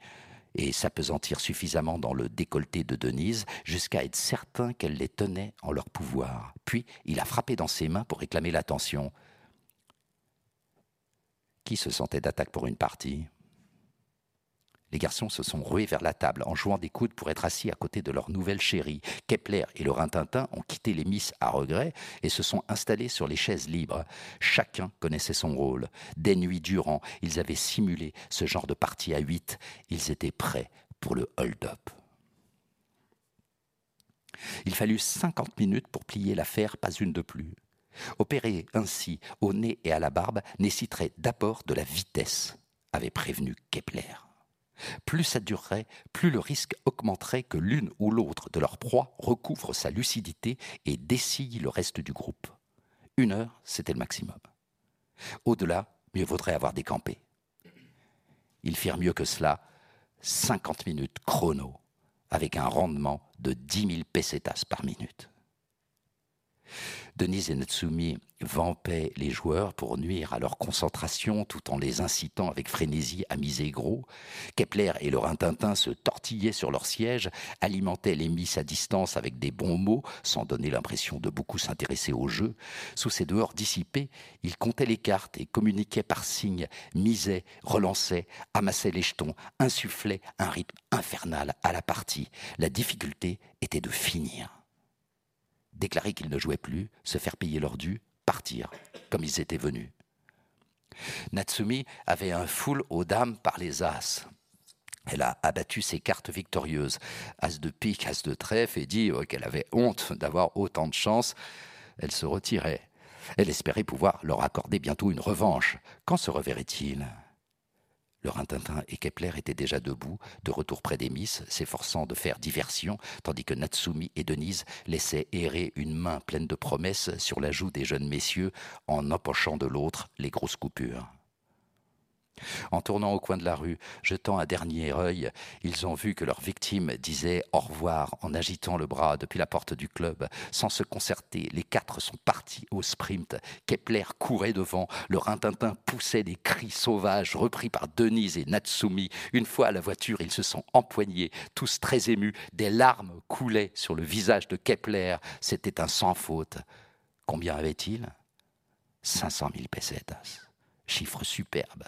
et 0.55 0.71
s'apesantir 0.71 1.39
suffisamment 1.39 1.99
dans 1.99 2.13
le 2.13 2.27
décolleté 2.29 2.83
de 2.83 2.95
Denise 2.95 3.45
jusqu'à 3.63 4.03
être 4.03 4.15
certain 4.15 4.73
qu'elle 4.73 4.95
les 4.95 5.09
tenait 5.09 5.53
en 5.61 5.71
leur 5.71 5.89
pouvoir. 5.89 6.53
Puis 6.65 6.85
il 7.05 7.19
a 7.19 7.25
frappé 7.25 7.55
dans 7.55 7.67
ses 7.67 7.89
mains 7.89 8.03
pour 8.03 8.19
réclamer 8.19 8.51
l'attention. 8.51 9.11
Qui 11.63 11.77
se 11.77 11.91
sentait 11.91 12.21
d'attaque 12.21 12.49
pour 12.49 12.65
une 12.65 12.75
partie? 12.75 13.27
Les 14.91 14.99
garçons 14.99 15.29
se 15.29 15.43
sont 15.43 15.63
rués 15.63 15.85
vers 15.85 16.01
la 16.01 16.13
table 16.13 16.43
en 16.45 16.55
jouant 16.55 16.77
des 16.77 16.89
coudes 16.89 17.13
pour 17.13 17.29
être 17.29 17.45
assis 17.45 17.69
à 17.69 17.75
côté 17.75 18.01
de 18.01 18.11
leur 18.11 18.29
nouvelle 18.29 18.61
chérie. 18.61 19.01
Kepler 19.27 19.65
et 19.75 19.83
le 19.83 19.91
Rintintin 19.91 20.47
ont 20.51 20.61
quitté 20.61 20.93
les 20.93 21.05
Miss 21.05 21.33
à 21.39 21.49
regret 21.49 21.93
et 22.23 22.29
se 22.29 22.43
sont 22.43 22.63
installés 22.67 23.07
sur 23.07 23.27
les 23.27 23.35
chaises 23.35 23.69
libres. 23.69 24.05
Chacun 24.39 24.91
connaissait 24.99 25.33
son 25.33 25.55
rôle. 25.55 25.87
Des 26.17 26.35
nuits 26.35 26.61
durant, 26.61 27.01
ils 27.21 27.39
avaient 27.39 27.55
simulé 27.55 28.13
ce 28.29 28.45
genre 28.45 28.67
de 28.67 28.73
partie 28.73 29.13
à 29.13 29.19
huit. 29.19 29.59
Ils 29.89 30.11
étaient 30.11 30.31
prêts 30.31 30.69
pour 30.99 31.15
le 31.15 31.31
hold-up. 31.37 31.89
Il 34.65 34.73
fallut 34.73 34.99
cinquante 34.99 35.57
minutes 35.59 35.87
pour 35.87 36.05
plier 36.05 36.33
l'affaire, 36.33 36.77
pas 36.77 36.91
une 36.91 37.13
de 37.13 37.21
plus. 37.21 37.53
Opérer 38.19 38.65
ainsi 38.73 39.19
au 39.41 39.53
nez 39.53 39.79
et 39.83 39.91
à 39.91 39.99
la 39.99 40.09
barbe 40.09 40.41
nécessiterait 40.59 41.11
d'abord 41.17 41.63
de 41.65 41.73
la 41.73 41.83
vitesse, 41.83 42.57
avait 42.93 43.09
prévenu 43.09 43.55
Kepler. 43.71 44.28
Plus 45.05 45.23
ça 45.23 45.39
durerait, 45.39 45.87
plus 46.13 46.29
le 46.29 46.39
risque 46.39 46.75
augmenterait 46.85 47.43
que 47.43 47.57
l'une 47.57 47.91
ou 47.99 48.11
l'autre 48.11 48.49
de 48.49 48.59
leurs 48.59 48.77
proies 48.77 49.13
recouvre 49.17 49.73
sa 49.73 49.89
lucidité 49.89 50.57
et 50.85 50.97
dessille 50.97 51.59
le 51.59 51.69
reste 51.69 51.99
du 51.99 52.13
groupe. 52.13 52.47
Une 53.17 53.31
heure, 53.31 53.61
c'était 53.63 53.93
le 53.93 53.99
maximum. 53.99 54.39
Au-delà, 55.45 55.87
mieux 56.15 56.25
vaudrait 56.25 56.53
avoir 56.53 56.73
décampé. 56.73 57.19
Ils 58.63 58.77
firent 58.77 58.97
mieux 58.97 59.13
que 59.13 59.25
cela, 59.25 59.61
50 60.21 60.85
minutes 60.85 61.17
chrono, 61.25 61.75
avec 62.29 62.57
un 62.57 62.67
rendement 62.67 63.29
de 63.39 63.53
10 63.53 63.87
000 63.87 64.01
pesetas 64.11 64.63
par 64.69 64.83
minute. 64.83 65.29
Denise 67.19 67.49
et 67.49 67.55
Natsumi 67.55 68.17
vampaient 68.39 69.11
les 69.17 69.29
joueurs 69.29 69.73
pour 69.73 69.97
nuire 69.97 70.31
à 70.31 70.39
leur 70.39 70.57
concentration 70.57 71.43
tout 71.43 71.69
en 71.69 71.77
les 71.77 71.99
incitant 71.99 72.49
avec 72.49 72.69
frénésie 72.69 73.25
à 73.27 73.35
miser 73.35 73.71
gros. 73.71 74.05
Kepler 74.55 74.93
et 75.01 75.09
le 75.09 75.17
Rintintin 75.17 75.75
se 75.75 75.89
tortillaient 75.89 76.53
sur 76.53 76.71
leur 76.71 76.85
siège, 76.85 77.29
alimentaient 77.59 78.15
les 78.15 78.29
miss 78.29 78.57
à 78.57 78.63
distance 78.63 79.17
avec 79.17 79.37
des 79.37 79.51
bons 79.51 79.77
mots, 79.77 80.01
sans 80.23 80.45
donner 80.45 80.69
l'impression 80.69 81.19
de 81.19 81.29
beaucoup 81.29 81.57
s'intéresser 81.57 82.13
au 82.13 82.29
jeu. 82.29 82.55
Sous 82.95 83.09
ces 83.09 83.25
dehors 83.25 83.53
dissipés, 83.53 84.09
ils 84.43 84.55
comptaient 84.55 84.85
les 84.85 84.95
cartes 84.95 85.37
et 85.37 85.45
communiquaient 85.45 86.03
par 86.03 86.23
signes, 86.23 86.67
misaient, 86.95 87.43
relançaient, 87.63 88.27
amassaient 88.53 88.91
les 88.91 89.01
jetons, 89.01 89.35
insufflaient 89.59 90.21
un 90.37 90.49
rythme 90.49 90.77
infernal 90.91 91.53
à 91.63 91.73
la 91.73 91.81
partie. 91.81 92.29
La 92.59 92.69
difficulté 92.69 93.39
était 93.61 93.81
de 93.81 93.89
finir 93.89 94.58
déclarer 95.79 96.13
qu'ils 96.13 96.29
ne 96.29 96.37
jouaient 96.37 96.57
plus, 96.57 96.89
se 97.03 97.17
faire 97.17 97.37
payer 97.37 97.59
leur 97.59 97.77
dû, 97.77 98.01
partir, 98.25 98.69
comme 99.09 99.23
ils 99.23 99.39
étaient 99.39 99.57
venus. 99.57 99.89
Natsumi 101.31 101.85
avait 102.05 102.31
un 102.31 102.45
foule 102.45 102.83
aux 102.89 103.05
dames 103.05 103.37
par 103.37 103.57
les 103.57 103.83
as. 103.83 104.27
Elle 105.05 105.21
a 105.21 105.39
abattu 105.41 105.81
ses 105.81 105.99
cartes 105.99 106.29
victorieuses, 106.29 106.99
as 107.39 107.59
de 107.59 107.69
pique, 107.69 108.05
as 108.05 108.21
de 108.23 108.33
trèfle, 108.33 108.79
et 108.79 108.85
dit 108.85 109.11
oh, 109.11 109.23
qu'elle 109.23 109.43
avait 109.43 109.65
honte 109.71 110.13
d'avoir 110.13 110.55
autant 110.57 110.87
de 110.87 110.93
chance. 110.93 111.35
Elle 111.97 112.11
se 112.11 112.25
retirait. 112.25 112.81
Elle 113.37 113.49
espérait 113.49 113.83
pouvoir 113.83 114.19
leur 114.23 114.43
accorder 114.43 114.79
bientôt 114.79 115.11
une 115.11 115.19
revanche. 115.19 115.77
Quand 116.05 116.17
se 116.17 116.31
reverrait-il? 116.31 117.07
Le 118.21 118.29
et 118.87 118.97
Kepler 118.97 119.31
étaient 119.37 119.53
déjà 119.53 119.79
debout, 119.79 120.17
de 120.43 120.51
retour 120.51 120.81
près 120.81 120.97
des 120.97 121.09
s'efforçant 121.47 122.05
de 122.05 122.15
faire 122.15 122.39
diversion, 122.39 122.97
tandis 123.23 123.45
que 123.45 123.53
Natsumi 123.53 124.11
et 124.15 124.23
Denise 124.23 124.65
laissaient 124.87 125.27
errer 125.31 125.73
une 125.75 125.95
main 125.95 126.19
pleine 126.19 126.47
de 126.47 126.55
promesses 126.55 127.17
sur 127.17 127.39
la 127.39 127.51
joue 127.51 127.71
des 127.71 127.85
jeunes 127.85 128.07
messieurs 128.07 128.51
en 128.87 129.11
empochant 129.11 129.57
de 129.57 129.65
l'autre 129.65 130.09
les 130.17 130.29
grosses 130.29 130.55
coupures. 130.55 131.18
En 132.71 132.81
tournant 132.81 133.13
au 133.13 133.19
coin 133.19 133.37
de 133.37 133.43
la 133.43 133.55
rue, 133.55 133.77
jetant 134.03 134.39
un 134.39 134.45
dernier 134.45 134.93
œil, 134.93 135.31
ils 135.63 135.85
ont 135.85 135.93
vu 135.93 136.15
que 136.15 136.25
leur 136.25 136.41
victime 136.41 136.93
disait 136.97 137.43
au 137.53 137.59
revoir 137.59 138.15
en 138.21 138.33
agitant 138.33 138.77
le 138.77 138.87
bras 138.87 139.17
depuis 139.17 139.39
la 139.39 139.45
porte 139.45 139.73
du 139.73 139.87
club. 139.87 140.27
Sans 140.51 140.69
se 140.69 140.83
concerter, 140.83 141.49
les 141.51 141.63
quatre 141.63 141.99
sont 142.01 142.17
partis 142.25 142.65
au 142.71 142.81
sprint. 142.81 143.35
Kepler 143.65 144.03
courait 144.17 144.53
devant, 144.53 144.87
le 145.09 145.17
rintintin 145.17 145.75
poussait 145.85 146.23
des 146.23 146.35
cris 146.35 146.71
sauvages 146.71 147.35
repris 147.35 147.69
par 147.69 147.87
Denise 147.95 148.37
et 148.37 148.45
Natsumi. 148.45 149.09
Une 149.33 149.45
fois 149.45 149.67
à 149.67 149.71
la 149.71 149.81
voiture, 149.81 150.17
ils 150.21 150.31
se 150.31 150.43
sont 150.43 150.63
empoignés, 150.73 151.31
tous 151.55 151.79
très 151.79 152.09
émus. 152.09 152.33
Des 152.53 152.69
larmes 152.69 153.21
coulaient 153.27 153.71
sur 153.73 153.95
le 153.95 154.03
visage 154.03 154.47
de 154.47 154.55
Kepler. 154.55 155.17
C'était 155.41 155.81
un 155.81 155.87
sans 155.87 156.13
faute. 156.13 156.57
Combien 157.25 157.55
avait-il 157.55 158.09
500 159.01 159.49
000 159.55 159.67
pesetas. 159.69 160.47
Chiffre 160.87 161.23
superbe 161.23 161.83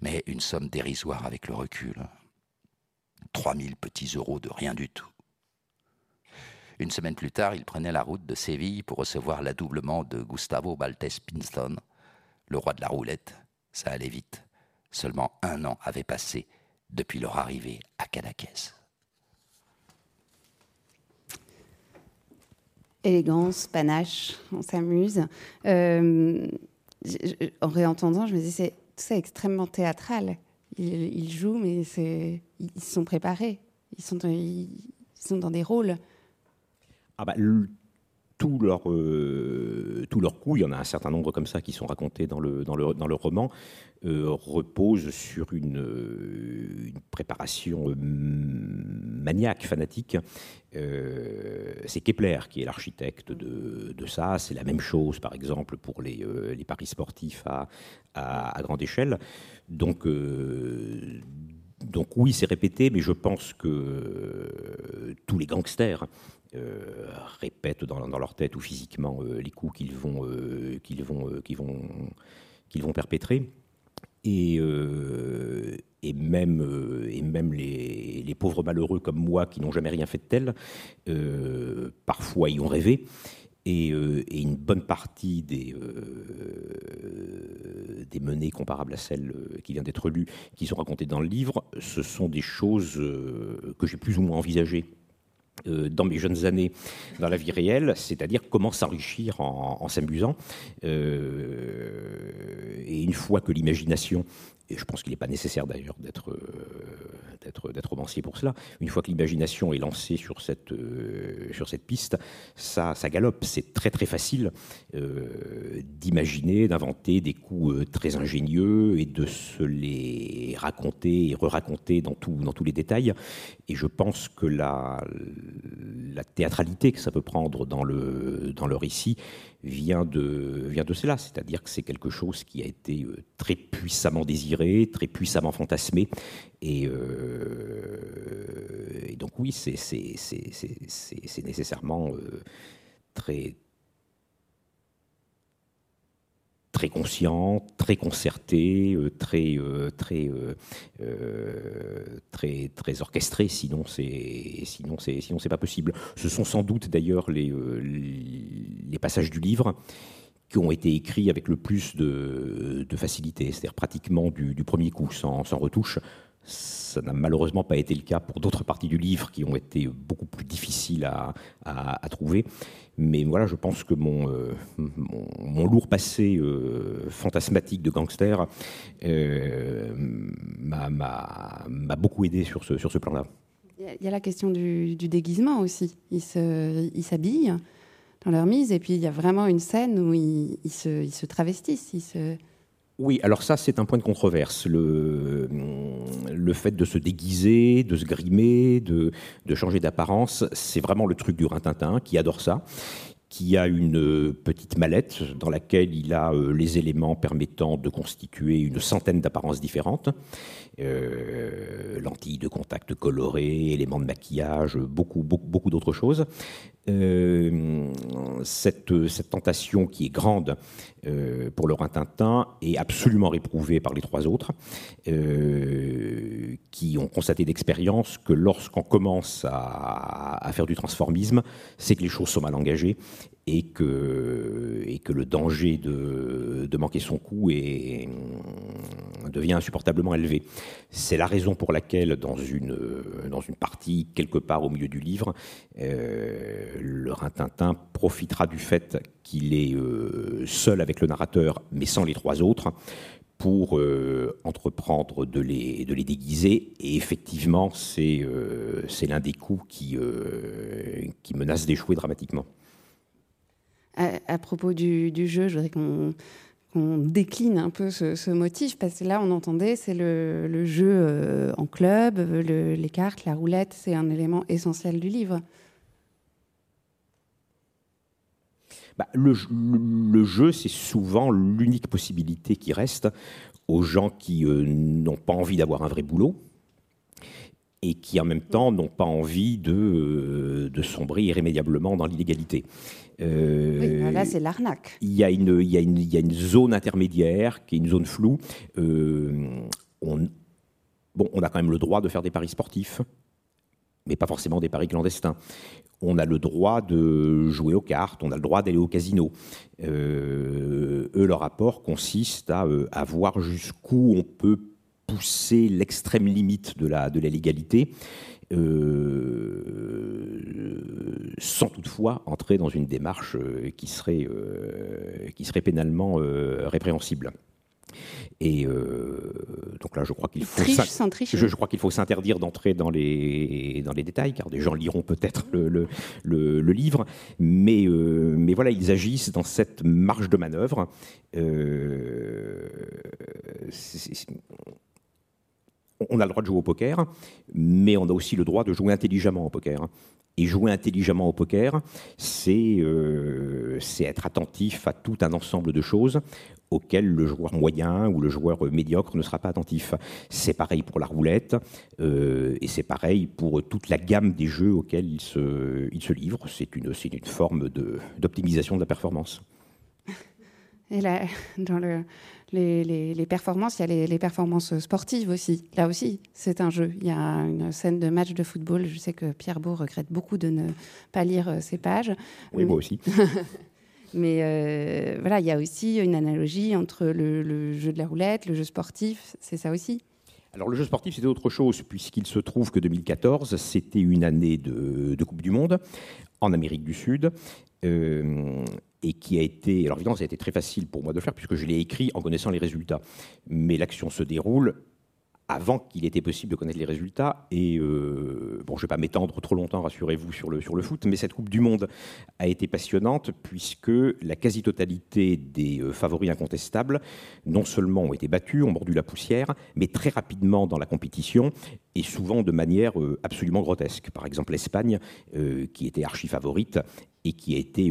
mais 0.00 0.22
une 0.26 0.40
somme 0.40 0.68
dérisoire 0.68 1.26
avec 1.26 1.48
le 1.48 1.54
recul. 1.54 1.94
3000 3.32 3.76
petits 3.76 4.12
euros 4.16 4.40
de 4.40 4.48
rien 4.50 4.74
du 4.74 4.88
tout. 4.88 5.08
Une 6.78 6.90
semaine 6.90 7.16
plus 7.16 7.32
tard, 7.32 7.54
il 7.54 7.64
prenait 7.64 7.92
la 7.92 8.02
route 8.02 8.24
de 8.24 8.34
Séville 8.34 8.82
pour 8.84 8.98
recevoir 8.98 9.42
l'adoublement 9.42 10.04
de 10.04 10.22
Gustavo 10.22 10.76
Baltes 10.76 11.20
Pinston, 11.26 11.76
le 12.48 12.58
roi 12.58 12.72
de 12.72 12.80
la 12.80 12.88
roulette. 12.88 13.34
Ça 13.72 13.90
allait 13.90 14.08
vite. 14.08 14.44
Seulement 14.90 15.32
un 15.42 15.64
an 15.64 15.78
avait 15.82 16.04
passé 16.04 16.46
depuis 16.90 17.18
leur 17.18 17.36
arrivée 17.36 17.80
à 17.98 18.06
Cadaqués. 18.06 18.72
Élégance, 23.04 23.66
panache, 23.66 24.34
on 24.52 24.62
s'amuse. 24.62 25.26
Euh, 25.66 26.48
en 27.60 27.68
réentendant, 27.68 28.26
je 28.26 28.34
me 28.34 28.40
disais, 28.40 28.74
c'est 29.00 29.18
extrêmement 29.18 29.66
théâtral. 29.66 30.36
Ils, 30.76 31.30
jouent, 31.30 31.58
mais 31.58 31.82
ils 31.82 32.80
sont 32.80 33.04
préparés. 33.04 33.58
Ils 33.96 34.04
sont, 34.04 34.16
dans, 34.16 34.66
sont 35.14 35.38
dans 35.38 35.50
des 35.50 35.62
rôles. 35.62 35.96
Ah 37.16 37.24
bah, 37.24 37.34
tout 38.38 38.58
leur, 38.60 38.88
euh, 38.88 40.06
tout 40.08 40.20
leur 40.20 40.38
coup, 40.38 40.56
il 40.56 40.60
y 40.60 40.64
en 40.64 40.72
a 40.72 40.76
un 40.76 40.84
certain 40.84 41.10
nombre 41.10 41.32
comme 41.32 41.46
ça 41.46 41.60
qui 41.60 41.72
sont 41.72 41.86
racontés 41.86 42.26
dans 42.26 42.38
le, 42.38 42.64
dans 42.64 42.76
le, 42.76 42.94
dans 42.94 43.08
le 43.08 43.14
roman, 43.16 43.50
repose 44.02 45.10
sur 45.10 45.52
une, 45.52 45.78
euh, 45.78 46.90
préparation 47.10 47.94
maniaque, 47.96 49.66
fanatique. 49.66 50.16
c'est 50.72 52.00
Kepler 52.00 52.38
qui 52.48 52.62
est 52.62 52.64
l'architecte 52.64 53.32
de, 53.32 54.06
ça. 54.06 54.38
C'est 54.38 54.54
la 54.54 54.64
même 54.64 54.80
chose, 54.80 55.18
par 55.18 55.34
exemple, 55.34 55.76
pour 55.76 56.02
les, 56.02 56.24
paris 56.66 56.86
sportifs 56.86 57.44
à, 58.14 58.62
grande 58.62 58.82
échelle. 58.82 59.18
Donc, 59.68 60.06
donc 61.84 62.16
oui, 62.16 62.32
c'est 62.32 62.46
répété, 62.46 62.90
mais 62.90 63.00
je 63.00 63.12
pense 63.12 63.52
que 63.52 65.14
tous 65.26 65.38
les 65.38 65.46
gangsters 65.46 66.06
euh, 66.54 67.10
répètent 67.40 67.84
dans, 67.84 68.18
leur 68.18 68.34
tête 68.34 68.56
ou 68.56 68.60
physiquement 68.60 69.18
euh, 69.20 69.38
les 69.38 69.50
coups 69.50 69.76
qu'ils 69.76 69.94
vont, 69.94 70.24
euh, 70.24 70.78
qu'ils 70.82 71.04
vont, 71.04 71.42
qu'ils 71.42 71.58
vont, 71.58 71.82
qu'ils 72.70 72.82
vont 72.82 72.92
perpétrer. 72.94 73.50
Et, 74.30 74.60
et 76.02 76.12
même, 76.12 76.62
même 77.22 77.52
les, 77.54 78.34
pauvres 78.38 78.62
malheureux 78.62 79.00
comme 79.00 79.18
moi 79.18 79.46
qui 79.46 79.60
n'ont 79.60 79.72
jamais 79.72 79.88
rien 79.88 80.04
fait 80.06 80.18
de 80.18 80.22
tel, 80.28 80.54
parfois 82.04 82.50
y 82.50 82.60
ont 82.60 82.66
rêvé. 82.66 83.06
Et, 83.64 83.88
une 83.88 84.56
bonne 84.56 84.82
partie 84.82 85.42
des, 85.42 85.74
des 88.10 88.20
menées 88.20 88.50
comparables 88.50 88.92
à 88.92 88.98
celles 88.98 89.32
qui 89.64 89.72
vient 89.72 89.82
d'être 89.82 90.10
lues, 90.10 90.26
qui 90.56 90.66
sont 90.66 90.76
racontées 90.76 91.06
dans 91.06 91.20
le 91.20 91.28
livre, 91.28 91.64
ce 91.80 92.02
sont 92.02 92.28
des 92.28 92.42
choses 92.42 93.00
que 93.78 93.86
j'ai 93.86 93.96
plus 93.96 94.18
ou 94.18 94.22
moins 94.22 94.36
envisagées 94.36 94.84
euh, 94.84 95.07
dans 95.66 96.04
mes 96.04 96.18
jeunes 96.18 96.44
années 96.44 96.72
dans 97.18 97.28
la 97.28 97.36
vie 97.36 97.50
réelle, 97.50 97.92
c'est-à-dire 97.96 98.40
comment 98.50 98.72
s'enrichir 98.72 99.40
en, 99.40 99.88
s'amusant. 99.88 100.36
Euh, 100.84 102.82
et 102.86 103.02
une 103.02 103.12
fois 103.12 103.40
que 103.40 103.52
l'imagination 103.52 104.24
et 104.70 104.76
je 104.76 104.84
pense 104.84 105.02
qu'il 105.02 105.10
n'est 105.10 105.16
pas 105.16 105.26
nécessaire 105.26 105.66
d'ailleurs 105.66 105.96
d'être 105.98 106.30
euh, 106.30 107.72
d'être 107.72 107.88
romancier 107.88 108.22
pour 108.22 108.36
cela. 108.36 108.54
Une 108.80 108.88
fois 108.88 109.02
que 109.02 109.10
l'imagination 109.10 109.72
est 109.72 109.78
lancée 109.78 110.16
sur 110.16 110.40
cette 110.40 110.72
euh, 110.72 111.52
sur 111.52 111.68
cette 111.68 111.84
piste, 111.86 112.18
ça 112.54 112.94
ça 112.94 113.08
galope. 113.08 113.44
C'est 113.44 113.72
très 113.72 113.90
très 113.90 114.06
facile 114.06 114.52
euh, 114.94 115.80
d'imaginer, 115.84 116.68
d'inventer 116.68 117.20
des 117.20 117.34
coups 117.34 117.90
très 117.90 118.16
ingénieux 118.16 118.98
et 118.98 119.06
de 119.06 119.26
se 119.26 119.62
les 119.62 120.54
raconter 120.58 121.30
et 121.30 121.34
re-raconter 121.34 122.02
dans 122.02 122.14
tout 122.14 122.36
dans 122.36 122.52
tous 122.52 122.64
les 122.64 122.72
détails. 122.72 123.14
Et 123.68 123.74
je 123.74 123.86
pense 123.86 124.28
que 124.28 124.46
la 124.46 125.02
la 126.12 126.24
théâtralité 126.24 126.92
que 126.92 127.00
ça 127.00 127.10
peut 127.10 127.22
prendre 127.22 127.64
dans 127.64 127.84
le 127.84 128.52
dans 128.54 128.66
le 128.66 128.76
récit 128.76 129.16
vient 129.68 130.04
de, 130.04 130.66
vient 130.68 130.84
de 130.84 130.94
cela, 130.94 131.16
c'est-à-dire 131.16 131.62
que 131.62 131.70
c'est 131.70 131.82
quelque 131.82 132.10
chose 132.10 132.44
qui 132.44 132.62
a 132.62 132.66
été 132.66 133.04
euh, 133.04 133.24
très 133.36 133.54
puissamment 133.56 134.24
désiré, 134.24 134.88
très 134.92 135.06
puissamment 135.06 135.52
fantasmé, 135.52 136.08
et, 136.60 136.86
euh, 136.86 137.98
donc 139.18 139.38
oui, 139.38 139.52
c'est 139.52 139.74
nécessairement 141.44 142.12
euh, 142.14 142.42
très 143.14 143.56
très 146.72 146.88
conscient, 146.88 147.64
très 147.76 147.96
concerté, 147.96 148.96
très, 149.18 149.58
très, 149.96 150.30
très, 152.30 152.68
très 152.74 153.02
orchestré. 153.02 153.48
Sinon, 153.48 153.84
c'est 153.86 154.62
sinon 154.64 154.96
c'est 154.98 155.20
sinon 155.20 155.38
c'est 155.38 155.48
pas 155.48 155.56
possible. 155.56 155.92
Ce 156.16 156.28
sont 156.28 156.44
sans 156.44 156.62
doute 156.62 156.88
d'ailleurs 156.88 157.30
les, 157.30 157.52
les 158.90 158.98
passages 158.98 159.30
du 159.30 159.40
livre 159.40 159.74
qui 160.48 160.58
ont 160.58 160.70
été 160.70 160.94
écrits 160.94 161.30
avec 161.30 161.48
le 161.48 161.56
plus 161.56 161.94
de, 161.96 162.86
facilité, 162.96 163.52
c'est-à-dire 163.52 163.74
pratiquement 163.74 164.30
du, 164.30 164.64
premier 164.64 164.90
coup, 164.90 165.10
sans, 165.12 165.42
retouche. 165.52 165.98
Ça 166.42 167.02
n'a 167.02 167.12
malheureusement 167.12 167.64
pas 167.64 167.76
été 167.76 167.94
le 167.94 168.00
cas 168.00 168.20
pour 168.20 168.40
d'autres 168.40 168.64
parties 168.64 168.88
du 168.88 168.96
livre 168.96 169.30
qui 169.30 169.44
ont 169.44 169.54
été 169.54 169.86
beaucoup 169.86 170.24
plus 170.24 170.44
difficiles 170.44 171.04
à, 171.04 172.08
trouver. 172.10 172.44
Mais 172.98 173.22
voilà, 173.22 173.46
je 173.46 173.54
pense 173.54 173.84
que 173.84 173.94
mon, 173.94 174.28
euh, 174.28 174.52
mon, 174.76 175.66
lourd 175.66 175.86
passé 175.86 176.36
euh, 176.36 177.08
fantasmatique 177.08 177.80
de 177.80 177.90
gangster 177.90 178.46
euh, 179.04 179.92
m'a 180.58 181.96
beaucoup 181.96 182.24
aidé 182.24 182.42
sur 182.42 182.64
ce, 182.64 182.76
sur 182.76 182.90
ce 182.90 182.98
plan-là. 182.98 183.24
Il 183.78 184.04
y 184.04 184.08
a 184.08 184.10
la 184.10 184.18
question 184.18 184.50
du, 184.50 184.96
du 184.96 185.08
déguisement 185.08 185.60
aussi. 185.60 185.96
Il 186.10 186.20
s'habille 186.20 187.54
dans 188.24 188.32
leur 188.32 188.46
mise. 188.46 188.72
Et 188.72 188.80
puis 188.80 188.94
il 188.94 189.00
y 189.00 189.06
a 189.06 189.12
vraiment 189.12 189.46
une 189.46 189.60
scène 189.60 189.98
où 190.00 190.12
ils, 190.12 190.58
se, 190.68 191.04
ils 191.04 191.14
se, 191.14 191.26
travestissent. 191.26 191.92
Ils 191.94 192.00
se... 192.00 192.36
Oui, 192.98 193.20
alors 193.22 193.44
ça, 193.44 193.56
c'est 193.56 193.78
un 193.78 193.84
point 193.84 193.96
de 193.96 194.02
controverse. 194.02 194.66
Le, 194.66 195.48
le 196.32 196.52
fait 196.52 196.72
de 196.74 196.84
se 196.84 196.98
déguiser, 196.98 197.84
de 197.84 197.94
se 197.94 198.04
grimer, 198.04 198.80
de, 198.80 199.12
de 199.46 199.54
changer 199.54 199.78
d'apparence, 199.78 200.44
c'est 200.52 200.80
vraiment 200.80 201.06
le 201.06 201.14
truc 201.14 201.36
du 201.36 201.46
rintintin 201.46 202.00
qui 202.00 202.18
adore 202.18 202.40
ça 202.40 202.64
qui 203.28 203.58
a 203.58 203.66
une 203.66 204.32
petite 204.32 204.78
mallette 204.78 205.22
dans 205.38 205.50
laquelle 205.50 205.94
il 205.94 206.14
a 206.14 206.32
euh, 206.32 206.52
les 206.52 206.78
éléments 206.78 207.14
permettant 207.14 207.76
de 207.76 207.88
constituer 207.90 208.58
une 208.60 208.80
centaine 208.80 209.20
d'apparences 209.20 209.60
différentes. 209.60 210.08
Euh, 210.80 212.00
lentilles 212.00 212.38
de 212.38 212.48
contact 212.48 212.94
colorées, 212.94 213.72
éléments 213.72 213.98
de 213.98 214.04
maquillage, 214.04 214.78
beaucoup, 214.78 215.22
beaucoup, 215.24 215.70
d'autres 215.70 215.92
choses. 215.92 216.24
Euh, 216.88 217.92
cette, 218.44 219.08
cette, 219.08 219.28
tentation 219.28 219.86
qui 219.86 220.06
est 220.06 220.10
grande 220.10 220.56
euh, 221.06 221.50
pour 221.54 221.68
le 221.68 221.74
Rintintin 221.74 222.48
est 222.62 222.76
absolument 222.76 223.28
réprouvée 223.28 223.80
par 223.80 223.94
les 223.94 224.00
trois 224.00 224.26
autres, 224.26 224.52
euh, 225.06 226.56
qui 226.70 226.98
ont 226.98 227.08
constaté 227.08 227.44
d'expérience 227.44 228.18
que 228.18 228.32
lorsqu'on 228.32 228.82
commence 228.82 229.46
à, 229.48 230.50
faire 230.52 230.66
du 230.66 230.74
transformisme, 230.74 231.42
c'est 231.76 231.94
que 231.94 232.02
les 232.02 232.08
choses 232.08 232.28
sont 232.28 232.40
mal 232.40 232.54
engagées 232.54 232.96
et 233.56 233.62
que, 233.62 234.84
le 235.12 235.24
danger 235.24 235.78
de, 235.78 236.76
manquer 236.76 237.00
son 237.00 237.18
coup 237.18 237.50
est, 237.50 238.08
devient 239.32 239.54
insupportablement 239.54 240.14
élevé. 240.14 240.42
C'est 240.90 241.16
la 241.16 241.26
raison 241.26 241.54
pour 241.54 241.72
laquelle, 241.72 242.16
dans 242.16 242.36
une, 242.36 242.76
dans 243.30 243.40
une 243.40 243.56
partie, 243.56 244.06
quelque 244.14 244.38
part 244.38 244.62
au 244.62 244.70
milieu 244.70 244.88
du 244.88 245.00
livre, 245.00 245.34
euh, 245.80 246.66
le 246.80 247.12
Rintintin 247.12 247.74
profitera 247.92 248.46
du 248.46 248.58
fait 248.58 248.98
qu'il 249.22 249.54
est 249.54 249.74
euh, 249.74 250.44
seul 250.46 250.80
avec 250.80 251.00
le 251.00 251.06
narrateur, 251.06 251.62
mais 251.72 251.86
sans 251.86 252.04
les 252.04 252.14
trois 252.14 252.42
autres, 252.42 252.72
pour 253.38 253.78
euh, 253.78 254.40
entreprendre 254.44 255.24
de 255.24 255.40
les, 255.40 255.84
de 255.84 255.94
les 255.94 256.04
déguiser. 256.04 256.74
Et 256.80 256.96
effectivement, 256.96 257.70
c'est 257.70 258.26
c'est 258.88 259.06
l'un 259.06 259.20
des 259.20 259.32
coups 259.32 259.64
qui, 259.68 259.96
qui 261.22 261.34
menace 261.34 261.66
d'échouer 261.66 261.94
dramatiquement. 261.94 262.46
À, 263.98 264.38
propos 264.38 264.72
du, 264.72 265.26
jeu, 265.26 265.48
je 265.48 265.54
voudrais 265.54 265.70
qu'on 265.70 266.14
qu'on 266.72 266.98
décline 266.98 267.58
un 267.58 267.70
peu 267.70 267.90
ce, 267.90 268.30
motif, 268.30 268.78
parce 268.78 268.98
que 268.98 269.04
là, 269.04 269.20
on 269.22 269.30
entendait, 269.30 269.74
c'est 269.74 269.94
le, 269.94 270.64
jeu 270.66 270.86
euh, 270.86 271.52
en 271.56 271.66
club, 271.66 272.18
les 272.18 272.90
cartes, 272.90 273.24
la 273.24 273.34
roulette, 273.34 273.74
c'est 273.74 273.94
un 273.94 274.10
élément 274.10 274.44
essentiel 274.48 275.00
du 275.00 275.08
livre. 275.08 275.40
Bah, 278.98 279.06
le, 279.14 279.32
jeu, 280.24 280.52
c'est 280.52 280.68
souvent 280.68 281.30
l'unique 281.30 281.86
possibilité 281.86 282.56
qui 282.56 282.72
reste 282.72 283.08
aux 283.68 283.82
gens 283.82 284.10
qui 284.10 284.44
euh, 284.44 284.64
n'ont 284.64 285.16
pas 285.16 285.32
envie 285.32 285.56
d'avoir 285.56 285.82
un 285.82 285.88
vrai 285.88 286.02
boulot 286.02 286.34
et 287.82 287.94
qui 287.94 288.18
en 288.20 288.24
même 288.24 288.40
temps 288.40 288.72
n'ont 288.72 288.88
pas 288.88 289.04
envie 289.04 289.58
de, 289.58 289.72
euh, 289.72 290.70
de 290.70 290.82
sombrer 290.82 291.22
irrémédiablement 291.22 291.96
dans 291.96 292.06
l'illégalité. 292.06 292.64
Euh, 293.20 294.10
là, 294.10 294.24
c'est 294.24 294.40
l'arnaque. 294.40 294.96
Il 295.00 295.12
y, 295.12 295.24
a 295.24 295.30
une, 295.30 295.60
y 295.60 295.66
y 295.66 296.16
a 296.18 296.22
zone 296.32 296.72
intermédiaire 296.72 297.64
qui 297.66 297.76
est 297.76 297.78
une 297.78 297.88
zone 297.88 298.06
floue. 298.06 298.38
Euh, 298.78 299.60
on, 300.02 300.28
bon, 301.14 301.28
on 301.32 301.40
a 301.40 301.48
quand 301.48 301.58
même 301.58 301.70
le 301.70 301.78
droit 301.78 302.00
de 302.00 302.08
faire 302.08 302.22
des 302.22 302.30
paris 302.30 302.48
sportifs, 302.48 303.00
mais 304.06 304.16
pas 304.16 304.26
forcément 304.26 304.60
des 304.60 304.68
paris 304.68 304.88
clandestins. 304.88 305.36
On 306.00 306.18
a 306.18 306.24
le 306.24 306.38
droit 306.38 306.80
de 306.80 307.48
jouer 307.50 307.74
aux 307.74 307.80
cartes, 307.80 308.22
on 308.22 308.30
a 308.30 308.36
le 308.36 308.42
droit 308.42 308.62
d'aller 308.62 308.76
au 308.76 308.86
casino. 308.86 309.32
Euh, 309.82 311.08
eux, 311.14 311.26
leur 311.26 311.40
rapport 311.40 311.82
consiste 311.82 312.50
à, 312.50 312.66
à 312.92 313.04
voir 313.04 313.40
jusqu'où 313.40 314.14
on 314.16 314.22
peut 314.22 314.60
pousser 315.08 315.68
l'extrême 315.68 316.26
limite 316.26 316.78
de 316.78 316.86
la, 316.86 317.10
de 317.10 317.18
la 317.18 317.28
légalité 317.28 317.90
euh, 318.50 320.40
sans 321.36 321.68
toutefois 321.68 322.22
entrer 322.24 322.56
dans 322.56 322.70
une 322.70 322.86
démarche 322.86 323.36
euh, 323.36 323.70
qui 323.76 323.86
serait, 323.86 324.26
euh, 324.26 325.28
qui 325.34 325.44
serait 325.44 325.60
pénalement 325.60 326.14
répréhensible. 326.14 327.32
Et 328.40 328.66
donc 329.80 329.96
là, 329.96 330.04
je 330.04 330.12
crois 330.12 330.28
qu'il 330.28 330.44
faut, 330.44 330.62
je, 330.62 331.46
je, 331.48 331.56
crois 331.56 331.66
qu'il 331.66 331.80
faut 331.80 331.90
s'interdire 331.90 332.38
d'entrer 332.38 332.72
dans 332.72 332.88
les, 332.88 333.82
dans 333.84 333.92
les 333.92 334.04
détails, 334.04 334.32
car 334.32 334.48
des 334.48 334.60
gens 334.60 334.74
liront 334.74 335.02
peut-être 335.02 335.46
le, 335.52 335.68
le, 335.68 335.88
le, 336.22 336.72
livre. 336.72 337.04
Mais, 337.40 337.86
mais 337.88 338.54
voilà, 338.54 338.70
ils 338.70 338.92
agissent 338.92 339.32
dans 339.32 339.42
cette 339.42 339.82
marge 339.82 340.28
de 340.28 340.36
manœuvre. 340.36 340.88
On 346.10 346.20
a 346.20 346.24
le 346.24 346.30
droit 346.30 346.42
de 346.42 346.46
jouer 346.46 346.58
au 346.58 346.62
poker, 346.62 347.06
mais 347.52 347.96
on 347.96 348.04
a 348.04 348.12
aussi 348.12 348.36
le 348.36 348.44
droit 348.44 348.64
de 348.64 348.72
jouer 348.72 348.92
intelligemment 348.92 349.44
au 349.46 349.50
poker. 349.50 349.88
Et 350.36 350.46
jouer 350.46 350.70
intelligemment 350.70 351.28
au 351.28 351.32
poker, 351.32 351.80
euh, 352.46 353.78
c'est 353.80 354.04
être 354.04 354.24
attentif 354.24 354.86
à 354.86 354.92
tout 354.92 355.18
un 355.22 355.32
ensemble 355.32 355.72
de 355.72 355.80
choses 355.80 356.20
auxquelles 356.70 357.08
le 357.08 357.26
joueur 357.26 357.54
moyen 357.54 358.08
ou 358.08 358.20
le 358.20 358.28
joueur 358.28 358.62
médiocre 358.70 359.16
ne 359.16 359.22
sera 359.22 359.38
pas 359.40 359.48
attentif. 359.48 359.94
C'est 360.30 360.52
pareil 360.52 360.82
pour 360.82 361.00
la 361.00 361.06
roulette, 361.06 361.56
euh, 361.98 362.56
et 362.60 362.68
c'est 362.68 362.84
pareil 362.84 363.26
pour 363.26 363.66
toute 363.66 363.88
la 363.88 363.96
gamme 363.96 364.32
des 364.32 364.46
jeux 364.46 364.72
auxquels 364.72 365.10
il 365.10 365.20
se, 365.20 365.88
il 365.90 366.02
se 366.02 366.12
livre. 366.12 366.46
C'est 366.46 366.76
une, 366.76 366.92
une 367.12 367.24
forme 367.24 367.68
d'optimisation 368.18 368.76
de, 368.76 368.78
de 368.78 368.82
la 368.82 368.86
performance. 368.86 369.42
Et 370.90 371.00
là, 371.00 371.22
dans 371.58 371.78
le, 371.78 372.04
les, 372.52 373.26
performances, 373.26 373.78
il 373.78 373.90
y 373.90 374.02
a 374.02 374.06
les, 374.06 374.18
performances 374.18 374.78
sportives 374.78 375.28
aussi. 375.28 375.64
Là 375.76 375.86
aussi, 375.86 376.20
c'est 376.34 376.60
un 376.60 376.70
jeu. 376.70 376.92
Il 377.00 377.06
y 377.06 377.10
a 377.10 377.16
une 377.16 377.72
scène 377.72 377.98
de 377.98 378.08
match 378.08 378.32
de 378.32 378.42
football. 378.42 378.86
Je 378.86 378.98
sais 378.98 379.12
que 379.12 379.32
Pierre 379.32 379.60
Beau 379.60 379.74
regrette 379.74 380.10
beaucoup 380.10 380.38
de 380.38 380.48
ne 380.48 380.68
pas 381.12 381.24
lire 381.24 381.48
euh, 381.48 381.60
ces 381.60 381.78
pages. 381.78 382.12
Oui, 382.52 382.64
moi 382.64 382.76
aussi. 382.76 382.98
Mais 384.14 384.40
euh, 384.42 385.18
voilà, 385.20 385.38
il 385.40 385.44
y 385.44 385.50
a 385.50 385.58
aussi 385.58 385.98
une 385.98 386.14
analogie 386.14 386.74
entre 386.74 387.04
le, 387.06 387.74
jeu 387.74 387.92
de 387.92 387.98
la 387.98 388.06
roulette, 388.06 388.46
le 388.46 388.54
jeu 388.54 388.64
sportif. 388.64 389.36
C'est 389.40 389.58
ça 389.58 389.70
aussi. 389.70 390.02
Alors 390.54 390.70
le 390.70 390.76
jeu 390.76 390.84
sportif, 390.84 391.14
c'était 391.14 391.26
autre 391.26 391.50
chose, 391.50 391.82
puisqu'il 391.82 392.26
se 392.26 392.38
trouve 392.38 392.70
que 392.70 392.80
2014, 392.80 393.54
c'était 393.56 394.00
une 394.00 394.24
année 394.24 394.56
de, 394.56 395.14
de, 395.14 395.24
Coupe 395.24 395.42
du 395.42 395.50
Monde 395.50 395.78
en 396.40 396.54
Amérique 396.54 396.84
du 396.84 396.94
Sud. 396.94 397.30
Euh, 397.84 398.64
et 399.02 399.12
qui 399.12 399.38
a 399.38 399.42
été, 399.42 399.84
alors 399.86 399.98
évidemment, 399.98 400.16
ça 400.16 400.22
a 400.22 400.26
été 400.26 400.36
très 400.36 400.52
facile 400.52 400.86
pour 400.86 401.02
moi 401.02 401.12
de 401.12 401.20
faire 401.20 401.34
puisque 401.34 401.54
je 401.54 401.66
l'ai 401.66 401.78
écrit 401.78 402.10
en 402.14 402.20
connaissant 402.20 402.50
les 402.50 402.58
résultats. 402.58 403.00
Mais 403.48 403.76
l'action 403.76 404.10
se 404.10 404.22
déroule 404.22 404.82
avant 405.50 405.78
qu'il 405.78 406.04
était 406.04 406.20
possible 406.20 406.50
de 406.50 406.56
connaître 406.56 406.78
les 406.78 406.84
résultats. 406.84 407.46
Et 407.50 407.78
euh, 407.78 408.62
bon, 408.66 408.76
je 408.76 408.80
ne 408.80 408.82
vais 408.82 408.88
pas 408.88 408.98
m'étendre 408.98 409.40
trop 409.40 409.54
longtemps, 409.54 409.80
rassurez-vous, 409.80 410.30
sur 410.30 410.50
le, 410.50 410.60
sur 410.60 410.76
le 410.76 410.82
foot, 410.82 411.06
mais 411.06 411.16
cette 411.16 411.32
Coupe 411.32 411.48
du 411.48 411.60
Monde 411.60 411.88
a 412.38 412.46
été 412.46 412.66
passionnante 412.66 413.30
puisque 413.42 413.90
la 414.20 414.36
quasi-totalité 414.36 415.38
des 415.38 415.80
euh, 415.80 415.92
favoris 415.92 416.30
incontestables, 416.30 417.00
non 417.46 417.64
seulement 417.64 418.02
ont 418.02 418.12
été 418.12 418.28
battus, 418.28 418.62
ont 418.62 418.72
mordu 418.72 418.92
la 418.92 419.02
poussière, 419.02 419.54
mais 419.74 419.86
très 419.86 420.10
rapidement 420.10 420.66
dans 420.66 420.78
la 420.78 420.86
compétition 420.86 421.50
et 421.94 422.02
souvent 422.02 422.42
de 422.42 422.52
manière 422.52 423.00
euh, 423.00 423.18
absolument 423.22 423.62
grotesque. 423.62 424.10
Par 424.10 424.26
exemple, 424.26 424.52
l'Espagne, 424.52 424.98
qui 425.72 425.86
était 425.86 426.04
archi-favorite, 426.04 426.80
et 427.24 427.32
qui 427.32 427.54
a 427.54 427.58
été 427.58 427.90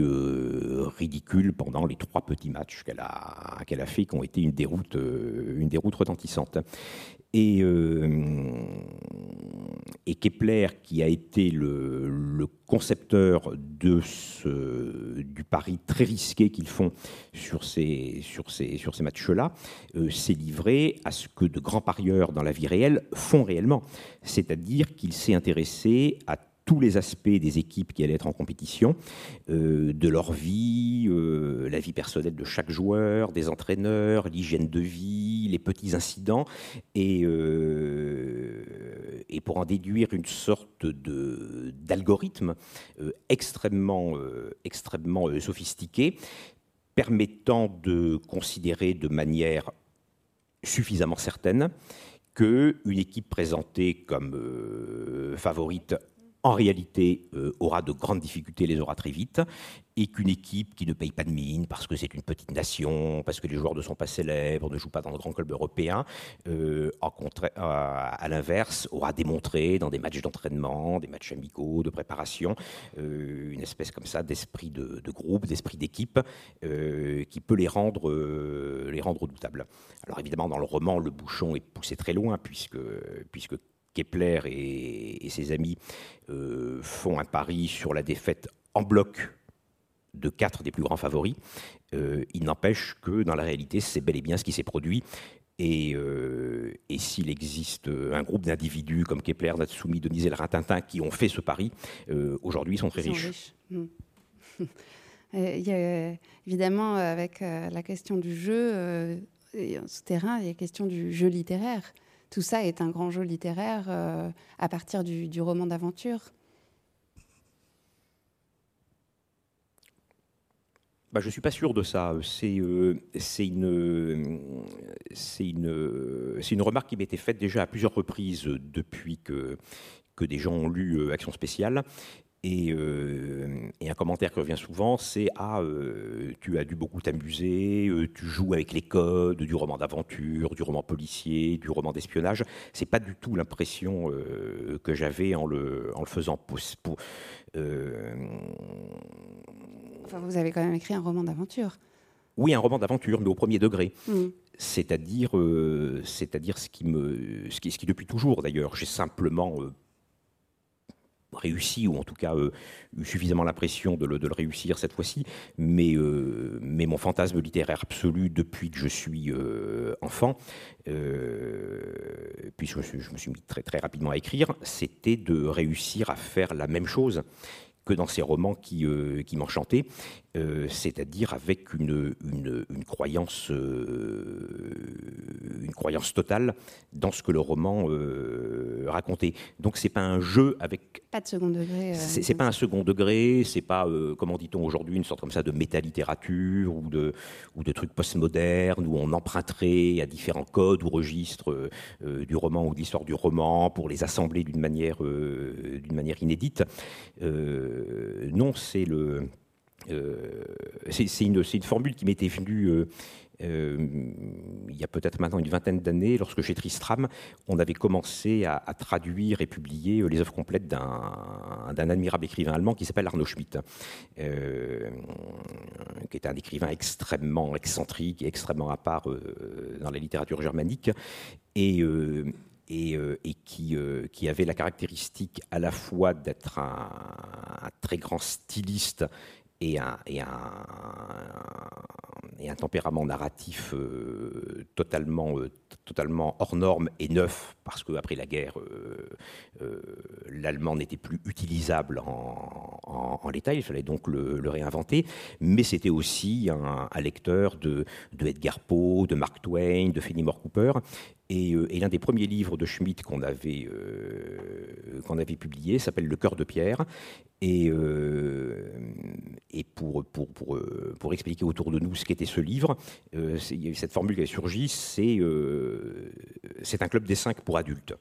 ridicule 0.98 1.54
pendant 1.54 1.86
les 1.86 1.96
trois 1.96 2.22
petits 2.26 2.50
matchs 2.50 2.84
qu'elle 2.84 3.00
a, 3.00 3.64
qu'elle 3.66 3.82
a 3.82 3.86
fait, 3.86 4.06
qui 4.06 4.16
ont 4.16 4.24
été 4.24 4.42
une 4.42 4.52
déroute, 4.52 4.96
une 4.96 5.70
déroute 5.70 5.96
retentissante. 5.96 6.58
Et, 7.34 7.62
et, 10.06 10.16
Kepler, 10.16 10.68
qui 10.82 11.04
a 11.04 11.08
été 11.08 11.50
le, 11.50 12.48
concepteur 12.66 13.54
du 13.56 14.02
pari 15.50 15.80
très 15.86 16.04
risqué 16.04 16.50
qu'ils 16.50 16.68
font 16.68 16.92
sur 17.34 17.64
ces, 17.64 18.20
sur 18.22 18.52
ces, 18.52 18.78
sur 18.78 18.94
ces 18.96 19.04
matchs-là, 19.04 19.54
s'est 20.10 20.34
livré 20.34 21.00
à 21.06 21.12
ce 21.12 21.28
que 21.28 21.46
de 21.46 21.60
grands 21.60 21.82
parieurs 21.82 22.34
dans 22.34 22.44
la 22.44 22.52
vie 22.52 22.68
réelle 22.68 23.04
font 23.14 23.44
réellement. 23.44 23.84
C'est-à-dire 24.22 24.96
qu'il 24.96 25.14
s'est 25.14 25.34
intéressé 25.34 26.20
à 26.28 26.38
tous 26.68 26.80
les 26.82 26.98
aspects 26.98 27.30
des 27.30 27.58
équipes 27.58 27.94
qui 27.94 28.04
allaient 28.04 28.16
être 28.16 28.28
en 28.28 28.34
compétition, 28.34 28.98
euh, 29.50 29.94
de 29.94 30.10
leur 30.10 30.34
vie, 30.34 31.08
euh, 31.08 31.70
la 31.70 31.80
vie 31.80 31.94
personnelle 31.94 32.36
de 32.36 32.44
chaque 32.44 32.70
joueur, 32.70 33.32
des 33.32 33.48
entraîneurs, 33.48 34.28
l'hygiène 34.28 34.68
de 34.68 34.82
vie, 34.82 35.48
les 35.50 35.60
petits 35.60 35.96
incidents, 35.96 36.44
et, 36.94 37.22
euh, 37.24 38.66
pour 39.46 39.58
en 39.58 39.66
déduire 39.66 40.10
une 40.12 40.26
sorte 40.26 40.86
d'algorithme 40.86 42.54
extrêmement, 43.30 44.16
extrêmement 44.66 45.40
sophistiqué, 45.40 46.18
permettant 46.96 47.74
de 47.82 48.18
considérer 48.28 48.94
de 48.94 49.08
manière 49.08 49.72
suffisamment 50.66 51.16
certaine 51.16 51.70
qu'une 52.34 53.00
équipe 53.00 53.30
présentée 53.30 54.04
comme 54.04 54.36
favorite 55.38 55.96
en 56.48 56.54
réalité 56.54 57.28
euh, 57.34 57.52
aura 57.60 57.82
de 57.82 57.92
grandes 57.92 58.22
difficultés, 58.22 58.68
les 58.68 58.80
aura 58.80 58.96
très 58.96 59.12
vite, 59.12 59.42
et 59.98 60.08
qu'une 60.08 60.30
équipe 60.30 60.76
qui 60.76 60.86
ne 60.86 60.94
paye 60.94 61.12
pas 61.12 61.24
de 61.24 61.30
mine 61.32 61.68
parce 61.68 61.88
que 61.88 61.96
c'est 61.96 62.14
une 62.14 62.22
petite 62.22 62.52
nation, 62.52 63.22
parce 63.26 63.40
que 63.40 63.48
les 63.48 63.58
joueurs 63.58 63.76
ne 63.76 63.82
sont 63.82 63.96
pas 63.96 64.08
célèbres, 64.08 64.70
ne 64.72 64.78
jouent 64.78 64.90
pas 64.90 65.02
dans 65.02 65.12
de 65.12 65.18
grands 65.18 65.34
clubs 65.34 65.52
européens, 65.52 66.06
euh, 66.48 66.92
à 67.02 68.28
l'inverse, 68.30 68.88
aura 68.92 69.12
démontré 69.12 69.78
dans 69.80 69.90
des 69.90 70.00
matchs 70.00 70.22
d'entraînement, 70.22 71.00
des 71.00 71.08
matchs 71.08 71.34
amicaux, 71.34 71.84
de 71.84 71.90
préparation, 71.90 72.56
euh, 72.98 73.52
une 73.52 73.62
espèce 73.62 73.92
comme 73.92 74.06
ça 74.06 74.24
d'esprit 74.24 74.70
de, 74.70 75.02
groupe, 75.12 75.48
d'esprit 75.48 75.78
d'équipe, 75.78 76.20
qui 76.62 77.42
peut 77.42 77.56
les 77.56 77.68
rendre, 77.68 78.12
les 78.90 79.02
rendre 79.02 79.22
redoutables. 79.22 79.66
Alors 80.06 80.20
évidemment, 80.20 80.48
dans 80.48 80.60
le 80.60 80.66
roman, 80.66 81.00
le 81.00 81.10
bouchon 81.10 81.56
est 81.56 81.60
poussé 81.60 81.96
très 81.96 82.14
loin, 82.14 82.38
puisque, 82.38 82.80
puisque 83.32 83.56
Kepler 83.98 84.42
et, 84.46 85.30
ses 85.30 85.52
amis 85.52 85.78
euh, 86.30 86.80
font 86.84 87.20
un 87.20 87.26
pari 87.26 87.68
sur 87.68 87.94
la 87.94 88.04
défaite 88.04 88.48
en 88.74 88.84
bloc 88.84 89.30
de 90.14 90.30
quatre 90.30 90.64
des 90.64 90.72
plus 90.72 90.84
grands 90.84 90.98
favoris. 90.98 91.36
Euh, 91.94 92.24
il 92.34 92.44
n'empêche 92.44 92.96
que 93.02 93.24
dans 93.24 93.36
la 93.36 93.44
réalité, 93.44 93.80
c'est 93.80 94.02
bel 94.02 94.16
et 94.16 94.22
bien 94.22 94.38
ce 94.38 94.44
qui 94.44 94.52
s'est 94.52 94.64
produit. 94.64 95.04
Et, 95.60 95.96
euh, 95.96 96.74
s'il 96.98 97.30
existe 97.30 97.88
un 97.88 98.22
groupe 98.22 98.44
d'individus 98.44 99.04
comme 99.04 99.22
Kepler, 99.22 99.54
Natsumi, 99.58 100.00
Denise 100.00 100.28
et 100.28 100.30
le 100.30 100.36
Rintintin 100.36 100.82
qui 100.82 101.02
ont 101.02 101.12
fait 101.12 101.30
ce 101.30 101.42
pari, 101.42 101.72
aujourd'hui 102.42 102.76
ils 102.76 102.80
sont 102.80 102.90
très 102.90 103.02
riches. 103.02 103.54
Hmm. 103.72 103.86
il 105.34 105.68
y 105.68 105.72
a, 105.72 106.14
évidemment, 106.46 106.96
avec 106.96 107.40
la 107.40 107.84
question 107.84 108.18
du 108.18 108.36
jeu 108.36 109.20
souterrain, 109.88 110.38
il 110.38 110.44
y 110.44 110.48
a 110.48 110.52
la 110.52 110.54
question 110.54 110.86
du 110.86 111.12
jeu 111.12 111.28
littéraire 111.28 111.94
tout 112.30 112.42
ça 112.42 112.64
est 112.64 112.82
un 112.82 112.90
grand 112.90 113.12
jeu 113.12 113.22
littéraire 113.22 113.86
euh, 113.88 114.30
à 114.60 114.70
partir 114.70 115.04
du, 115.04 115.42
roman 115.42 115.66
d'aventure. 115.66 116.20
Bah, 121.14 121.22
je 121.22 121.28
ne 121.28 121.32
suis 121.32 121.42
pas 121.42 121.52
sûr 121.52 121.74
de 121.74 121.84
ça. 121.84 122.14
C'est 122.22 122.60
euh, 122.60 123.00
une, 123.40 124.52
une, 125.40 126.62
remarque 126.62 126.90
qui 126.90 126.98
m'était 126.98 127.18
faite 127.18 127.38
déjà 127.38 127.62
à 127.64 127.68
plusieurs 127.68 127.94
reprises 127.94 128.44
depuis 128.44 129.18
que, 129.18 129.58
que 130.16 130.26
des 130.26 130.38
gens 130.38 130.54
ont 130.54 130.70
lu 130.70 131.00
euh, 131.00 131.14
Action 131.14 131.32
spéciale. 131.32 131.84
Euh, 132.46 133.70
et, 133.82 133.90
un 133.90 133.94
commentaire 133.94 134.32
qui 134.32 134.40
revient 134.40 134.58
souvent, 134.58 134.98
c'est 134.98 135.28
Ah, 135.36 135.62
euh, 135.62 136.34
tu 136.40 136.58
as 136.58 136.66
dû 136.66 136.76
beaucoup 136.76 137.02
t'amuser, 137.02 137.88
euh, 137.88 138.08
tu 138.14 138.26
joues 138.26 138.54
avec 138.54 138.72
les 138.74 138.82
codes 138.82 139.42
du 139.42 139.56
roman 139.56 139.78
d'aventure, 139.78 140.54
du 140.56 140.62
roman 140.64 140.84
policier, 140.84 141.58
du 141.58 141.70
roman 141.70 141.92
d'espionnage. 141.92 142.44
C'est 142.74 142.86
pas 142.86 143.00
du 143.00 143.16
tout 143.16 143.36
l'impression 143.36 144.12
que 144.84 144.94
j'avais 144.94 145.36
en 145.36 145.46
le, 145.46 145.92
en 145.96 146.02
le 146.02 146.08
faisant. 146.08 146.38
Pour, 146.38 146.98
enfin, 150.06 150.20
vous 150.20 150.38
avez 150.38 150.52
quand 150.52 150.64
même 150.64 150.76
écrit 150.76 150.94
un 150.94 151.02
roman 151.02 151.24
d'aventure. 151.24 151.78
Oui, 152.38 152.54
un 152.54 152.60
roman 152.60 152.78
d'aventure, 152.78 153.20
mais 153.20 153.28
au 153.28 153.36
premier 153.36 153.58
degré. 153.58 153.94
Mmh. 154.08 154.28
C'est-à-dire, 154.60 155.32
c'est-à-dire 156.04 156.58
ce 156.58 156.70
qui 156.70 156.86
me, 156.86 157.50
ce 157.50 157.60
qui, 157.60 157.72
ce 157.72 157.78
qui 157.80 157.86
depuis 157.86 158.06
toujours 158.06 158.44
d'ailleurs, 158.44 158.76
j'ai 158.76 158.86
simplement 158.86 159.56
réussi, 161.34 161.88
ou 161.88 161.98
en 161.98 162.04
tout 162.04 162.16
cas 162.16 162.36
euh, 162.36 162.52
eu 162.98 163.06
suffisamment 163.06 163.44
l'impression 163.44 163.96
de, 163.96 164.06
le, 164.06 164.20
réussir 164.32 164.80
cette 164.80 164.94
fois-ci, 164.94 165.26
mais, 165.58 165.94
euh, 165.96 166.60
mais 166.62 166.86
mon 166.86 166.98
fantasme 166.98 167.40
littéraire 167.40 167.80
absolu 167.84 168.30
depuis 168.30 168.72
que 168.72 168.78
je 168.78 168.88
suis 168.88 169.32
euh, 169.32 169.96
enfant, 170.02 170.38
puisque 172.58 172.82
je, 172.82 173.12
me 173.12 173.18
suis 173.18 173.32
mis 173.32 173.42
très, 173.46 173.62
très 173.62 173.80
rapidement 173.80 174.12
à 174.12 174.18
écrire, 174.18 174.54
c'était 174.62 175.18
de 175.18 175.46
réussir 175.46 176.10
à 176.10 176.16
faire 176.16 176.54
la 176.54 176.68
même 176.68 176.86
chose 176.86 177.24
que 177.86 177.94
dans 177.94 178.08
ces 178.08 178.22
romans 178.22 178.56
qui 178.56 178.86
m'enchantaient, 179.34 179.86
c'est-à-dire 180.70 181.34
avec 181.34 181.74
une, 181.74 182.16
une, 182.24 182.84
croyance, 182.86 183.50
une 183.50 184.14
croyance 185.76 186.14
totale 186.14 186.54
dans 186.94 187.12
ce 187.12 187.24
que 187.24 187.32
le 187.32 187.40
roman 187.40 187.88
racontait. 188.86 189.34
Donc 189.60 189.78
c'est 189.78 189.90
pas 189.90 190.02
un 190.02 190.20
jeu 190.20 190.58
avec 190.60 191.04
pas 191.12 191.22
de 191.22 191.28
second 191.28 191.50
degré. 191.50 191.92
Euh, 191.92 191.96
c'est 191.96 192.34
pas 192.34 192.46
un 192.46 192.52
second 192.52 192.84
degré, 192.84 193.44
c'est 193.46 193.62
pas, 193.62 193.88
euh, 193.88 194.14
comment 194.16 194.38
dit-on 194.38 194.64
aujourd'hui, 194.64 194.98
une 194.98 195.04
sorte 195.04 195.22
comme 195.22 195.32
ça 195.32 195.42
de 195.42 195.52
métalittérature 195.52 196.76
ou 196.76 196.90
de, 196.90 197.14
ou 197.56 197.64
de 197.64 197.72
trucs 197.72 197.94
postmodernes 197.94 198.86
où 198.86 198.98
on 198.98 199.14
emprunterait 199.14 200.02
à 200.02 200.06
différents 200.06 200.44
codes 200.44 200.84
ou 200.84 200.90
registres 200.90 201.70
euh, 202.04 202.26
du 202.26 202.36
roman 202.36 202.68
ou 202.68 202.74
de 202.74 202.80
l'histoire 202.80 203.06
du 203.06 203.14
roman 203.14 203.70
pour 203.70 203.90
les 203.90 204.04
assembler 204.04 204.44
d'une 204.44 204.60
manière, 204.60 204.98
d'une 204.98 205.96
manière 205.96 206.22
inédite. 206.22 206.64
non, 207.22 208.54
c'est 208.54 208.86
le. 208.86 209.30
C'est 210.90 211.26
une, 211.26 211.44
formule 211.64 211.96
qui 211.96 212.06
m'était 212.06 212.28
venue 212.28 212.86
euh, 213.44 213.78
il 214.70 214.76
y 214.76 214.84
a 214.84 214.88
peut-être 214.88 215.20
maintenant 215.20 215.40
une 215.40 215.50
vingtaine 215.50 215.80
d'années, 215.80 216.18
lorsque 216.18 216.42
chez 216.42 216.56
Tristram, 216.56 217.08
on 217.48 217.60
avait 217.60 217.74
commencé 217.74 218.46
à, 218.46 218.60
traduire 218.78 219.42
et 219.42 219.48
publier 219.48 220.02
euh, 220.02 220.08
les 220.08 220.20
œuvres 220.20 220.34
complètes 220.34 220.68
d'un 220.68 221.90
admirable 221.90 222.26
écrivain 222.26 222.54
allemand 222.54 222.74
qui 222.74 222.86
s'appelle 222.86 223.08
Arnaud 223.08 223.26
Schmitt, 223.26 223.60
euh, 224.20 224.90
qui 226.10 226.18
est 226.18 226.26
un 226.26 226.36
écrivain 226.36 226.70
extrêmement 226.70 227.56
excentrique 227.56 228.22
et 228.22 228.28
extrêmement 228.28 228.70
à 228.70 228.78
part 228.78 229.08
dans 229.82 229.92
la 229.92 230.00
littérature 230.00 230.42
germanique. 230.42 230.92
Et, 231.56 231.84
qui, 233.46 234.30
avait 234.30 234.46
la 234.46 234.54
caractéristique 234.54 235.42
à 235.52 235.60
la 235.60 235.72
fois 235.72 236.14
d'être 236.14 236.60
un, 236.60 236.90
très 237.82 237.98
grand 237.98 238.20
styliste 238.20 239.06
et 239.62 239.80
un, 239.80 239.98
tempérament 242.58 243.06
narratif 243.06 243.74
euh, 243.74 244.66
totalement, 244.76 245.40
euh, 245.40 245.52
totalement 245.86 246.36
hors 246.40 246.56
norme 246.56 246.90
et 247.00 247.08
neuf, 247.10 247.56
parce 247.64 247.84
qu'après 247.84 248.16
la 248.16 248.26
guerre, 248.26 248.54
euh, 249.62 249.82
l'allemand 250.30 250.76
n'était 250.76 250.98
plus 250.98 251.20
utilisable 251.26 252.02
en, 252.06 253.30
l'état, 253.32 253.54
il 253.54 253.62
fallait 253.64 253.84
donc 253.84 254.08
le, 254.08 254.42
réinventer, 254.50 255.06
mais 255.42 255.64
c'était 255.64 255.90
aussi 255.90 256.50
un, 256.50 256.88
un, 256.90 257.02
lecteur 257.02 257.58
de, 257.58 257.84
de 258.14 258.28
Edgar 258.28 258.60
Poe, 258.60 259.06
de 259.06 259.16
Mark 259.16 259.42
Twain, 259.42 259.90
de 259.90 260.00
Fenimore 260.00 260.42
Cooper, 260.42 260.72
euh, 261.32 261.68
et, 261.70 261.80
l'un 261.80 261.90
des 261.90 262.00
premiers 262.00 262.28
livres 262.28 262.58
de 262.58 262.66
Schmitt 262.66 263.04
qu'on 263.04 263.22
avait, 263.22 263.68
euh, 263.70 265.02
qu'on 265.06 265.18
avait 265.18 265.36
publié 265.36 265.80
s'appelle 265.80 266.06
Le 266.06 266.16
cœur 266.16 266.36
de 266.36 266.44
pierre. 266.44 266.86
Et, 267.42 267.70
euh, 267.70 268.72
pour, 269.76 270.06
pour, 270.06 270.28
pour, 270.30 270.60
pour, 271.00 271.14
expliquer 271.14 271.46
autour 271.46 271.72
de 271.72 271.80
nous 271.80 271.96
ce 271.96 272.06
qu'était 272.06 272.26
ce 272.26 272.42
livre, 272.42 272.78
cette 273.14 273.92
formule 273.92 274.16
qui 274.16 274.22
a 274.22 274.26
surgi, 274.26 274.68
c'est 274.68 275.20
c'est 276.64 276.82
un 276.82 276.88
club 276.88 277.06
des 277.06 277.16
cinq 277.16 277.42
pour 277.42 277.58
adultes. 277.58 277.94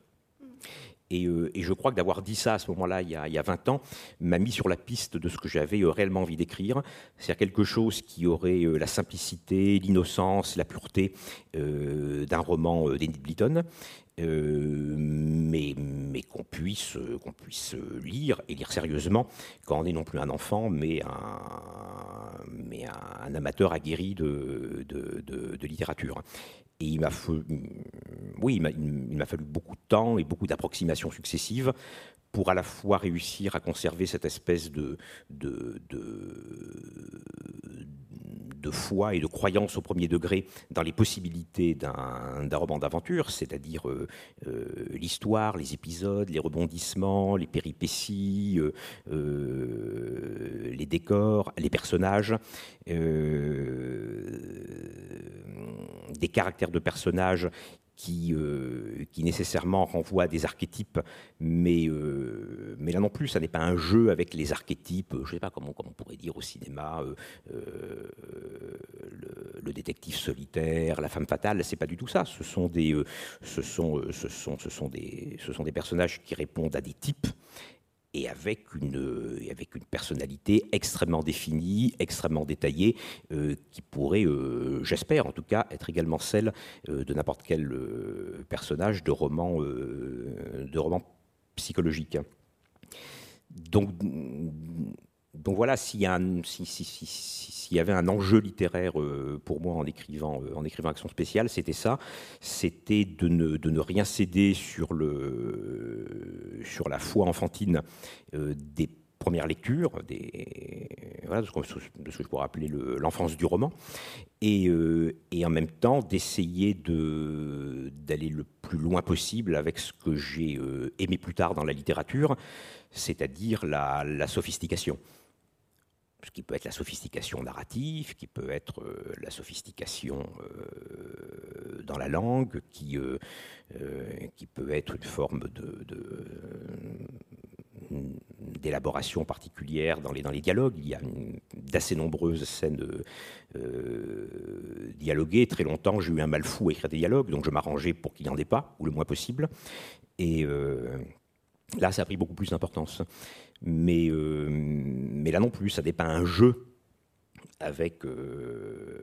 Euh, 1.12 1.50
et, 1.54 1.62
je 1.62 1.72
crois 1.72 1.90
que 1.92 1.96
d'avoir 1.96 2.22
dit 2.22 2.34
ça 2.34 2.54
à 2.54 2.58
ce 2.58 2.70
moment-là, 2.70 3.02
il, 3.02 3.10
y 3.10 3.16
a 3.16 3.42
20 3.42 3.68
ans, 3.68 3.80
m'a 4.20 4.38
mis 4.38 4.50
sur 4.50 4.68
la 4.68 4.76
piste 4.76 5.16
de 5.16 5.28
ce 5.28 5.38
que 5.38 5.48
j'avais 5.48 5.80
euh, 5.80 5.90
réellement 5.90 6.22
envie 6.22 6.36
d'écrire. 6.36 6.82
C'est-à-dire 7.16 7.38
quelque 7.38 7.64
chose 7.64 8.02
qui 8.02 8.26
aurait 8.26 8.64
euh, 8.64 8.76
la 8.76 8.86
simplicité, 8.86 9.78
l'innocence, 9.78 10.56
la 10.56 10.64
pureté 10.64 11.14
d'un 11.54 12.38
roman 12.38 12.90
d'Enid 12.90 13.18
Blyton, 13.18 13.62
mais, 14.18 15.74
qu'on 16.28 16.44
puisse, 16.44 16.98
qu'on 17.22 17.32
puisse 17.32 17.74
lire 18.02 18.42
et 18.48 18.54
lire 18.54 18.70
sérieusement 18.70 19.26
quand 19.64 19.78
on 19.78 19.84
n'est 19.84 19.92
non 19.92 20.04
plus 20.04 20.18
un 20.18 20.28
enfant, 20.28 20.68
mais 20.68 21.02
un, 21.02 21.40
mais 22.52 22.84
un, 22.86 23.34
amateur 23.34 23.72
aguerri 23.72 24.14
de, 24.14 24.84
de 24.86 25.66
littérature. 25.66 26.22
Et 26.78 26.84
il 26.84 27.00
m'a 27.00 27.10
fallu, 27.10 27.42
oui, 28.42 28.56
il 28.56 29.16
m'a 29.16 29.26
fallu 29.26 29.44
beaucoup 29.44 29.74
de 29.74 29.80
temps 29.88 30.18
et 30.18 30.24
beaucoup 30.24 30.46
d'approximations 30.46 31.10
successives 31.10 31.72
pour 32.36 32.50
à 32.50 32.54
la 32.54 32.62
fois 32.62 32.98
réussir 32.98 33.56
à 33.56 33.60
conserver 33.60 34.04
cette 34.04 34.26
espèce 34.26 34.70
de, 34.70 34.98
de, 35.30 35.80
de, 35.88 36.02
foi 38.70 39.14
et 39.14 39.20
de 39.20 39.26
croyance 39.26 39.78
au 39.78 39.80
premier 39.80 40.06
degré 40.06 40.46
dans 40.72 40.82
les 40.82 40.92
possibilités 40.92 41.74
d'un 41.74 42.46
roman 42.52 42.78
d'aventure, 42.78 43.30
c'est-à-dire 43.30 43.88
euh, 43.88 44.06
euh, 44.48 44.66
l'histoire, 44.90 45.56
les 45.56 45.72
épisodes, 45.72 46.28
les 46.28 46.40
rebondissements, 46.40 47.36
les 47.36 47.46
péripéties, 47.46 48.60
euh, 49.10 50.74
les 50.76 50.84
décors, 50.84 51.54
les 51.56 51.70
personnages, 51.70 52.34
des 56.18 56.28
de 56.70 56.78
personnages 56.78 57.50
qui, 57.96 58.34
euh, 58.34 59.06
qui 59.10 59.24
nécessairement 59.24 59.86
renvoie 59.86 60.24
à 60.24 60.28
des 60.28 60.44
archétypes, 60.44 61.00
mais, 61.40 61.88
euh, 61.88 62.76
mais 62.78 62.92
là 62.92 63.00
non 63.00 63.08
plus, 63.08 63.26
ça 63.28 63.40
n'est 63.40 63.48
pas 63.48 63.60
un 63.60 63.76
jeu 63.76 64.10
avec 64.10 64.34
les 64.34 64.52
archétypes, 64.52 65.14
je 65.14 65.20
ne 65.20 65.26
sais 65.26 65.40
pas 65.40 65.50
comment, 65.50 65.72
comment, 65.72 65.90
on 65.90 65.94
pourrait 65.94 66.16
dire 66.16 66.36
au 66.36 66.42
cinéma, 66.42 67.02
euh, 67.50 68.10
le, 69.64 69.72
détective 69.72 70.14
solitaire, 70.14 71.00
la 71.02 71.08
femme 71.08 71.26
fatale, 71.26 71.62
c'est 71.62 71.76
pas 71.76 71.86
du 71.86 71.98
tout 71.98 72.06
ça. 72.06 72.24
Ce 72.24 72.42
sont 72.44 72.68
des 72.68 73.04
personnages 75.74 76.22
qui 76.22 76.34
répondent 76.34 76.76
à 76.76 76.80
des 76.80 76.94
types 76.94 77.26
et 78.16 78.28
avec 78.28 78.74
une, 78.74 79.38
avec 79.50 79.74
une 79.74 79.84
personnalité 79.84 80.64
extrêmement 80.72 81.22
définie, 81.22 81.94
extrêmement 81.98 82.46
détaillée, 82.46 82.96
euh, 83.32 83.54
qui 83.70 83.82
pourrait, 83.82 84.24
euh, 84.24 84.82
j'espère 84.84 85.26
en 85.26 85.32
tout 85.32 85.42
cas, 85.42 85.66
être 85.70 85.90
également 85.90 86.18
celle 86.18 86.54
euh, 86.88 87.04
de 87.04 87.12
n'importe 87.14 87.42
quel 87.42 87.70
personnage 88.48 89.04
de 89.04 89.10
roman, 89.10 89.60
de 89.60 90.78
roman 90.78 91.02
psychologique. 91.56 92.16
Donc, 93.50 93.90
donc 95.36 95.56
voilà, 95.56 95.76
s'il 95.76 96.00
y, 96.00 96.04
y, 96.04 97.78
avait 97.78 97.92
un 97.92 98.08
enjeu 98.08 98.38
littéraire 98.38 99.00
euh, 99.00 99.40
pour 99.44 99.60
moi 99.60 99.74
en 99.74 99.84
écrivant, 99.84 100.42
euh, 100.42 100.54
en 100.54 100.64
écrivant 100.64 100.88
Action 100.88 101.08
spéciale, 101.08 101.48
c'était 101.48 101.72
ça, 101.72 101.98
c'était 102.40 103.04
de 103.04 103.28
ne, 103.28 103.80
rien 103.80 104.04
céder 104.04 104.54
sur, 104.54 104.94
la 104.94 106.98
foi 106.98 107.26
enfantine 107.26 107.82
euh, 108.34 108.54
des 108.56 108.88
premières 109.18 109.46
lectures, 109.46 110.02
des, 110.06 110.88
de, 111.28 111.44
ce 111.44 111.50
que, 111.50 112.22
je 112.22 112.28
pourrais 112.28 112.44
appeler 112.44 112.68
l'enfance 112.68 113.36
du 113.36 113.44
roman, 113.44 113.72
et, 114.40 114.70
en 115.44 115.50
même 115.50 115.66
temps 115.66 116.00
d'essayer 116.00 116.74
d'aller 116.74 118.28
le 118.28 118.44
plus 118.62 118.78
loin 118.78 119.02
possible 119.02 119.56
avec 119.56 119.78
ce 119.78 119.92
que 119.92 120.14
j'ai 120.14 120.58
aimé 120.98 121.18
plus 121.18 121.34
tard 121.34 121.54
dans 121.54 121.64
la 121.64 121.72
littérature, 121.72 122.36
c'est-à-dire 122.96 123.64
la, 123.64 124.26
sophistication 124.26 124.98
qui 126.32 126.42
peut 126.42 126.54
être 126.54 126.64
la 126.64 126.70
sophistication 126.70 127.42
narrative, 127.42 128.14
qui 128.14 128.26
peut 128.26 128.50
être 128.50 128.82
euh, 128.82 129.14
la 129.22 129.30
sophistication 129.30 130.26
euh, 130.40 131.82
dans 131.84 131.98
la 131.98 132.08
langue, 132.08 132.60
qui, 132.70 132.98
euh, 132.98 133.18
qui 134.34 134.46
peut 134.46 134.70
être 134.70 134.96
une 134.96 135.02
forme 135.02 135.48
de, 135.54 135.86
d'élaboration 138.60 139.24
particulière 139.24 140.00
dans 140.00 140.12
les, 140.12 140.22
dans 140.22 140.30
les 140.30 140.40
dialogues. 140.40 140.74
Il 140.78 140.88
y 140.88 140.94
a 140.94 141.00
d'assez 141.54 141.94
nombreuses 141.96 142.44
scènes 142.44 142.86
dialoguées. 144.98 145.46
Très 145.46 145.64
longtemps, 145.64 146.00
j'ai 146.00 146.12
eu 146.12 146.20
un 146.20 146.26
mal 146.26 146.44
fou 146.44 146.68
à 146.68 146.72
écrire 146.72 146.90
des 146.90 146.98
dialogues, 146.98 147.30
donc 147.30 147.44
je 147.44 147.50
m'arrangeais 147.50 147.94
pour 147.94 148.12
qu'il 148.12 148.26
n'y 148.26 148.30
en 148.30 148.36
ait 148.36 148.44
pas, 148.44 148.76
ou 148.78 148.86
le 148.86 148.90
moins 148.90 149.04
possible. 149.04 149.48
Et 150.18 150.44
là, 151.78 151.92
ça 151.92 152.02
a 152.02 152.04
pris 152.04 152.16
beaucoup 152.16 152.34
plus 152.34 152.50
d'importance. 152.50 153.02
Mais, 153.62 154.08
euh, 154.08 154.48
mais 154.50 155.30
là 155.30 155.40
non 155.40 155.50
plus, 155.50 155.70
ça 155.70 155.82
n'est 155.82 155.92
pas 155.92 156.04
un 156.06 156.24
jeu 156.24 156.66
avec, 157.60 158.04
euh, 158.04 159.00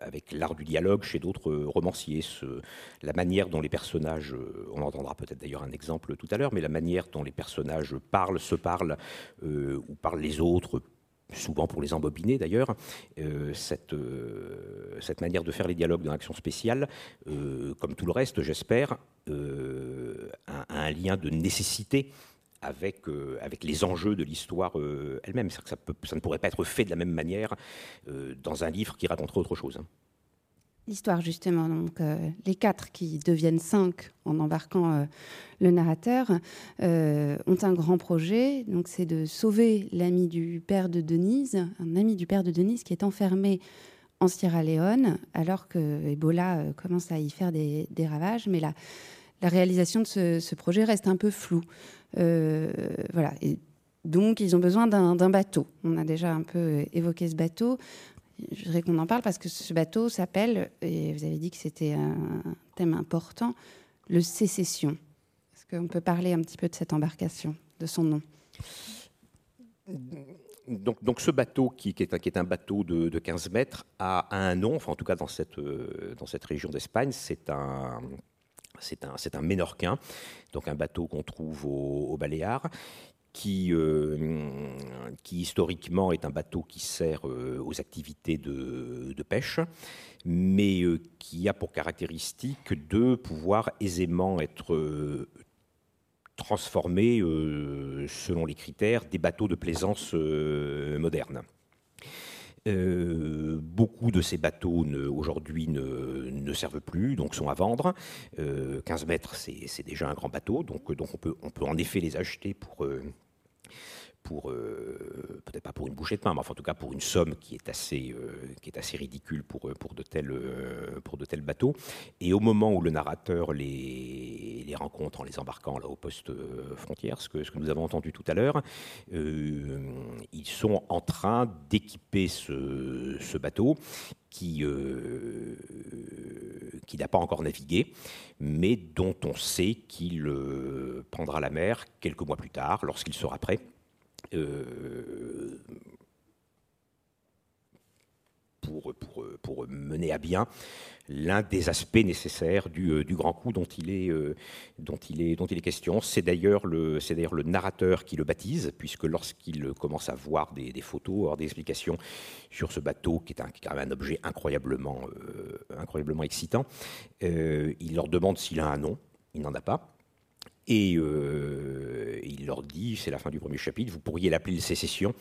avec 0.00 0.32
l'art 0.32 0.54
du 0.54 0.64
dialogue 0.64 1.02
chez 1.02 1.18
d'autres 1.18 1.52
romanciers. 1.52 2.24
la 3.02 3.12
manière 3.12 3.48
dont 3.48 3.60
les 3.60 3.68
personnages, 3.68 4.34
on 4.74 4.82
entendra 4.82 5.14
peut-être 5.14 5.40
d'ailleurs 5.40 5.62
un 5.62 5.72
exemple 5.72 6.16
tout 6.16 6.28
à 6.30 6.36
l'heure, 6.36 6.52
mais 6.52 6.60
la 6.60 6.68
manière 6.68 7.08
dont 7.08 7.22
les 7.22 7.30
personnages 7.30 7.96
parlent, 8.10 8.40
se 8.40 8.54
parlent, 8.54 8.98
euh, 9.42 9.80
ou 9.88 9.94
parlent 9.94 10.20
les 10.20 10.40
autres, 10.40 10.82
souvent 11.32 11.66
pour 11.68 11.80
les 11.80 11.94
embobiner 11.94 12.38
d'ailleurs, 12.38 12.74
cette, 13.54 13.94
cette 15.00 15.20
manière 15.20 15.44
de 15.44 15.52
faire 15.52 15.68
les 15.68 15.76
dialogues 15.76 16.02
dans 16.02 16.10
l'action 16.10 16.34
spéciale, 16.34 16.88
comme 17.24 17.94
tout 17.94 18.04
le 18.04 18.10
reste, 18.10 18.42
j'espère, 18.42 18.98
a, 19.28 20.66
un 20.68 20.90
lien 20.90 21.16
de 21.16 21.30
nécessité 21.30 22.10
avec, 22.62 23.08
euh, 23.08 23.38
avec 23.40 23.64
les 23.64 23.84
enjeux 23.84 24.14
de 24.14 24.24
l'histoire 24.24 24.78
euh, 24.78 25.20
elle-même. 25.24 25.50
Ça, 25.50 25.62
ça, 25.66 25.76
ne 26.16 26.20
pourrait 26.20 26.38
pas 26.38 26.48
être 26.48 26.64
fait 26.64 26.84
de 26.84 26.90
la 26.90 26.96
même 26.96 27.10
manière 27.10 27.54
euh, 28.08 28.34
dans 28.42 28.64
un 28.64 28.70
livre 28.70 28.96
qui 28.96 29.06
raconterait 29.06 29.40
autre 29.40 29.54
chose. 29.54 29.78
Hein. 29.78 29.86
L'histoire, 30.88 31.20
justement, 31.20 31.68
donc 31.68 32.00
les 32.46 32.54
quatre 32.56 32.90
qui 32.90 33.20
deviennent 33.20 33.60
cinq 33.60 34.10
en 34.24 34.40
embarquant 34.40 35.06
le 35.60 35.70
narrateur 35.70 36.32
ont 36.80 37.56
un 37.62 37.72
grand 37.74 37.96
projet. 37.96 38.64
Donc, 38.64 38.88
c'est 38.88 39.06
de 39.06 39.24
sauver 39.24 39.88
l'ami 39.92 40.26
du 40.26 40.60
père 40.66 40.88
de 40.88 41.00
Denise, 41.00 41.64
un 41.78 41.94
ami 41.94 42.16
du 42.16 42.26
père 42.26 42.42
de 42.42 42.50
Denise 42.50 42.82
qui 42.82 42.92
est 42.92 43.04
enfermé 43.04 43.60
en 44.18 44.26
Sierra 44.26 44.64
Leone, 44.64 45.18
alors 45.32 45.68
que 45.68 45.78
Ebola 46.08 46.64
commence 46.74 47.12
à 47.12 47.20
y 47.20 47.30
faire 47.30 47.52
des, 47.52 47.86
ravages. 48.08 48.48
Mais 48.48 48.58
la, 48.58 48.72
la 49.42 49.48
réalisation 49.48 50.00
de 50.00 50.06
ce, 50.06 50.54
projet 50.54 50.84
reste 50.84 51.06
un 51.06 51.16
peu 51.16 51.30
floue. 51.30 51.62
Euh, 52.18 52.72
voilà. 53.12 53.32
Donc, 54.04 54.40
ils 54.40 54.56
ont 54.56 54.58
besoin 54.58 54.86
d'un 54.86 55.30
bateau. 55.30 55.66
On 55.84 55.96
a 55.96 56.04
déjà 56.04 56.32
un 56.32 56.42
peu 56.42 56.84
évoqué 56.92 57.28
ce 57.28 57.34
bateau. 57.34 57.78
Je 58.52 58.64
voudrais 58.64 58.82
qu'on 58.82 58.98
en 58.98 59.06
parle 59.06 59.22
parce 59.22 59.38
que 59.38 59.48
ce 59.48 59.74
bateau 59.74 60.08
s'appelle, 60.08 60.70
et 60.80 61.12
vous 61.12 61.24
avez 61.24 61.36
dit 61.36 61.50
que 61.50 61.58
c'était 61.58 61.92
un 61.92 62.42
thème 62.74 62.94
important, 62.94 63.54
le 64.08 64.20
Sécession. 64.20 64.96
Est-ce 65.54 65.66
qu'on 65.66 65.88
peut 65.88 66.00
parler 66.00 66.32
un 66.32 66.40
petit 66.40 66.56
peu 66.56 66.68
de 66.68 66.74
cette 66.74 66.92
embarcation, 66.92 67.54
de 67.78 67.86
son 67.86 68.04
nom? 68.04 68.22
Donc, 70.68 71.20
ce 71.20 71.30
bateau, 71.30 71.70
qui, 71.70 71.94
est, 71.98 72.36
un, 72.36 72.44
bateau 72.44 72.84
de, 72.84 73.18
15 73.18 73.50
mètres, 73.50 73.84
a, 73.98 74.34
un 74.34 74.54
nom, 74.54 74.76
enfin 74.76 74.92
en 74.92 74.96
tout 74.96 75.04
cas 75.04 75.16
dans 75.16 75.26
cette, 75.26 75.58
euh, 75.58 76.14
dans 76.16 76.26
cette 76.26 76.44
région 76.44 76.70
d'Espagne, 76.70 77.10
c'est 77.12 77.50
un, 77.50 78.00
c'est 78.80 79.34
un, 79.34 79.42
ménorquin, 79.42 79.98
donc 80.52 80.68
un 80.68 80.74
bateau 80.74 81.06
qu'on 81.06 81.22
trouve 81.22 81.66
aux, 81.66 82.16
Baléares, 82.16 82.68
qui, 83.32 83.72
euh, 83.72 84.74
qui, 85.22 85.40
historiquement 85.40 86.12
est 86.12 86.24
un 86.24 86.30
bateau 86.30 86.62
qui 86.62 86.80
sert 86.80 87.28
euh, 87.28 87.62
aux 87.64 87.80
activités 87.80 88.38
de, 88.38 89.14
pêche, 89.28 89.60
mais 90.24 90.82
euh, 90.82 91.00
qui 91.18 91.48
a 91.48 91.54
pour 91.54 91.72
caractéristique 91.72 92.88
de 92.88 93.14
pouvoir 93.14 93.70
aisément 93.80 94.40
être 94.40 95.28
transformé 96.36 97.20
selon 98.08 98.46
les 98.46 98.54
critères 98.54 99.04
des 99.04 99.18
bateaux 99.18 99.46
de 99.46 99.54
plaisance 99.54 100.14
modernes. 100.14 101.42
Euh, 102.68 103.58
beaucoup 103.62 104.10
de 104.10 104.20
ces 104.20 104.36
bateaux 104.36 104.84
aujourd'hui 105.10 105.66
ne, 105.66 106.52
servent 106.52 106.80
plus, 106.80 107.16
donc 107.16 107.34
sont 107.34 107.48
à 107.48 107.54
vendre. 107.54 107.94
15 108.36 108.38
euh, 108.38 109.06
mètres, 109.06 109.34
c'est 109.34 109.82
déjà 109.82 110.10
un 110.10 110.14
grand 110.14 110.28
bateau, 110.28 110.62
donc, 110.62 110.92
donc 110.92 111.08
on, 111.14 111.16
peut, 111.16 111.34
on 111.42 111.50
peut 111.50 111.64
en 111.64 111.78
effet 111.78 112.00
les 112.00 112.18
acheter 112.18 112.52
pour, 112.52 112.84
euh, 112.84 113.02
euh, 114.46 115.42
peut-être 115.44 115.64
pas 115.64 115.72
pour 115.72 115.86
une 115.88 115.94
bouchée 115.94 116.16
de 116.16 116.20
pain, 116.20 116.32
mais 116.34 116.40
en 116.40 116.54
tout 116.54 116.62
cas 116.62 116.74
pour 116.74 116.92
une 116.92 117.00
somme 117.00 117.34
qui 117.36 117.54
est 117.56 117.68
assez, 117.68 118.14
euh, 118.14 118.96
ridicule 118.96 119.42
pour, 119.42 119.68
euh, 119.68 119.74
de 119.94 120.02
tels, 120.02 121.42
bateaux. 121.42 121.74
Et 122.20 122.32
au 122.32 122.40
moment 122.40 122.72
où 122.72 122.80
le 122.80 122.90
narrateur 122.90 123.52
les, 123.52 124.74
rencontre 124.78 125.20
en 125.20 125.24
les 125.24 125.38
embarquant 125.38 125.78
là, 125.78 125.86
au 125.88 125.96
poste 125.96 126.32
frontière, 126.76 127.20
ce 127.20 127.28
que, 127.28 127.58
nous 127.58 127.68
avons 127.68 127.84
entendu 127.84 128.12
tout 128.12 128.24
à 128.28 128.34
l'heure, 128.34 128.62
ils 129.12 130.46
sont 130.46 130.84
en 130.88 131.00
train 131.00 131.52
d'équiper 131.68 132.28
ce, 132.28 133.36
bateau 133.36 133.76
qui 134.30 134.64
n'a 136.98 137.08
pas 137.08 137.18
encore 137.18 137.42
navigué, 137.42 137.92
mais 138.38 138.76
dont 138.76 139.16
on 139.24 139.34
sait 139.34 139.74
qu'il 139.74 140.32
prendra 141.10 141.40
la 141.40 141.50
mer 141.50 141.84
quelques 142.00 142.22
mois 142.22 142.36
plus 142.36 142.50
tard, 142.50 142.84
lorsqu'il 142.84 143.14
sera 143.14 143.36
prêt. 143.38 143.58
Euh, 144.34 145.58
pour, 149.42 149.66
mener 149.68 150.12
à 150.12 150.18
bien 150.18 150.46
l'un 151.08 151.42
des 151.42 151.68
aspects 151.68 151.96
nécessaires 151.96 152.68
du, 152.68 153.04
du, 153.04 153.16
grand 153.16 153.32
coup 153.32 153.52
dont 153.52 153.64
il 153.64 153.90
est, 153.90 155.60
question. 155.60 156.00
C'est 156.00 156.22
d'ailleurs 156.22 156.66
le, 156.66 157.00
narrateur 157.44 158.04
qui 158.04 158.14
le 158.14 158.22
baptise, 158.22 158.72
puisque 158.78 159.04
lorsqu'il 159.04 159.72
commence 159.74 160.08
à 160.08 160.14
voir 160.14 160.52
des, 160.52 160.72
des 160.72 160.80
photos, 160.82 161.16
avoir 161.16 161.36
des 161.36 161.44
explications 161.44 161.98
sur 162.50 162.70
ce 162.70 162.78
bateau, 162.78 163.18
qui 163.18 163.32
est, 163.32 163.40
un, 163.40 163.48
quand 163.62 163.74
même 163.74 163.88
un 163.88 163.90
objet 163.90 164.20
incroyablement, 164.22 165.00
incroyablement 165.76 166.22
excitant, 166.22 166.64
il 167.20 167.94
leur 167.94 168.06
demande 168.06 168.38
s'il 168.38 168.60
a 168.60 168.68
un 168.68 168.78
nom. 168.78 168.98
Il 169.34 169.42
n'en 169.42 169.54
a 169.54 169.60
pas. 169.60 169.99
Et 170.70 170.94
euh, 170.96 172.20
il 172.22 172.46
leur 172.46 172.62
dit, 172.62 172.94
c'est 172.96 173.10
la 173.10 173.18
fin 173.18 173.28
du 173.28 173.40
premier 173.40 173.58
chapitre, 173.58 173.92
vous 173.92 173.98
pourriez 173.98 174.30
l'appeler 174.30 174.54
le 174.54 174.60
sécession, 174.60 175.12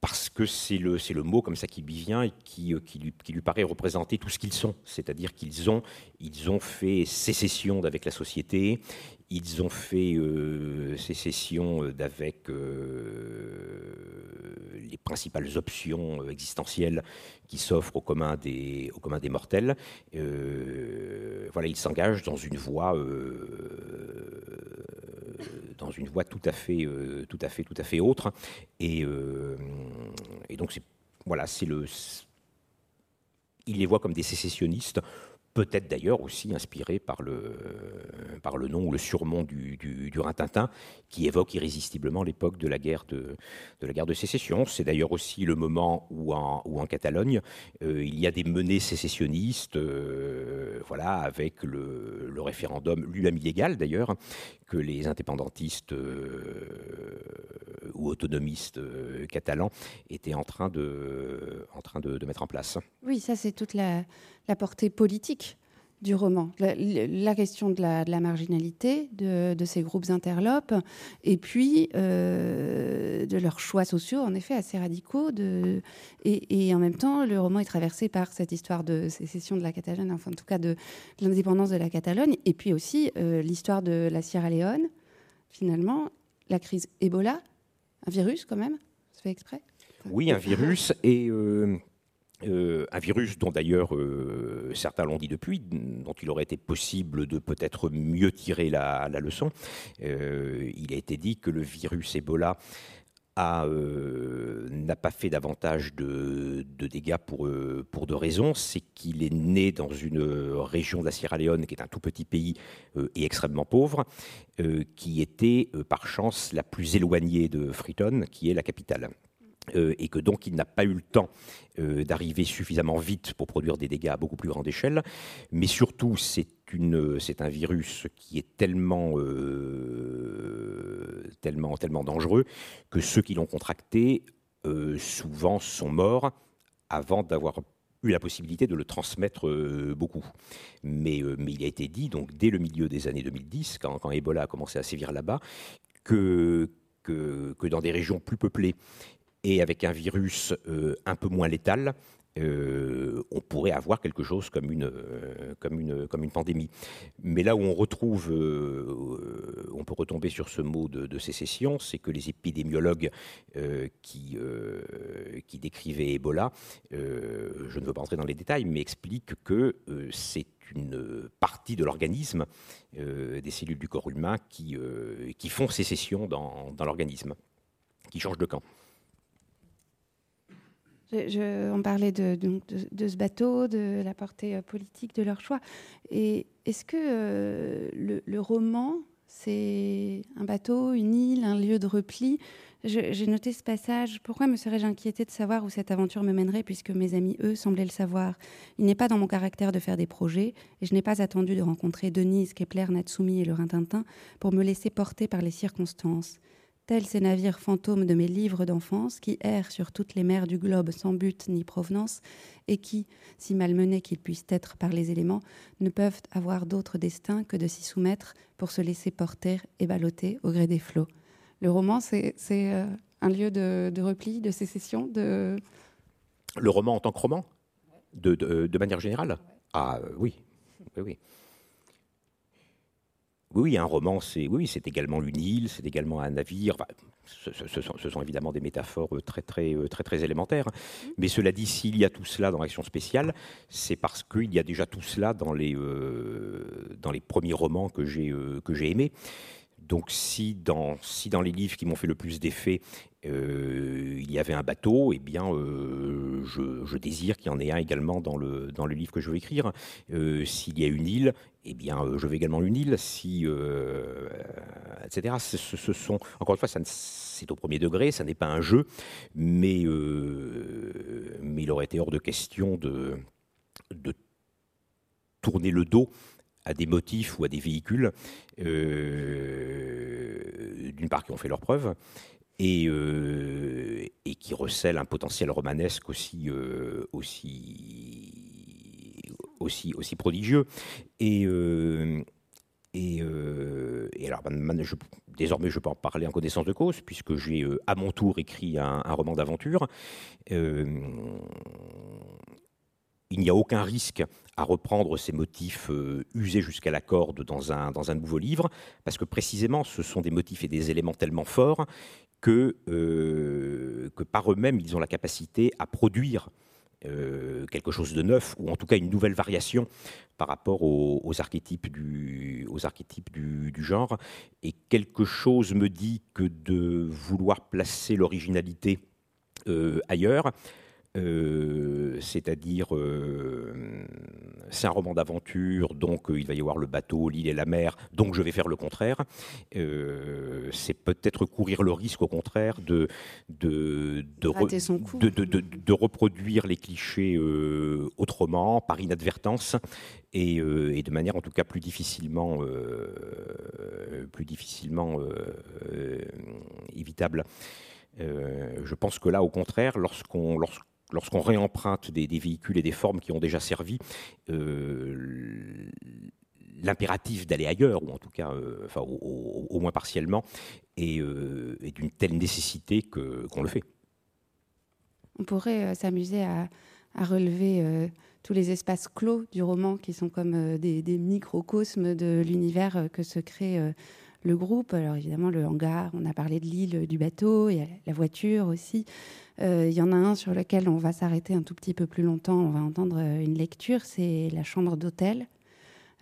parce 0.00 0.28
que 0.28 0.46
c'est 0.46 0.78
le, 0.78 1.22
mot 1.24 1.42
comme 1.42 1.56
ça 1.56 1.66
qui 1.66 1.82
lui 1.82 1.96
vient 1.96 2.22
et 2.22 2.30
qui, 2.44 2.72
euh, 2.72 2.78
qui, 2.78 3.00
lui, 3.00 3.40
paraît 3.42 3.64
représenter 3.64 4.18
tout 4.18 4.28
ce 4.28 4.38
qu'ils 4.38 4.52
sont. 4.52 4.76
C'est-à-dire 4.84 5.34
qu'ils 5.34 5.68
ont, 5.68 5.82
fait 6.60 7.04
sécession 7.06 7.80
d'avec 7.80 8.04
la 8.04 8.12
société, 8.12 8.78
ils 9.30 9.62
ont 9.62 9.68
fait 9.68 10.14
euh, 10.14 10.96
sécession 10.96 11.88
d'avec 11.90 12.48
les 14.90 14.98
principales 14.98 15.56
options 15.56 16.28
existentielles 16.28 17.02
qui 17.48 17.58
s'offrent 17.58 17.96
au 17.96 18.00
commun 18.00 18.36
des, 18.36 18.92
mortels. 19.28 19.76
voilà, 20.12 21.68
ils 21.68 21.76
s'engagent 21.76 22.22
dans 22.22 22.36
une 22.36 22.56
voie 22.56 22.94
dans 25.78 25.90
une 25.90 26.08
voie 26.08 26.24
tout 26.24 26.40
à 26.44 26.52
fait, 26.52 26.84
euh, 26.84 27.26
tout 27.28 27.38
à 27.40 27.48
fait, 27.48 27.64
tout 27.64 27.74
à 27.76 27.84
fait 27.84 28.00
autre. 28.00 28.32
Et, 28.80 29.04
euh, 29.04 29.56
donc, 30.56 30.78
voilà, 31.24 31.46
c'est 31.46 31.66
le. 31.66 31.84
Il 33.66 33.78
les 33.78 33.86
voit 33.86 33.98
comme 33.98 34.12
des 34.12 34.22
sécessionnistes 34.22 35.00
peut-être 35.56 35.88
d'ailleurs 35.88 36.20
aussi 36.20 36.54
inspiré 36.54 36.98
par 36.98 37.22
le, 37.22 37.56
par 38.42 38.58
le 38.58 38.68
nom 38.68 38.82
ou 38.86 38.92
le 38.92 38.98
surnom 38.98 39.42
du, 39.42 39.78
du, 39.78 40.10
du 40.10 40.20
Rintintin, 40.20 40.68
qui 41.08 41.26
évoque 41.26 41.54
irrésistiblement 41.54 42.22
l'époque 42.22 42.58
de 42.58 42.68
la 42.68 42.78
guerre 42.78 43.04
de, 43.08 43.36
de 43.80 43.86
la 43.86 43.94
guerre 43.94 44.04
de 44.04 44.12
sécession. 44.12 44.66
C'est 44.66 44.84
d'ailleurs 44.84 45.12
aussi 45.12 45.46
le 45.46 45.54
moment 45.54 46.06
où 46.10 46.34
en, 46.34 46.60
où 46.66 46.78
en 46.78 46.86
Catalogne, 46.86 47.40
euh, 47.82 48.04
il 48.04 48.20
y 48.20 48.26
a 48.26 48.30
des 48.30 48.44
menées 48.44 48.80
sécessionnistes, 48.80 49.76
euh, 49.76 50.80
voilà, 50.86 51.20
avec 51.20 51.62
le, 51.62 52.28
le 52.30 52.42
référendum, 52.42 52.98
lui-même 53.10 53.38
illégal 53.38 53.78
d'ailleurs, 53.78 54.14
que 54.66 54.76
les 54.76 55.06
indépendantistes 55.06 55.92
euh, 55.92 57.18
ou 57.94 58.10
autonomistes 58.10 58.78
catalans 59.28 59.70
étaient 60.10 60.34
en 60.34 60.44
train 60.44 60.68
de, 60.68 61.66
en 61.72 61.80
train 61.80 62.00
de, 62.00 62.18
de 62.18 62.26
mettre 62.26 62.42
en 62.42 62.46
place. 62.46 62.76
Oui, 63.02 63.20
ça 63.20 63.36
c'est 63.36 63.52
toute 63.52 63.72
la 63.72 64.04
la 64.48 64.56
portée 64.56 64.90
politique 64.90 65.56
du 66.02 66.14
roman, 66.14 66.50
la, 66.58 67.34
question 67.34 67.70
de 67.70 67.80
la, 67.80 68.20
marginalité 68.20 69.08
de, 69.12 69.64
ces 69.64 69.82
groupes 69.82 70.10
interlopes, 70.10 70.74
et 71.24 71.36
puis 71.38 71.88
euh, 71.94 73.24
de 73.24 73.38
leurs 73.38 73.58
choix 73.60 73.84
sociaux, 73.84 74.20
en 74.20 74.34
effet, 74.34 74.54
assez 74.54 74.78
radicaux. 74.78 75.30
Et, 76.24 76.74
en 76.74 76.78
même 76.78 76.96
temps, 76.96 77.24
le 77.24 77.40
roman 77.40 77.60
est 77.60 77.64
traversé 77.64 78.08
par 78.08 78.32
cette 78.32 78.52
histoire 78.52 78.84
de 78.84 79.08
sécession 79.08 79.56
de 79.56 79.62
la 79.62 79.72
Catalogne, 79.72 80.12
enfin 80.12 80.30
en 80.30 80.34
tout 80.34 80.44
cas 80.44 80.58
de, 80.58 80.76
l'indépendance 81.20 81.70
de 81.70 81.76
la 81.76 81.88
Catalogne, 81.88 82.36
et 82.44 82.52
puis 82.52 82.74
aussi 82.74 83.10
euh, 83.16 83.40
l'histoire 83.40 83.82
de 83.82 84.08
la 84.12 84.20
Sierra 84.20 84.50
Leone, 84.50 84.88
finalement, 85.48 86.10
la 86.50 86.58
crise 86.58 86.88
Ebola, 87.00 87.42
un 88.06 88.10
virus 88.10 88.44
quand 88.44 88.56
même, 88.56 88.76
ça 89.12 89.22
fait 89.22 89.30
exprès? 89.30 89.62
Oui, 90.10 90.30
un 90.30 90.38
virus, 90.38 90.92
et... 91.02 91.28
Euh, 91.30 91.78
euh, 92.42 92.84
un 92.92 92.98
virus 92.98 93.38
dont 93.38 93.50
d'ailleurs 93.50 93.94
euh, 93.94 94.70
certains 94.74 95.04
l'ont 95.04 95.16
dit 95.16 95.28
depuis, 95.28 95.58
dont 95.58 96.12
il 96.20 96.28
aurait 96.28 96.42
été 96.42 96.58
possible 96.58 97.26
de 97.26 97.38
peut-être 97.38 97.88
mieux 97.88 98.30
tirer 98.30 98.68
la, 98.68 99.08
leçon. 99.08 99.50
Euh, 100.02 100.70
il 100.76 100.92
a 100.92 100.96
été 100.96 101.16
dit 101.16 101.36
que 101.36 101.50
le 101.50 101.62
virus 101.62 102.14
Ebola 102.14 102.58
n'a 103.38 104.96
pas 104.96 105.10
fait 105.10 105.28
davantage 105.28 105.94
de, 105.94 106.64
dégâts 106.78 107.18
pour, 107.18 107.48
pour 107.90 108.06
deux 108.06 108.16
raisons. 108.16 108.54
C'est 108.54 108.80
qu'il 108.80 109.22
est 109.22 109.32
né 109.32 109.72
dans 109.72 109.90
une 109.90 110.22
région 110.22 111.00
de 111.00 111.04
la 111.04 111.10
Sierra 111.10 111.36
Leone, 111.36 111.66
qui 111.66 111.74
est 111.74 111.82
un 111.82 111.86
tout 111.86 112.00
petit 112.00 112.24
pays 112.24 112.54
et 113.14 113.26
extrêmement 113.26 113.66
pauvre, 113.66 114.06
qui 114.96 115.20
était 115.20 115.68
par 115.86 116.06
chance 116.06 116.54
la 116.54 116.62
plus 116.62 116.96
éloignée 116.96 117.50
de 117.50 117.72
Freetown, 117.72 118.24
qui 118.24 118.50
est 118.50 118.54
la 118.54 118.62
capitale. 118.62 119.10
Euh, 119.74 119.94
et 119.98 120.08
que 120.08 120.18
donc 120.18 120.46
il 120.46 120.54
n'a 120.54 120.64
pas 120.64 120.84
eu 120.84 120.94
le 120.94 121.02
temps 121.02 121.28
euh, 121.78 122.04
d'arriver 122.04 122.44
suffisamment 122.44 122.98
vite 122.98 123.34
pour 123.34 123.46
produire 123.48 123.76
des 123.76 123.88
dégâts 123.88 124.08
à 124.08 124.16
beaucoup 124.16 124.36
plus 124.36 124.48
grande 124.48 124.68
échelle. 124.68 125.02
Mais 125.50 125.66
surtout, 125.66 126.16
c'est 126.16 126.46
un 127.40 127.48
virus 127.48 128.06
qui 128.14 128.38
est 128.38 128.56
tellement, 128.56 129.14
euh, 129.18 130.44
tellement, 131.40 131.76
tellement 131.76 132.04
dangereux 132.04 132.44
que 132.90 133.00
ceux 133.00 133.22
qui 133.22 133.34
l'ont 133.34 133.46
contracté 133.46 134.22
souvent 134.98 135.60
sont 135.60 135.88
morts 135.88 136.32
avant 136.90 137.22
d'avoir 137.22 137.60
eu 138.02 138.10
la 138.10 138.18
possibilité 138.18 138.66
de 138.66 138.74
le 138.74 138.84
transmettre 138.84 139.48
beaucoup. 139.94 140.24
Mais, 140.82 141.18
il 141.18 141.62
a 141.62 141.68
été 141.68 141.86
dit, 141.86 142.08
donc 142.08 142.36
dès 142.36 142.50
le 142.50 142.58
milieu 142.58 142.88
des 142.88 143.06
années 143.06 143.22
2010, 143.22 143.78
quand, 143.78 144.10
Ebola 144.10 144.42
a 144.42 144.46
commencé 144.48 144.80
à 144.80 144.82
sévir 144.82 145.12
là-bas, 145.12 145.38
que, 146.02 146.68
dans 147.62 147.80
des 147.80 147.92
régions 147.92 148.18
plus 148.18 148.36
peuplées 148.36 148.74
et 149.46 149.62
avec 149.62 149.84
un 149.84 149.92
virus 149.92 150.52
euh, 150.66 150.96
un 151.06 151.14
peu 151.14 151.28
moins 151.28 151.46
létal, 151.46 151.94
euh, 152.36 153.22
on 153.30 153.40
pourrait 153.40 153.70
avoir 153.70 154.00
quelque 154.00 154.24
chose 154.24 154.50
comme 154.50 154.72
une, 154.72 154.90
euh, 154.92 155.54
comme 155.60 155.78
une, 155.78 156.08
comme 156.08 156.24
une 156.24 156.32
pandémie. 156.32 156.68
Mais 157.22 157.44
là 157.44 157.54
où 157.54 157.60
on 157.60 157.72
retrouve, 157.72 158.32
on 159.72 159.84
peut 159.84 159.94
retomber 159.96 160.30
sur 160.30 160.48
ce 160.48 160.62
mot 160.62 160.88
de, 160.88 161.18
sécession, 161.18 161.78
c'est 161.78 161.98
que 161.98 162.10
les 162.10 162.28
épidémiologues 162.28 163.10
qui, 164.02 164.36
qui 165.46 165.58
décrivaient 165.58 166.12
Ebola, 166.14 166.52
je 166.90 167.78
ne 167.80 167.84
veux 167.84 167.92
pas 167.92 168.02
entrer 168.02 168.16
dans 168.16 168.26
les 168.26 168.34
détails, 168.34 168.64
mais 168.66 168.80
expliquent 168.80 169.42
que 169.44 169.76
c'est 170.12 170.46
une 170.74 171.30
partie 171.40 171.76
de 171.76 171.84
l'organisme, 171.84 172.44
des 172.92 173.50
cellules 173.50 173.78
du 173.78 173.88
corps 173.88 174.10
humain, 174.10 174.36
qui, 174.50 174.76
qui 175.38 175.48
font 175.48 175.68
sécession 175.68 176.26
dans, 176.26 176.72
dans 176.72 176.84
l'organisme, 176.84 177.34
qui 178.10 178.20
changent 178.20 178.38
de 178.38 178.46
camp 178.46 178.62
on 181.12 181.82
parlait 181.82 182.12
de, 182.12 182.38
ce 182.98 183.16
bateau, 183.16 183.68
de 183.68 184.02
la 184.04 184.14
portée 184.14 184.56
euh, 184.56 184.62
politique 184.62 185.14
de 185.14 185.22
leur 185.22 185.40
choix. 185.40 185.60
Et 186.10 186.46
est-ce 186.64 186.84
que 186.84 186.96
euh, 186.96 188.20
le, 188.26 188.40
roman, 188.40 188.94
c'est 189.26 190.22
un 190.36 190.44
bateau, 190.44 190.92
une 190.92 191.14
île, 191.14 191.44
un 191.44 191.58
lieu 191.58 191.78
de 191.78 191.86
repli? 191.86 192.38
J'ai 192.84 193.26
noté 193.26 193.52
ce 193.52 193.64
passage. 193.64 194.20
Pourquoi 194.22 194.46
me 194.46 194.54
serais-je 194.54 194.86
inquiété 194.86 195.24
de 195.24 195.30
savoir 195.30 195.64
où 195.64 195.68
cette 195.70 195.90
aventure 195.90 196.22
me 196.22 196.32
mènerait, 196.32 196.62
puisque 196.62 196.90
mes 196.90 197.14
amis, 197.14 197.36
eux, 197.42 197.56
semblaient 197.56 197.84
le 197.84 197.90
savoir? 197.90 198.38
Il 198.78 198.84
n'est 198.84 198.94
pas 198.94 199.08
dans 199.08 199.18
mon 199.18 199.26
caractère 199.26 199.72
de 199.72 199.80
faire 199.80 199.96
des 199.96 200.06
projets, 200.06 200.54
et 200.80 200.86
je 200.86 200.94
n'ai 200.94 201.02
pas 201.02 201.20
attendu 201.20 201.56
de 201.56 201.62
rencontrer 201.62 202.12
Denise, 202.12 202.54
Kepler, 202.54 202.86
Natsumi 202.88 203.40
et 203.40 203.44
le 203.44 203.54
Rintintin 203.54 204.04
pour 204.38 204.52
me 204.52 204.62
laisser 204.62 204.90
porter 204.90 205.26
par 205.26 205.42
les 205.42 205.50
circonstances 205.50 206.38
tels 206.86 207.06
ces 207.06 207.20
navires 207.20 207.58
fantômes 207.58 208.06
de 208.06 208.14
mes 208.14 208.28
livres 208.28 208.64
d'enfance 208.64 209.18
qui 209.18 209.38
errent 209.40 209.72
sur 209.72 209.92
toutes 209.92 210.14
les 210.14 210.22
mers 210.22 210.46
du 210.46 210.58
globe 210.58 210.90
sans 210.92 211.12
but 211.12 211.48
ni 211.48 211.64
provenance 211.64 212.20
et 212.68 212.78
qui, 212.78 213.06
si 213.38 213.54
malmenés 213.54 214.00
qu'ils 214.00 214.18
puissent 214.18 214.46
être 214.48 214.76
par 214.76 214.90
les 214.90 215.10
éléments, 215.10 215.40
ne 215.80 215.90
peuvent 215.90 216.20
avoir 216.30 216.64
d'autre 216.64 216.96
destin 216.96 217.44
que 217.44 217.56
de 217.56 217.66
s'y 217.66 217.82
soumettre 217.82 218.34
pour 218.56 218.70
se 218.70 218.80
laisser 218.80 219.10
porter 219.10 219.60
et 219.80 219.86
balloter 219.86 220.38
au 220.42 220.52
gré 220.52 220.66
des 220.66 220.78
flots. 220.78 221.08
Le 221.60 221.70
roman, 221.70 222.00
c'est 222.00 222.34
euh, 222.50 222.86
un 223.20 223.28
lieu 223.28 223.50
de, 223.50 224.00
repli, 224.00 224.40
de 224.40 224.50
sécession, 224.50 225.06
de... 225.06 225.56
Le 226.56 226.70
roman 226.70 226.94
en 226.94 227.00
tant 227.00 227.12
que 227.12 227.18
roman? 227.18 227.44
De, 228.14 228.78
manière 228.78 229.00
générale? 229.00 229.36
Ah 229.72 230.00
oui, 230.18 230.34
oui, 230.96 231.02
oui. 231.02 231.18
Oui, 233.56 233.78
un 233.78 233.84
roman, 233.84 234.20
c'est 234.20 234.48
oui, 234.48 234.66
c'est 234.66 234.86
également 234.86 235.22
une 235.22 235.40
île, 235.40 235.70
c'est 235.70 235.86
également 235.86 236.20
un 236.20 236.28
navire. 236.28 236.76
ce, 237.24 237.80
sont, 237.80 238.20
évidemment 238.20 238.52
des 238.52 238.60
métaphores 238.60 239.16
euh, 239.16 239.22
très 239.22 239.40
très 239.40 239.74
euh, 239.74 239.88
très 239.88 240.04
très 240.04 240.22
élémentaires. 240.22 240.66
Mmh. 240.66 241.08
Mais 241.16 241.28
cela 241.28 241.52
dit, 241.52 241.64
s'il 241.64 241.96
y 241.96 242.04
a 242.04 242.10
tout 242.10 242.26
cela 242.26 242.50
dans 242.50 242.58
l'action 242.58 242.82
spéciale, 242.82 243.34
c'est 243.70 243.96
parce 243.96 244.22
qu'il 244.22 244.52
y 244.52 244.58
a 244.58 244.62
déjà 244.62 244.84
tout 244.84 245.00
cela 245.00 245.32
dans 245.32 245.54
les 245.54 245.74
euh, 245.74 246.98
dans 247.00 247.10
les 247.10 247.20
premiers 247.20 247.54
romans 247.54 247.88
que 247.88 248.04
j'ai 248.04 248.30
que 248.62 248.74
j'ai 248.74 248.90
aimés. 248.90 249.10
Donc 249.88 250.10
si 250.10 250.54
dans, 250.54 250.96
si 251.00 251.28
dans 251.28 251.42
les 251.42 251.52
livres 251.52 251.76
qui 251.76 251.86
m'ont 251.86 251.96
fait 251.96 252.06
le 252.06 252.14
plus 252.14 252.40
d'effet, 252.40 252.80
euh, 253.24 254.16
il 254.18 254.30
y 254.30 254.38
avait 254.38 254.52
un 254.52 254.62
bateau, 254.62 255.12
eh 255.12 255.18
bien, 255.18 255.52
euh, 255.52 256.44
je, 256.44 256.96
désire 256.96 257.36
qu'il 257.36 257.46
y 257.46 257.54
en 257.54 257.58
ait 257.58 257.70
un 257.70 257.76
également 257.76 258.20
dans 258.20 258.36
le, 258.36 258.72
dans 258.72 258.86
le 258.86 258.94
livre 258.94 259.12
que 259.12 259.20
je 259.20 259.30
vais 259.30 259.38
écrire. 259.38 259.72
Euh, 260.12 260.44
s'il 260.44 260.78
y 260.78 260.84
a 260.84 260.88
une 260.88 261.06
île, 261.06 261.34
eh 261.64 261.74
bien, 261.74 262.04
je 262.16 262.26
veux 262.26 262.34
également 262.34 262.62
une 262.62 262.76
île. 262.76 262.98
Si, 262.98 263.46
etc. 265.04 265.36
Ce, 265.38 265.92
sont, 265.92 266.18
encore 266.40 266.54
une 266.54 266.58
fois, 266.58 266.68
c'est 266.84 267.50
au 267.50 267.56
premier 267.56 267.78
degré, 267.78 268.12
ça 268.12 268.24
n'est 268.24 268.34
pas 268.34 268.46
un 268.46 268.60
jeu, 268.60 268.86
mais, 269.34 269.84
mais 271.40 271.62
il 271.62 271.70
aurait 271.70 271.86
été 271.86 271.98
hors 271.98 272.10
de 272.10 272.18
question 272.18 272.76
de, 272.76 273.18
de 273.94 274.14
tourner 275.42 275.70
le 275.70 275.84
dos 275.84 276.10
à 276.66 276.74
des 276.74 276.84
motifs 276.84 277.38
ou 277.38 277.44
à 277.44 277.48
des 277.48 277.60
véhicules, 277.60 278.12
euh, 278.60 280.42
d'une 280.92 281.08
part 281.08 281.24
qui 281.24 281.30
ont 281.30 281.38
fait 281.38 281.48
leurs 281.48 281.60
preuves, 281.60 281.94
et, 282.58 282.86
euh, 282.88 284.04
et, 284.24 284.34
qui 284.34 284.54
recèlent 284.54 284.98
un 284.98 285.04
potentiel 285.04 285.50
romanesque 285.50 286.08
aussi, 286.08 286.48
euh, 286.48 287.06
aussi, 287.12 288.32
aussi, 289.60 289.94
aussi 289.94 290.16
prodigieux. 290.16 290.64
Et, 291.20 291.46
et, 292.94 293.20
alors, 294.26 294.42
désormais, 295.36 295.70
je 295.70 295.78
peux 295.78 295.90
en 295.90 295.94
parler 295.94 296.26
en 296.26 296.30
connaissance 296.30 296.64
de 296.64 296.72
cause, 296.72 297.00
puisque 297.02 297.36
j'ai 297.36 297.64
à 297.86 297.94
mon 297.94 298.10
tour 298.10 298.38
écrit 298.38 298.78
un 298.78 299.02
roman 299.02 299.34
d'aventure 299.34 299.86
il 303.30 303.40
n'y 303.40 303.50
a 303.50 303.54
aucun 303.54 303.82
risque 303.82 304.22
à 304.56 304.64
reprendre 304.64 305.16
ces 305.16 305.32
motifs 305.32 305.90
euh, 305.90 306.24
usés 306.34 306.62
jusqu'à 306.62 306.90
la 306.90 307.00
corde 307.00 307.44
dans 307.44 307.72
un, 307.72 307.92
dans 307.92 308.10
un 308.10 308.14
nouveau 308.14 308.38
livre, 308.38 308.70
parce 309.04 309.18
que 309.18 309.24
précisément 309.24 309.84
ce 309.84 310.02
sont 310.02 310.22
des 310.22 310.30
motifs 310.30 310.64
et 310.64 310.68
des 310.68 310.90
éléments 310.90 311.14
tellement 311.14 311.44
forts 311.44 311.86
que, 312.40 312.76
euh, 312.88 314.10
que 314.16 314.22
par 314.22 314.50
eux-mêmes, 314.50 314.80
ils 314.80 314.96
ont 314.96 314.98
la 314.98 315.06
capacité 315.06 315.72
à 315.78 315.86
produire 315.86 316.48
euh, 317.04 317.66
quelque 317.66 317.90
chose 317.90 318.14
de 318.14 318.22
neuf, 318.22 318.54
ou 318.58 318.70
en 318.70 318.76
tout 318.76 318.86
cas 318.86 318.96
une 318.96 319.10
nouvelle 319.10 319.34
variation 319.34 319.86
par 320.38 320.48
rapport 320.48 320.82
aux, 320.82 321.32
archétypes, 321.38 321.90
du, 321.90 322.66
aux 322.70 322.86
archétypes 322.86 323.30
du, 323.30 323.72
du, 323.72 323.82
genre. 323.82 324.16
Et 324.62 324.72
quelque 324.72 325.24
chose 325.24 325.74
me 325.74 325.88
dit 325.88 326.22
que 326.34 326.44
de 326.44 327.06
vouloir 327.10 327.68
placer 327.68 328.16
l'originalité 328.16 328.98
ailleurs, 330.08 330.52
euh, 331.16 332.18
c'est-à-dire 332.20 332.94
euh, 332.94 334.04
c'est 334.70 334.86
un 334.86 334.90
roman 334.90 335.14
d'aventure, 335.14 335.94
donc 335.94 336.30
euh, 336.30 336.38
il 336.38 336.46
va 336.46 336.54
y 336.54 336.60
avoir 336.60 336.76
le 336.76 336.86
bateau, 336.86 337.28
l'île 337.28 337.48
et 337.48 337.54
la 337.54 337.64
mer, 337.64 337.96
donc 338.12 338.34
je 338.34 338.42
vais 338.42 338.52
faire 338.52 338.68
le 338.68 338.76
contraire. 338.76 339.24
c'est 339.72 340.94
peut-être 340.94 341.46
courir 341.46 341.82
le 341.82 341.92
risque, 341.92 342.22
au 342.22 342.28
contraire, 342.28 342.80
de, 342.80 343.08
de, 343.48 344.24
de, 344.40 345.92
reproduire 345.92 346.66
les 346.66 346.76
clichés 346.76 347.38
autrement, 348.16 348.80
par 348.80 349.00
inadvertance, 349.00 349.76
et, 350.32 350.60
de 350.60 351.10
manière 351.10 351.36
en 351.36 351.40
tout 351.40 351.50
cas 351.50 351.64
plus 351.64 351.80
difficilement, 351.80 352.58
plus 354.32 354.44
difficilement 354.44 355.18
évitable. 356.94 357.44
je 358.18 358.94
pense 358.94 359.18
que 359.18 359.28
là, 359.28 359.42
au 359.42 359.48
contraire, 359.48 359.98
lorsqu'on 359.98 360.58
lorsqu'on 361.12 361.40
réemprunte 361.40 362.10
des, 362.10 362.26
véhicules 362.26 362.78
et 362.78 362.82
des 362.82 362.92
formes 362.92 363.20
qui 363.20 363.32
ont 363.32 363.38
déjà 363.38 363.60
servi, 363.60 363.98
euh, 364.50 365.90
l'impératif 366.82 367.46
d'aller 367.46 367.66
ailleurs, 367.66 368.02
ou 368.02 368.10
en 368.10 368.18
tout 368.18 368.30
cas, 368.30 368.50
euh, 368.50 368.82
enfin, 368.84 369.00
au, 369.00 369.80
moins 369.80 369.92
partiellement, 369.92 370.44
euh, 370.98 371.76
est, 371.82 371.92
d'une 371.92 372.10
telle 372.10 372.36
nécessité 372.36 373.02
qu'on 373.02 373.62
le 373.62 373.68
fait. 373.68 373.84
On 375.38 375.44
pourrait 375.44 375.94
s'amuser 375.94 376.44
à, 376.44 376.68
relever 377.18 378.10
tous 378.42 378.52
les 378.52 378.70
espaces 378.70 379.08
clos 379.08 379.46
du 379.50 379.62
roman 379.62 379.96
qui 379.96 380.12
sont 380.12 380.28
comme 380.28 380.76
des, 380.76 381.18
microcosmes 381.18 382.14
de 382.14 382.42
l'univers 382.46 383.08
que 383.10 383.22
se 383.22 383.40
crée 383.40 383.94
le 384.42 384.56
groupe. 384.56 384.92
Alors 384.92 385.16
évidemment, 385.16 385.48
le 385.48 385.64
hangar, 385.64 386.10
on 386.12 386.26
a 386.26 386.34
parlé 386.34 386.60
de 386.60 386.66
l'île, 386.66 387.06
du 387.06 387.16
bateau, 387.16 387.70
il 387.70 387.78
y 387.78 387.80
a 387.80 387.86
la 388.06 388.12
voiture 388.12 388.66
aussi. 388.66 389.06
Euh, 389.60 389.88
il 389.88 389.94
y 389.94 390.02
en 390.02 390.12
a 390.12 390.16
un 390.16 390.34
sur 390.34 390.52
lequel 390.54 390.88
on 390.88 390.96
va 390.96 391.12
s'arrêter 391.12 391.54
un 391.54 391.62
tout 391.62 391.74
petit 391.74 391.94
peu 391.94 392.06
plus 392.06 392.22
longtemps. 392.22 392.58
On 392.58 392.70
va 392.70 392.80
entendre 392.80 393.16
euh, 393.18 393.40
une 393.40 393.54
lecture, 393.54 394.02
c'est 394.02 394.50
la 394.52 394.62
chambre 394.62 394.96
d'hôtel. 394.96 395.46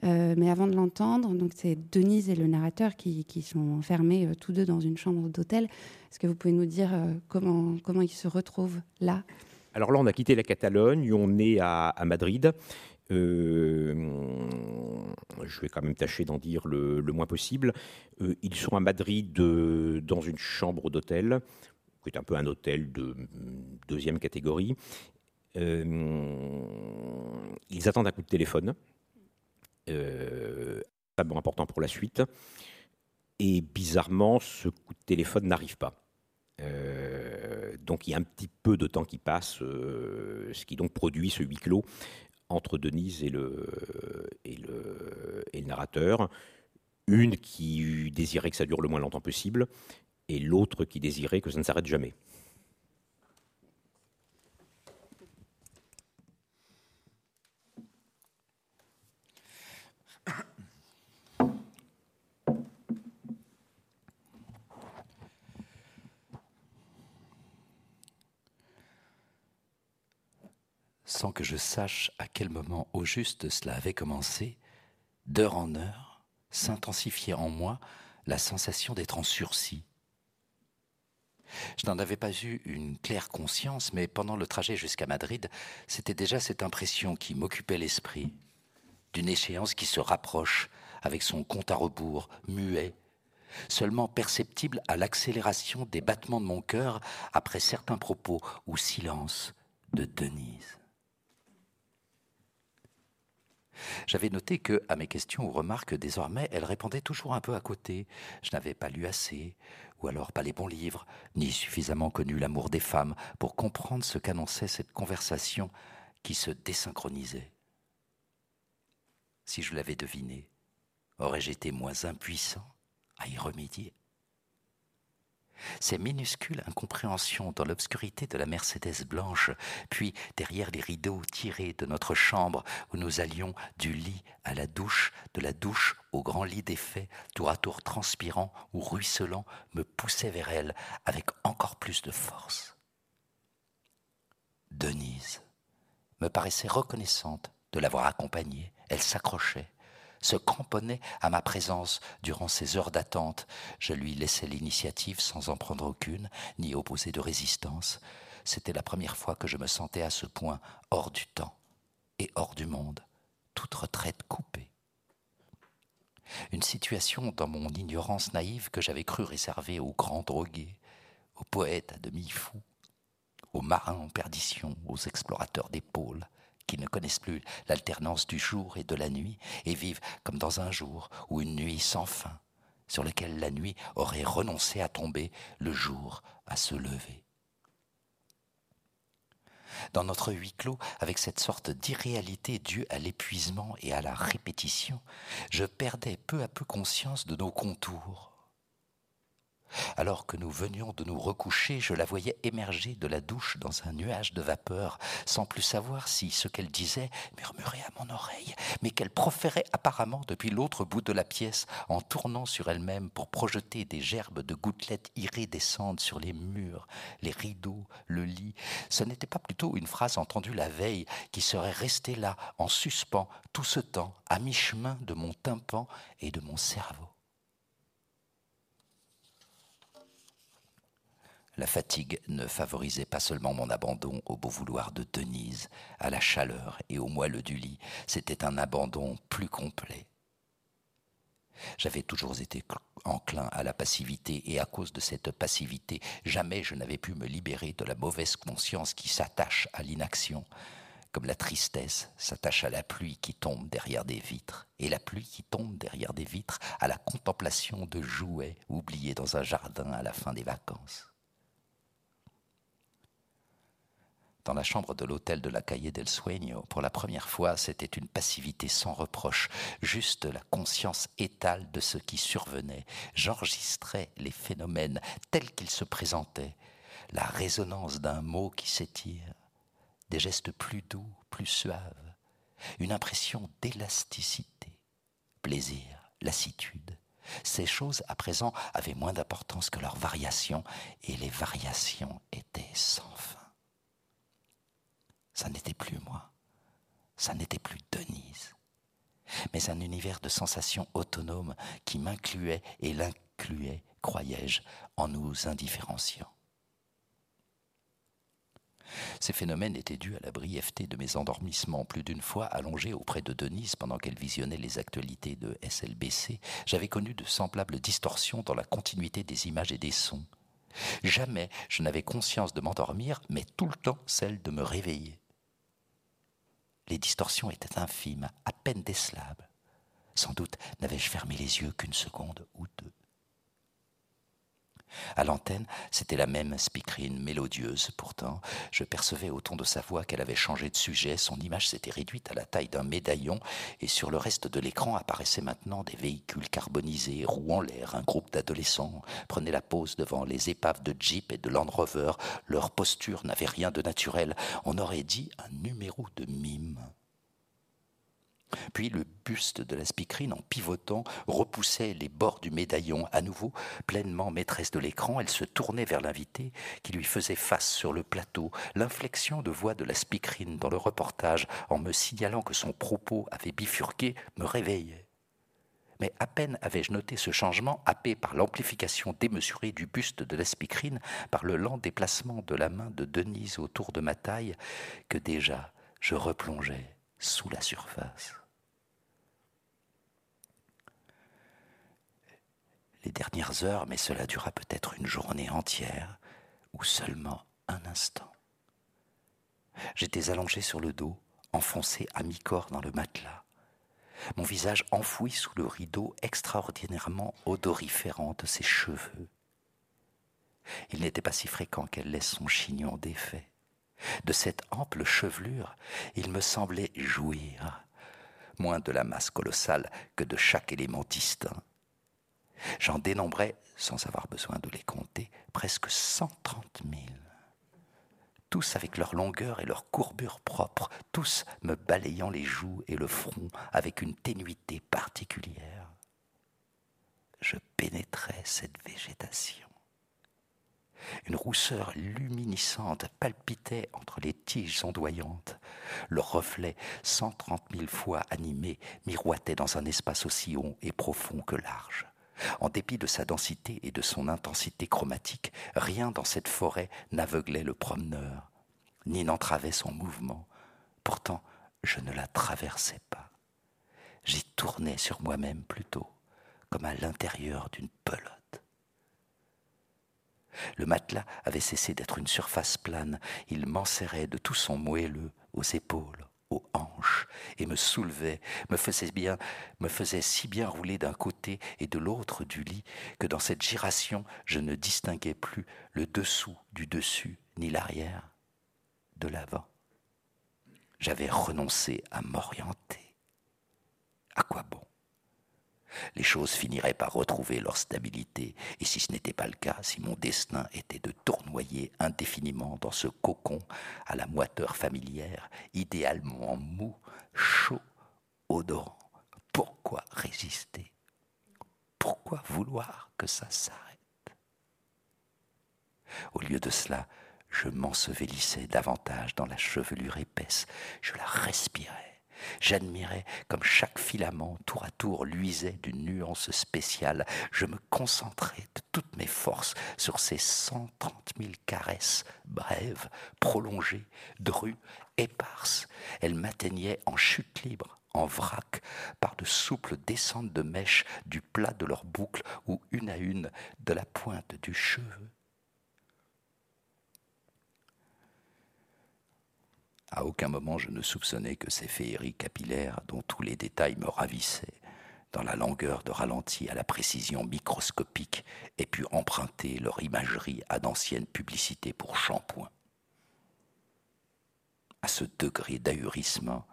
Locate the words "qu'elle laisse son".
411.86-412.46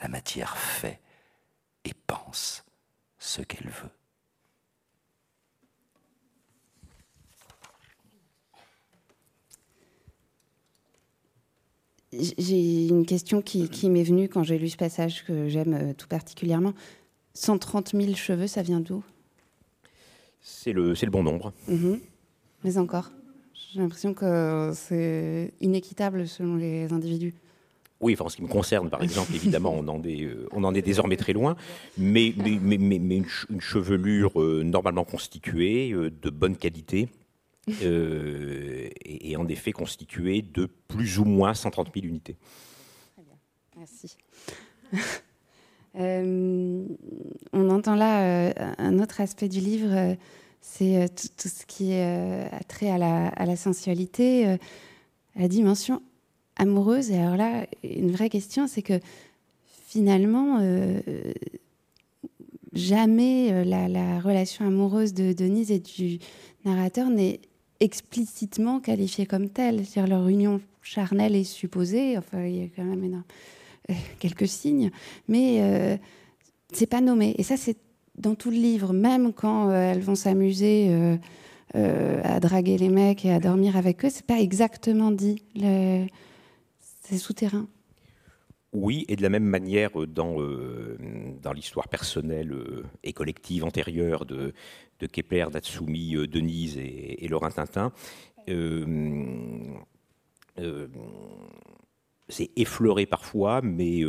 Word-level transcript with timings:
la 0.00 0.08
matière 0.08 0.56
fait 0.56 1.00
et 1.84 1.94
pense 1.94 2.64
ce 3.20 3.42
qu'elle 3.42 3.70
veut. 3.70 4.01
J'ai 12.12 12.88
une 12.88 13.06
question 13.06 13.40
qui, 13.40 13.88
m'est 13.88 14.02
venue 14.02 14.28
quand 14.28 14.42
j'ai 14.42 14.58
lu 14.58 14.68
ce 14.68 14.76
passage 14.76 15.24
que 15.24 15.48
j'aime 15.48 15.74
euh, 15.74 15.92
tout 15.94 16.08
particulièrement. 16.08 16.74
130 17.34 17.92
000 17.94 18.14
cheveux, 18.14 18.46
ça 18.46 18.60
vient 18.60 18.80
d'où? 18.80 19.02
C'est 20.42 20.72
le, 20.72 20.92
le 20.92 21.10
bon 21.10 21.22
nombre. 21.22 21.52
Mhm. 21.68 22.00
Mais 22.64 22.76
encore 22.76 23.10
J'ai 23.54 23.80
l'impression 23.80 24.12
que 24.12 24.72
c'est 24.74 25.54
inéquitable 25.60 26.28
selon 26.28 26.56
les 26.56 26.92
individus. 26.92 27.34
Oui, 28.00 28.12
enfin, 28.14 28.24
en 28.24 28.28
ce 28.28 28.36
qui 28.36 28.42
me 28.42 28.48
concerne, 28.48 28.90
par 28.90 29.02
exemple, 29.02 29.32
évidemment, 29.34 29.74
on 29.74 29.86
en 29.88 30.02
est, 30.02 30.22
euh, 30.24 30.48
on 30.52 30.64
en 30.64 30.74
est 30.74 30.82
désormais 30.82 31.16
très 31.16 31.32
loin, 31.32 31.56
mais, 31.96 32.34
mais, 32.36 32.58
mais, 32.60 32.98
mais 32.98 33.16
une, 33.16 33.60
chevelure 33.60 34.38
euh, 34.40 34.62
normalement 34.64 35.04
constituée, 35.04 35.92
de 35.92 36.30
bonne 36.30 36.56
qualité, 36.56 37.08
euh, 37.82 38.88
et, 39.04 39.36
en 39.36 39.46
effet 39.46 39.72
constitué 39.72 40.42
de 40.42 40.66
plus 40.88 41.18
ou 41.18 41.24
moins 41.24 41.54
130 41.54 41.90
000 41.94 42.06
unités. 42.06 42.36
Très 43.14 43.22
bien, 43.22 43.36
merci. 43.76 44.16
Euh, 45.98 46.86
on 47.52 47.68
entend 47.68 47.94
là 47.94 48.22
euh, 48.22 48.52
un 48.78 48.98
autre 48.98 49.20
aspect 49.20 49.50
du 49.50 49.60
livre, 49.60 50.16
c'est 50.62 51.06
tout, 51.36 51.48
ce 51.50 51.66
qui 51.66 51.92
a 51.92 52.48
trait 52.66 52.88
à 52.88 52.96
la, 52.96 53.56
sensualité, 53.56 54.46
à 54.46 54.58
la 55.36 55.48
dimension 55.48 56.00
amoureuse. 56.56 57.10
Et 57.10 57.18
alors 57.18 57.36
là, 57.36 57.66
une 57.84 58.10
vraie 58.10 58.30
question, 58.30 58.66
c'est 58.66 58.80
que 58.80 58.98
finalement, 59.68 60.60
jamais 62.72 63.62
la, 63.62 64.18
relation 64.18 64.66
amoureuse 64.66 65.12
de 65.12 65.34
Denise 65.34 65.70
et 65.70 65.80
du 65.80 66.20
narrateur 66.64 67.10
n'est 67.10 67.42
explicitement 67.82 68.80
qualifiée 68.80 69.26
comme 69.26 69.48
telle. 69.48 69.84
C'est-à-dire 69.84 70.16
leur 70.16 70.28
union 70.28 70.60
charnelle 70.82 71.34
est 71.34 71.44
supposée, 71.44 72.16
enfin 72.16 72.44
il 72.44 72.56
y 72.56 72.62
a 72.62 72.68
quand 72.74 72.84
même 72.84 73.22
euh, 73.90 73.94
quelques 74.18 74.48
signes, 74.48 74.90
mais 75.28 75.58
euh, 75.60 75.96
c'est 76.72 76.86
pas 76.86 77.00
nommé. 77.00 77.34
Et 77.38 77.42
ça, 77.42 77.56
c'est 77.56 77.76
dans 78.16 78.34
tout 78.34 78.50
le 78.50 78.56
livre, 78.56 78.92
même 78.92 79.32
quand 79.32 79.68
euh, 79.68 79.92
elles 79.92 80.00
vont 80.00 80.14
s'amuser 80.14 81.18
à 81.74 82.38
draguer 82.38 82.76
les 82.76 82.90
mecs 82.90 83.24
et 83.24 83.32
à 83.32 83.40
dormir 83.40 83.76
avec 83.78 84.04
eux, 84.04 84.10
c'est 84.10 84.26
pas 84.26 84.38
exactement 84.38 85.10
dit. 85.10 85.42
C'est 87.02 87.16
souterrain. 87.16 87.66
Oui, 88.72 89.04
et 89.08 89.16
de 89.16 89.22
la 89.22 89.28
même 89.28 89.44
manière, 89.44 89.90
dans, 90.06 90.36
dans 91.42 91.52
l'histoire 91.52 91.88
personnelle 91.88 92.56
et 93.02 93.12
collective 93.12 93.64
antérieure 93.64 94.24
de, 94.24 94.54
Kepler, 95.06 95.46
Natsumi, 95.52 96.16
euh, 96.16 96.26
Denise 96.26 96.78
et, 96.78 97.26
Laurent 97.28 97.50
Tintin. 97.50 97.92
Euh, 98.48 99.74
euh, 100.58 100.88
c'est 102.28 102.50
effleuré 102.56 103.06
parfois, 103.06 103.60
mais, 103.62 104.02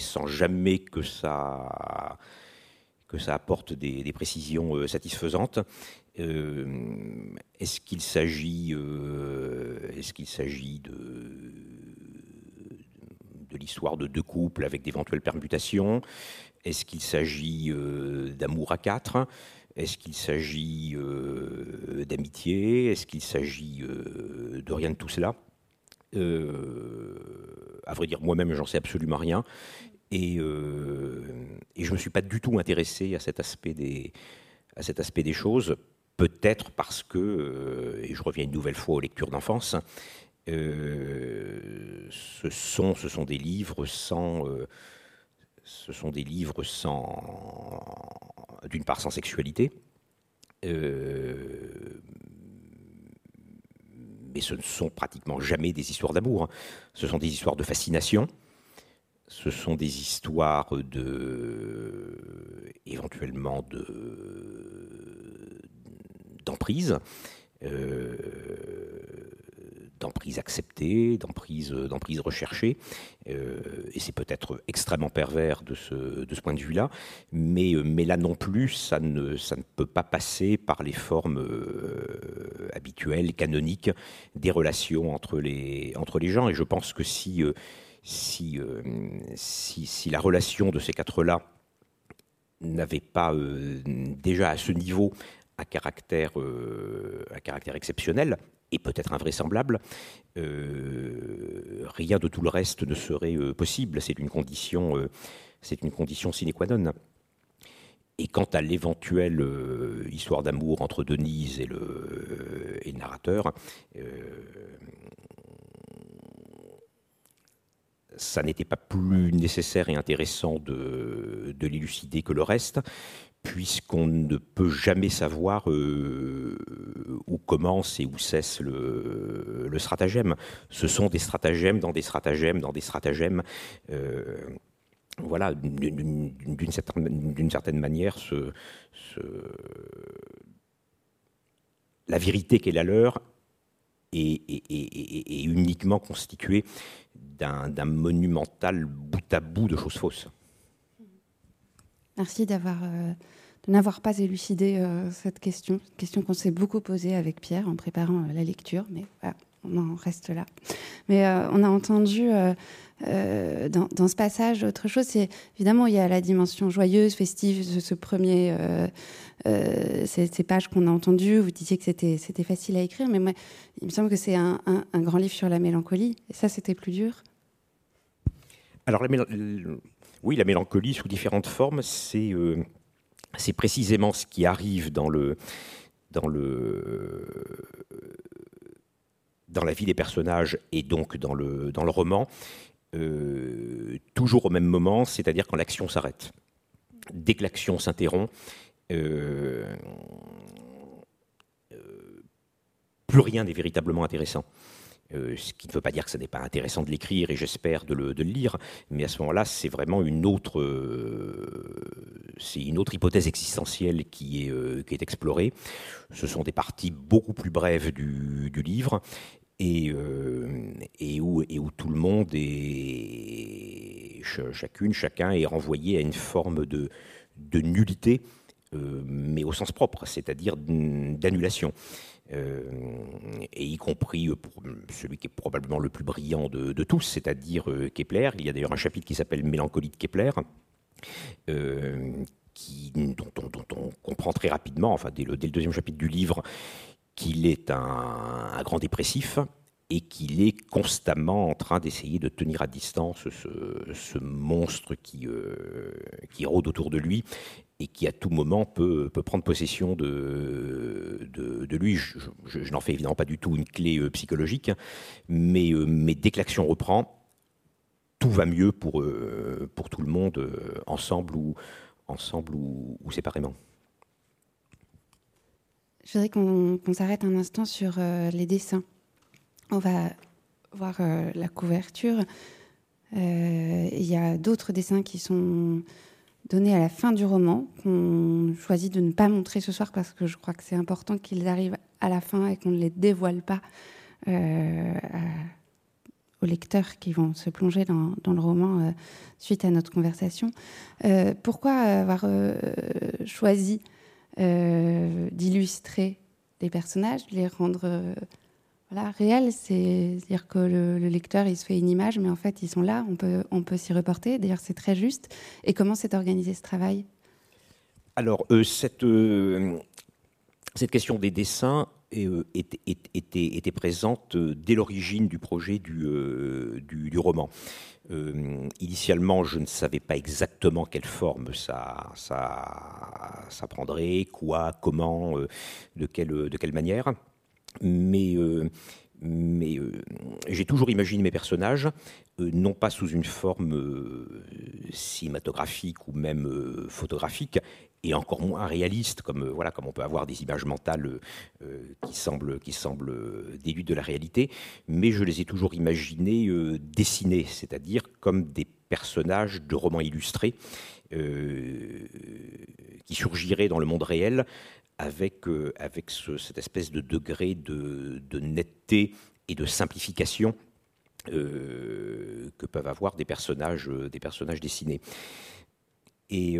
sans 0.00 0.26
jamais 0.26 0.78
que 0.78 1.02
ça, 1.02 2.18
que 3.08 3.18
ça 3.18 3.34
apporte 3.34 3.72
des, 3.72 4.12
précisions 4.12 4.86
satisfaisantes. 4.86 5.58
est-ce 6.16 7.80
qu'il 7.80 8.00
s'agit, 8.00 8.74
est-ce 9.96 10.12
qu'il 10.12 10.26
s'agit 10.26 10.78
de 10.78 11.64
l'histoire 13.64 13.96
de 13.96 14.06
deux 14.06 14.22
couples 14.22 14.64
avec 14.64 14.82
d'éventuelles 14.82 15.22
permutations 15.22 16.00
Est-ce 16.64 16.84
qu'il 16.84 17.00
s'agit 17.00 17.72
d'amour 18.38 18.72
à 18.72 18.78
quatre? 18.78 19.26
Est-ce 19.76 19.98
qu'il 19.98 20.14
s'agit 20.14 20.94
euh, 20.94 22.04
d'amitié? 22.04 22.92
Est-ce 22.92 23.06
qu'il 23.06 23.22
s'agit 23.22 23.82
euh, 23.82 24.62
de 24.64 24.72
rien 24.72 24.90
de 24.90 24.94
tout 24.94 25.08
cela? 25.08 25.34
Euh, 26.14 27.80
À 27.86 27.94
vrai 27.94 28.06
dire, 28.06 28.20
moi-même, 28.20 28.52
j'en 28.54 28.66
sais 28.66 28.78
absolument 28.78 29.16
rien. 29.16 29.44
Et, 30.12 30.36
je 30.36 31.88
ne 31.88 31.90
me 31.90 31.96
suis 31.96 32.10
pas 32.10 32.22
du 32.22 32.40
tout 32.40 32.58
intéressé 32.60 33.16
à 33.16 33.18
cet 33.18 33.40
aspect 33.40 33.74
des 33.74 34.12
choses. 35.32 35.76
Peut-être 36.16 36.70
parce 36.70 37.02
que, 37.02 38.00
et 38.04 38.14
je 38.14 38.22
reviens 38.22 38.44
une 38.44 38.52
nouvelle 38.52 38.76
fois 38.76 38.94
aux 38.94 39.00
lectures 39.00 39.30
d'enfance, 39.30 39.74
ce, 40.46 42.10
sont, 42.50 42.94
ce 42.94 43.08
sont 43.08 43.24
des 43.24 43.38
livres 43.38 43.86
sans 43.86 44.44
ce 45.64 45.92
sont 45.92 46.10
des 46.10 46.24
livres 46.24 46.62
sans, 46.62 47.22
d'une 48.70 48.84
part 48.84 49.00
sans 49.00 49.10
sexualité, 49.10 49.72
euh, 50.64 52.02
mais 54.34 54.40
ce 54.40 54.54
ne 54.54 54.62
sont 54.62 54.90
pratiquement 54.90 55.40
jamais 55.40 55.72
des 55.72 55.90
histoires 55.90 56.12
d'amour. 56.12 56.44
Hein. 56.44 56.48
Ce 56.92 57.06
sont 57.06 57.18
des 57.18 57.28
histoires 57.28 57.56
de 57.56 57.62
fascination. 57.62 58.26
Ce 59.26 59.50
sont 59.50 59.74
des 59.74 60.00
histoires 60.00 60.76
de, 60.76 62.72
éventuellement 62.84 63.62
de, 63.62 65.62
d'emprise, 66.44 66.98
euh, 67.62 68.16
d'emprise 70.04 70.38
acceptée, 70.38 71.16
d'emprise, 71.18 71.70
d'emprise 71.70 72.20
recherchée. 72.20 72.76
et 73.26 74.00
c'est 74.00 74.12
peut-être 74.12 74.62
extrêmement 74.68 75.08
pervers 75.08 75.62
de 75.62 75.74
ce, 75.74 75.94
de 76.24 76.34
ce 76.34 76.40
point 76.40 76.54
de 76.54 76.60
vue-là. 76.60 76.90
Mais, 77.32 77.72
mais 77.84 78.04
là 78.04 78.16
non 78.16 78.34
plus, 78.34 78.68
ça 78.68 79.00
ne, 79.00 79.36
ça 79.36 79.56
ne 79.56 79.62
peut 79.76 79.86
pas 79.86 80.02
passer 80.02 80.56
par 80.56 80.82
les 80.82 80.92
formes 80.92 81.42
habituelles, 82.72 83.32
canoniques 83.32 83.90
des 84.34 84.50
relations 84.50 85.14
entre 85.14 85.40
les, 85.40 85.94
entre 85.96 86.18
les 86.18 86.28
gens. 86.28 86.48
Et 86.48 86.54
je 86.54 86.64
pense 86.64 86.92
que 86.92 87.02
si, 87.02 87.42
si, 88.02 88.60
si, 89.34 89.86
si 89.86 90.10
la 90.10 90.20
relation 90.20 90.70
de 90.70 90.78
ces 90.78 90.92
quatre-là 90.92 91.40
n'avait 92.60 93.00
pas 93.00 93.34
déjà 93.34 94.50
à 94.50 94.56
ce 94.56 94.72
niveau 94.72 95.12
à 95.56 95.64
caractère, 95.64 96.38
euh, 96.40 97.24
caractère 97.42 97.76
exceptionnel 97.76 98.36
et 98.74 98.78
peut-être 98.78 99.12
invraisemblable, 99.12 99.80
euh, 100.36 101.86
rien 101.94 102.18
de 102.18 102.28
tout 102.28 102.42
le 102.42 102.48
reste 102.48 102.82
ne 102.82 102.94
serait 102.94 103.36
euh, 103.36 103.54
possible. 103.54 104.00
C'est 104.00 104.18
une 104.18 104.28
condition, 104.28 105.08
c'est 105.62 105.82
une 105.82 105.90
condition 105.90 106.32
sine 106.32 106.52
qua 106.52 106.66
non. 106.66 106.92
Et 108.18 108.28
quant 108.28 108.48
à 108.52 108.60
l'éventuelle 108.60 109.44
histoire 110.12 110.44
d'amour 110.44 110.82
entre 110.82 111.02
Denise 111.02 111.58
et 111.60 111.66
le, 111.66 112.80
narrateur, 112.96 113.52
ça 118.16 118.44
n'était 118.44 118.64
pas 118.64 118.76
plus 118.76 119.32
nécessaire 119.32 119.88
et 119.88 119.96
intéressant 119.96 120.60
de 120.60 121.56
l'élucider 121.60 122.22
que 122.22 122.32
le 122.32 122.44
reste, 122.44 122.78
puisqu'on 123.44 124.06
ne 124.06 124.36
peut 124.38 124.70
jamais 124.70 125.10
savoir 125.10 125.70
euh, 125.70 126.56
où 127.26 127.38
commence 127.38 128.00
et 128.00 128.06
où 128.06 128.18
cesse 128.18 128.60
le, 128.60 129.70
stratagème. 129.78 130.34
Ce 130.70 130.88
sont 130.88 131.08
des 131.08 131.18
stratagèmes 131.18 131.78
dans 131.78 131.92
des 131.92 132.02
stratagèmes 132.02 132.60
dans 132.60 132.72
des 132.72 132.80
stratagèmes. 132.80 133.42
Euh, 133.90 134.38
voilà, 135.18 135.54
d'une 135.54 136.72
certaine, 136.72 137.78
manière, 137.78 138.16
la 142.08 142.18
vérité 142.18 142.58
qui 142.58 142.70
est 142.70 142.72
la 142.72 142.82
leur 142.82 143.20
est 144.12 145.44
uniquement 145.44 145.98
constituée 145.98 146.64
d'un 147.14 147.84
monumental 147.84 148.86
bout 148.86 149.32
à 149.32 149.40
bout 149.40 149.68
de 149.68 149.76
choses 149.76 149.98
fausses. 149.98 150.28
Merci 152.16 152.46
d'avoir 152.46 152.76
euh, 152.84 153.12
de 153.66 153.72
n'avoir 153.72 154.00
pas 154.00 154.18
élucidé 154.18 154.76
euh, 154.76 155.10
cette 155.10 155.40
question, 155.40 155.74
une 155.74 155.96
question 155.96 156.22
qu'on 156.22 156.34
s'est 156.34 156.50
beaucoup 156.50 156.80
posée 156.80 157.14
avec 157.16 157.40
Pierre 157.40 157.68
en 157.68 157.74
préparant 157.74 158.22
euh, 158.22 158.32
la 158.32 158.44
lecture, 158.44 158.84
mais 158.90 159.04
on 159.64 159.78
en 159.78 159.94
reste 159.94 160.28
là. 160.28 160.44
Mais 161.08 161.26
on 161.26 161.62
a 161.62 161.68
entendu 161.68 162.28
dans, 163.00 164.08
ce 164.08 164.14
passage 164.14 164.62
autre 164.62 164.88
chose, 164.88 165.06
c'est 165.06 165.30
évidemment 165.56 165.86
il 165.86 165.94
y 165.94 165.98
a 165.98 166.06
la 166.06 166.20
dimension 166.20 166.68
joyeuse, 166.68 167.14
festive 167.14 167.74
de 167.74 167.80
ce 167.80 167.94
premier, 167.94 168.54
ces, 169.46 170.44
pages 170.46 170.68
qu'on 170.68 170.86
a 170.86 170.90
entendues. 170.90 171.38
Vous 171.38 171.50
disiez 171.50 171.78
que 171.78 171.84
c'était 171.84 172.18
c'était 172.18 172.44
facile 172.44 172.76
à 172.76 172.82
écrire, 172.82 173.08
mais 173.08 173.20
moi, 173.20 173.32
il 173.80 173.86
me 173.86 173.90
semble 173.90 174.10
que 174.10 174.16
c'est 174.16 174.34
un, 174.34 174.60
un, 174.66 175.00
grand 175.00 175.16
livre 175.16 175.32
sur 175.32 175.48
la 175.48 175.58
mélancolie. 175.58 176.14
Et 176.28 176.34
ça, 176.34 176.50
c'était 176.50 176.74
plus 176.74 176.92
dur? 176.92 177.22
Alors 178.86 179.02
oui, 180.24 180.36
la 180.36 180.44
mélancolie 180.44 180.94
sous 180.94 181.06
différentes 181.06 181.46
formes, 181.46 181.82
euh, 182.14 182.64
c'est 183.36 183.52
précisément 183.52 184.12
ce 184.12 184.26
qui 184.26 184.46
arrive 184.46 184.90
dans 184.90 185.08
le 185.08 185.36
dans 186.10 186.26
le 186.26 187.26
dans 189.48 189.64
la 189.64 189.72
vie 189.72 189.84
des 189.84 189.94
personnages 189.94 190.58
et 190.72 190.82
donc 190.82 191.16
dans 191.18 191.34
le 191.34 191.70
dans 191.72 191.84
le 191.84 191.90
roman, 191.90 192.26
euh, 192.94 193.98
toujours 194.14 194.46
au 194.46 194.50
même 194.50 194.64
moment, 194.64 195.04
c'est-à-dire 195.04 195.46
quand 195.46 195.56
l'action 195.56 195.88
s'arrête. 195.88 196.32
Dès 197.12 197.34
que 197.34 197.42
l'action 197.42 197.78
s'interrompt, 197.78 198.32
euh, 198.92 199.76
plus 203.06 203.20
rien 203.20 203.44
n'est 203.44 203.52
véritablement 203.52 204.04
intéressant. 204.04 204.44
Euh, 205.12 205.34
ce 205.36 205.52
qui 205.52 205.68
ne 205.68 205.72
veut 205.72 205.82
pas 205.82 205.92
dire 205.92 206.04
que 206.04 206.10
ce 206.10 206.16
n'est 206.16 206.28
pas 206.28 206.40
intéressant 206.40 206.82
de 206.82 206.90
l'écrire 206.90 207.30
et 207.30 207.36
j'espère 207.36 207.84
de 207.84 207.92
le, 207.94 208.12
lire, 208.12 208.56
mais 208.90 209.04
à 209.04 209.08
ce 209.08 209.18
moment-là, 209.20 209.44
c'est 209.44 209.68
vraiment 209.68 210.02
une 210.02 210.24
autre, 210.24 210.60
euh, 210.60 211.84
une 212.56 212.78
autre 212.78 212.94
hypothèse 212.94 213.28
existentielle 213.28 214.06
qui 214.06 214.46
est, 214.46 214.50
euh, 214.50 214.82
qui 214.82 214.94
est 214.94 215.02
explorée. 215.02 215.52
Ce 216.10 216.26
sont 216.26 216.42
des 216.42 216.52
parties 216.52 216.90
beaucoup 216.90 217.34
plus 217.34 217.50
brèves 217.50 217.92
du, 217.92 218.50
livre 218.64 219.02
et, 219.58 219.92
où, 221.20 221.70
tout 221.76 221.88
le 221.90 221.96
monde 221.96 222.30
est, 222.32 224.22
chacune, 224.52 224.94
chacun 224.94 225.32
est 225.32 225.46
renvoyé 225.46 225.98
à 225.98 226.00
une 226.00 226.14
forme 226.14 226.64
de 226.66 226.90
nullité, 227.52 228.22
mais 228.72 229.44
au 229.44 229.52
sens 229.52 229.70
propre, 229.70 230.06
c'est-à-dire 230.06 230.56
d'annulation. 230.56 231.72
Euh, 232.32 232.62
et 233.52 233.66
y 233.66 233.76
compris 233.76 234.28
euh, 234.28 234.36
celui 234.90 235.18
qui 235.18 235.26
est 235.26 235.30
probablement 235.30 235.78
le 235.78 235.90
plus 235.90 236.04
brillant 236.04 236.48
de, 236.48 236.84
tous, 236.84 237.02
c'est-à-dire 237.02 237.70
euh, 237.70 237.90
Kepler. 237.90 238.30
Il 238.38 238.46
y 238.46 238.48
a 238.48 238.52
d'ailleurs 238.52 238.72
un 238.72 238.76
chapitre 238.76 239.06
qui 239.06 239.14
s'appelle 239.14 239.44
Mélancolie 239.44 239.90
de 239.90 239.96
Kepler. 239.96 240.30
Qui, 242.54 242.92
dont, 242.94 243.32
on 243.76 243.90
comprend 244.02 244.32
très 244.32 244.48
rapidement, 244.48 244.92
enfin 244.92 245.10
dès 245.12 245.24
le, 245.24 245.36
deuxième 245.36 245.72
chapitre 245.72 245.98
du 245.98 246.06
livre, 246.06 246.42
qu'il 247.16 247.46
est 247.46 247.70
un, 247.70 248.62
grand 248.62 248.78
dépressif 248.78 249.40
et 249.90 250.00
qu'il 250.00 250.40
est 250.40 250.56
constamment 250.68 251.50
en 251.50 251.54
train 251.54 251.80
d'essayer 251.80 252.20
de 252.20 252.28
tenir 252.28 252.62
à 252.62 252.68
distance 252.68 253.28
ce, 253.28 254.18
monstre 254.18 254.94
qui 254.94 255.26
rôde 256.46 256.68
autour 256.68 256.90
de 256.90 256.98
lui 256.98 257.24
et 257.80 257.88
qui 257.88 258.06
à 258.06 258.12
tout 258.12 258.30
moment 258.30 258.64
peut, 258.64 259.10
peut 259.10 259.22
prendre 259.22 259.42
possession 259.42 259.96
de, 259.96 261.28
de, 261.32 261.76
lui. 261.76 261.96
Je, 261.96 262.72
n'en 262.72 262.80
fais 262.80 262.92
évidemment 262.92 263.16
pas 263.16 263.24
du 263.24 263.38
tout 263.38 263.56
une 263.56 263.64
clé 263.64 263.98
euh, 263.98 264.10
psychologique, 264.10 264.70
mais, 265.28 265.72
euh, 265.72 265.84
mais 265.86 266.14
dès 266.14 266.30
que 266.30 266.38
l'action 266.38 266.66
reprend, 266.66 267.20
tout 268.20 268.30
va 268.30 268.46
mieux 268.46 268.70
pour, 268.70 269.00
euh, 269.00 269.68
pour 269.74 269.90
tout 269.90 270.02
le 270.02 270.08
monde, 270.08 270.82
ensemble 270.86 271.36
ou, 271.36 271.54
ensemble 272.06 272.54
ou, 272.54 272.98
séparément. 273.10 273.54
Je 276.04 276.12
voudrais 276.12 276.28
qu'on 276.28 276.92
s'arrête 276.92 277.24
un 277.24 277.34
instant 277.34 277.64
sur 277.64 277.98
les 277.98 278.46
dessins. 278.46 278.82
On 279.70 279.78
va 279.78 280.10
voir 280.72 281.00
la 281.34 281.48
couverture. 281.48 282.18
Il 283.12 284.02
y 284.02 284.16
a 284.16 284.36
d'autres 284.36 284.72
dessins 284.72 285.02
qui 285.02 285.18
sont 285.18 285.82
donné 286.48 286.74
à 286.74 286.78
la 286.78 286.88
fin 286.88 287.12
du 287.12 287.24
roman, 287.24 287.66
qu'on 287.82 288.54
choisit 288.58 288.92
de 288.92 289.00
ne 289.00 289.12
pas 289.12 289.28
montrer 289.28 289.60
ce 289.60 289.72
soir 289.72 289.92
parce 289.92 290.12
que 290.12 290.26
je 290.26 290.36
crois 290.36 290.54
que 290.54 290.62
c'est 290.62 290.76
important 290.76 291.18
qu'ils 291.18 291.48
arrivent 291.48 291.76
à 292.00 292.08
la 292.08 292.20
fin 292.20 292.48
et 292.48 292.56
qu'on 292.56 292.70
ne 292.70 292.78
les 292.78 292.90
dévoile 292.90 293.42
pas 293.42 293.60
euh, 294.28 294.94
aux 296.42 296.46
lecteurs 296.46 296.98
qui 296.98 297.12
vont 297.12 297.34
se 297.34 297.48
plonger 297.48 297.84
dans, 297.86 298.14
le 298.26 298.40
roman 298.40 298.80
euh, 298.80 298.90
suite 299.38 299.64
à 299.64 299.70
notre 299.70 299.90
conversation. 299.90 300.50
Euh, 301.04 301.34
pourquoi 301.42 301.72
avoir 301.72 302.26
choisi 303.24 303.80
d'illustrer 304.36 306.18
les 306.60 306.68
personnages, 306.68 307.26
de 307.28 307.36
les 307.36 307.46
rendre 307.46 308.14
voilà, 308.90 309.10
réel, 309.12 309.50
c'est-à-dire 309.52 310.46
que 310.46 310.58
le, 310.58 311.08
lecteur, 311.08 311.46
il 311.46 311.56
se 311.56 311.64
fait 311.64 311.78
une 311.78 311.88
image, 311.88 312.18
mais 312.18 312.30
en 312.30 312.36
fait, 312.36 312.62
ils 312.62 312.68
sont 312.68 312.82
là, 312.82 313.04
on 313.08 313.16
peut, 313.16 313.44
on 313.50 313.62
peut 313.62 313.76
s'y 313.76 313.92
reporter. 313.92 314.38
D'ailleurs, 314.38 314.60
c'est 314.60 314.74
très 314.74 314.94
juste. 314.94 315.34
Et 315.64 315.74
comment 315.74 315.94
s'est 315.94 316.14
organisé 316.14 316.54
ce 316.54 316.62
travail? 316.62 317.04
Alors, 318.16 318.46
euh, 318.50 318.62
cette, 318.62 319.02
euh, 319.02 319.78
cette 320.74 320.90
question 320.90 321.18
des 321.18 321.32
dessins 321.32 321.88
euh, 322.16 322.44
était, 322.54 323.72
présente 323.72 324.36
dès 324.36 324.76
l'origine 324.76 325.26
du 325.26 325.40
projet 325.40 325.80
du, 325.80 327.18
roman. 327.18 327.50
initialement, 328.80 329.42
je 329.42 329.58
ne 329.58 329.66
savais 329.66 329.98
pas 329.98 330.16
exactement 330.16 330.84
quelle 330.84 331.06
forme 331.06 331.52
ça, 331.54 332.12
prendrait, 333.68 334.26
quoi, 334.30 334.72
comment, 334.80 335.36
de 335.96 336.06
quelle 336.06 336.72
manière 336.72 337.12
mais, 337.80 338.34
euh, 338.36 338.68
euh, 339.24 339.92
j'ai 340.48 340.64
toujours 340.64 340.90
imaginé 340.90 341.22
mes 341.22 341.30
personnages, 341.30 341.86
euh, 342.40 342.50
non 342.52 342.74
pas 342.74 342.90
sous 342.90 343.08
une 343.08 343.24
forme 343.24 344.26
cinématographique 344.92 346.08
ou 346.08 346.12
même 346.12 346.86
photographique, 346.88 347.58
et 348.02 348.12
encore 348.12 348.42
moins 348.42 348.66
réaliste, 348.66 349.22
comme, 349.22 349.48
voilà, 349.48 349.70
comme 349.70 349.86
on 349.86 349.92
peut 349.92 350.02
avoir 350.02 350.26
des 350.26 350.42
images 350.42 350.66
mentales 350.66 351.20
qui, 352.06 352.14
semblent, 352.14 352.58
qui 352.58 352.72
semblent 352.72 353.56
déduites 353.62 353.88
de 353.88 353.94
la 353.94 354.02
réalité, 354.02 354.50
mais 354.88 355.10
je 355.10 355.24
les 355.24 355.40
ai 355.40 355.46
toujours 355.46 355.72
imaginés 355.72 356.50
dessinés, 356.78 357.46
c'est-à-dire 357.48 358.02
comme 358.20 358.52
des 358.52 358.66
personnages 358.90 359.62
de 359.62 359.74
romans 359.74 360.02
illustrés 360.02 360.54
qui 361.10 363.14
surgiraient 363.14 363.68
dans 363.68 363.78
le 363.78 363.86
monde 363.86 364.02
réel 364.02 364.44
avec, 364.98 365.48
euh, 365.48 365.72
cette 366.38 366.58
espèce 366.58 366.90
de 366.90 367.00
degré 367.00 367.54
de, 367.54 368.20
netteté 368.38 369.12
et 369.48 369.54
de 369.54 369.66
simplification 369.66 370.54
que 371.26 372.66
peuvent 372.70 372.86
avoir 372.86 373.16
des 373.16 373.24
personnages, 373.24 373.88
des 373.88 374.20
personnages 374.20 374.60
dessinés. 374.60 375.00
Et, 376.30 376.58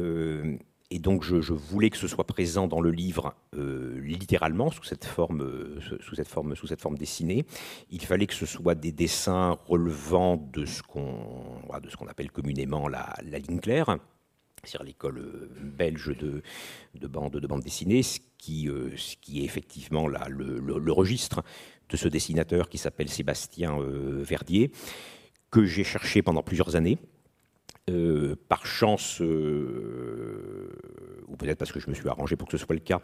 donc 1.01 1.25
je, 1.25 1.53
voulais 1.53 1.91
que 1.91 1.97
ce 1.97 2.07
soit 2.07 2.25
présent 2.25 2.69
dans 2.69 2.81
le 2.81 2.91
livre 2.91 3.35
euh, 3.57 3.99
littéralement 4.01 4.71
sous 4.71 4.85
cette 4.85 5.05
forme, 5.05 5.43
euh, 5.43 6.97
dessinée. 6.97 7.45
Il 7.91 8.05
fallait 8.05 8.27
que 8.27 8.35
ce 8.35 8.47
soit 8.47 8.75
des 8.75 8.93
dessins 8.93 9.59
relevant 9.67 10.37
de 10.37 10.65
ce 10.65 10.83
qu'on 10.83 12.07
appelle 12.09 12.31
communément 12.31 12.87
la, 12.89 13.17
ligne 13.23 13.59
claire, 13.59 13.99
c'est-à-dire 14.67 14.87
l'école 14.87 15.19
euh, 15.19 15.49
belge 15.61 16.17
de, 16.17 16.43
de 16.95 17.07
bande 17.07 17.33
de 17.33 17.47
bande 17.47 17.63
dessinée, 17.63 18.03
ce 18.03 18.21
qui, 18.39 18.69
qui 19.21 19.41
est 19.41 19.45
effectivement 19.45 20.07
là, 20.09 20.27
le, 20.29 20.93
registre 20.93 21.43
de 21.89 21.97
ce 21.97 22.09
dessinateur 22.09 22.69
qui 22.69 22.79
s'appelle 22.79 23.09
Sébastien 23.09 23.79
Verdier, 23.81 24.71
que 25.51 25.65
j'ai 25.65 25.85
cherché 25.85 26.23
pendant 26.23 26.43
plusieurs 26.43 26.77
années. 26.77 26.99
Euh, 27.91 28.35
par 28.49 28.65
chance, 28.65 29.21
euh, 29.21 30.73
ou 31.29 31.37
peut-être 31.37 31.59
parce 31.59 31.71
que 31.71 31.81
je 31.81 31.91
me 31.91 31.95
suis 31.95 32.09
arrangé 32.09 32.35
pour 32.35 32.49
que 32.49 32.57
ce 32.57 32.65
soit 32.65 32.75
le 32.75 32.81
cas, 32.81 33.03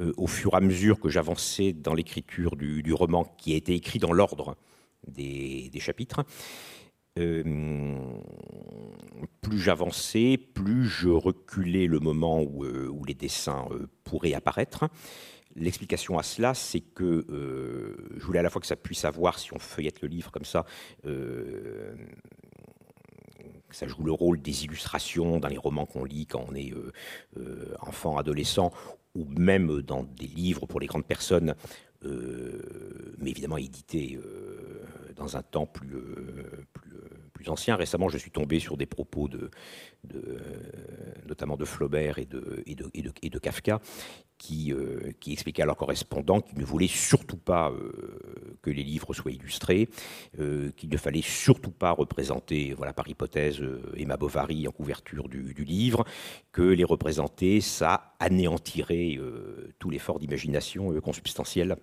euh, 0.00 0.14
au 0.16 0.26
fur 0.26 0.54
et 0.54 0.56
à 0.56 0.60
mesure 0.60 0.98
que 1.00 1.10
j'avançais 1.10 1.74
dans 1.74 1.92
l'écriture 1.92 2.56
du, 2.56 2.94
roman 2.94 3.24
qui 3.36 3.52
a 3.52 3.56
été 3.56 3.74
écrit 3.74 3.98
dans 3.98 4.14
l'ordre 4.14 4.56
des, 5.06 5.70
chapitres, 5.80 6.24
plus 7.14 8.08
j'avançais, 9.58 10.38
plus 10.38 10.86
je 10.86 11.08
reculais 11.08 11.86
le 11.86 12.00
moment 12.00 12.42
où, 12.42 12.64
où 12.64 13.04
les 13.04 13.14
dessins 13.14 13.68
pourraient 14.04 14.34
apparaître. 14.34 14.88
L'explication 15.54 16.18
à 16.18 16.22
cela, 16.22 16.54
c'est 16.54 16.80
que 16.80 17.26
je 18.16 18.24
voulais 18.24 18.38
à 18.38 18.42
la 18.42 18.50
fois 18.50 18.60
que 18.60 18.66
ça 18.66 18.76
puisse 18.76 19.04
avoir, 19.04 19.38
si 19.38 19.52
on 19.52 19.58
feuillette 19.58 20.00
le 20.00 20.08
livre 20.08 20.30
comme 20.30 20.46
ça, 20.46 20.64
ça 23.72 23.86
joue 23.86 24.04
le 24.04 24.12
rôle 24.12 24.40
des 24.40 24.64
illustrations 24.64 25.38
dans 25.38 25.48
les 25.48 25.58
romans 25.58 25.86
qu'on 25.86 26.04
lit 26.04 26.26
quand 26.26 26.44
on 26.48 26.54
est 26.54 26.72
euh, 26.72 26.92
euh, 27.38 27.74
enfant, 27.80 28.16
adolescent, 28.16 28.70
ou 29.14 29.26
même 29.26 29.82
dans 29.82 30.04
des 30.04 30.26
livres 30.26 30.66
pour 30.66 30.80
les 30.80 30.86
grandes 30.86 31.06
personnes, 31.06 31.50
euh, 31.50 31.54
mais 32.04 33.30
évidemment 33.30 33.56
édités 33.56 34.18
dans 35.16 35.36
un 35.36 35.42
temps 35.42 35.66
plus, 35.66 35.88
plus, 36.72 36.92
plus, 37.32 37.48
ancien. 37.48 37.76
Récemment, 37.76 38.08
je 38.08 38.18
suis 38.18 38.30
tombé 38.30 38.58
sur 38.58 38.76
des 38.76 38.86
propos 38.86 39.28
de, 39.28 39.50
notamment 41.26 41.56
de 41.56 41.64
Flaubert 41.64 42.18
et 42.18 42.26
de, 42.26 42.62
et 42.66 42.74
de, 42.74 42.90
et 43.22 43.30
de 43.30 43.38
Kafka, 43.38 43.80
qui, 44.42 44.72
euh, 44.72 45.12
qui, 45.20 45.32
expliquait 45.32 45.62
à 45.62 45.66
leurs 45.66 45.76
correspondants 45.76 46.40
qu'ils 46.40 46.58
ne 46.58 46.64
voulaient 46.64 46.88
surtout 46.88 47.36
pas 47.36 47.70
euh, 47.70 48.56
que 48.60 48.70
les 48.70 48.82
livres 48.82 49.14
soient 49.14 49.30
illustrés, 49.30 49.88
euh, 50.40 50.72
qu'il 50.72 50.90
ne 50.90 50.96
fallait 50.96 51.22
surtout 51.22 51.70
pas 51.70 51.92
représenter, 51.92 52.74
voilà 52.76 52.92
par 52.92 53.06
hypothèse, 53.06 53.62
Emma 53.96 54.16
Bovary 54.16 54.66
en 54.66 54.72
couverture 54.72 55.28
du, 55.28 55.54
du, 55.54 55.64
livre, 55.64 56.04
que 56.50 56.62
les 56.62 56.82
représenter, 56.82 57.60
ça 57.60 58.14
anéantirait 58.18 59.16
tout 59.78 59.90
l'effort 59.90 60.18
d'imagination 60.18 61.00
consubstantielle 61.00 61.76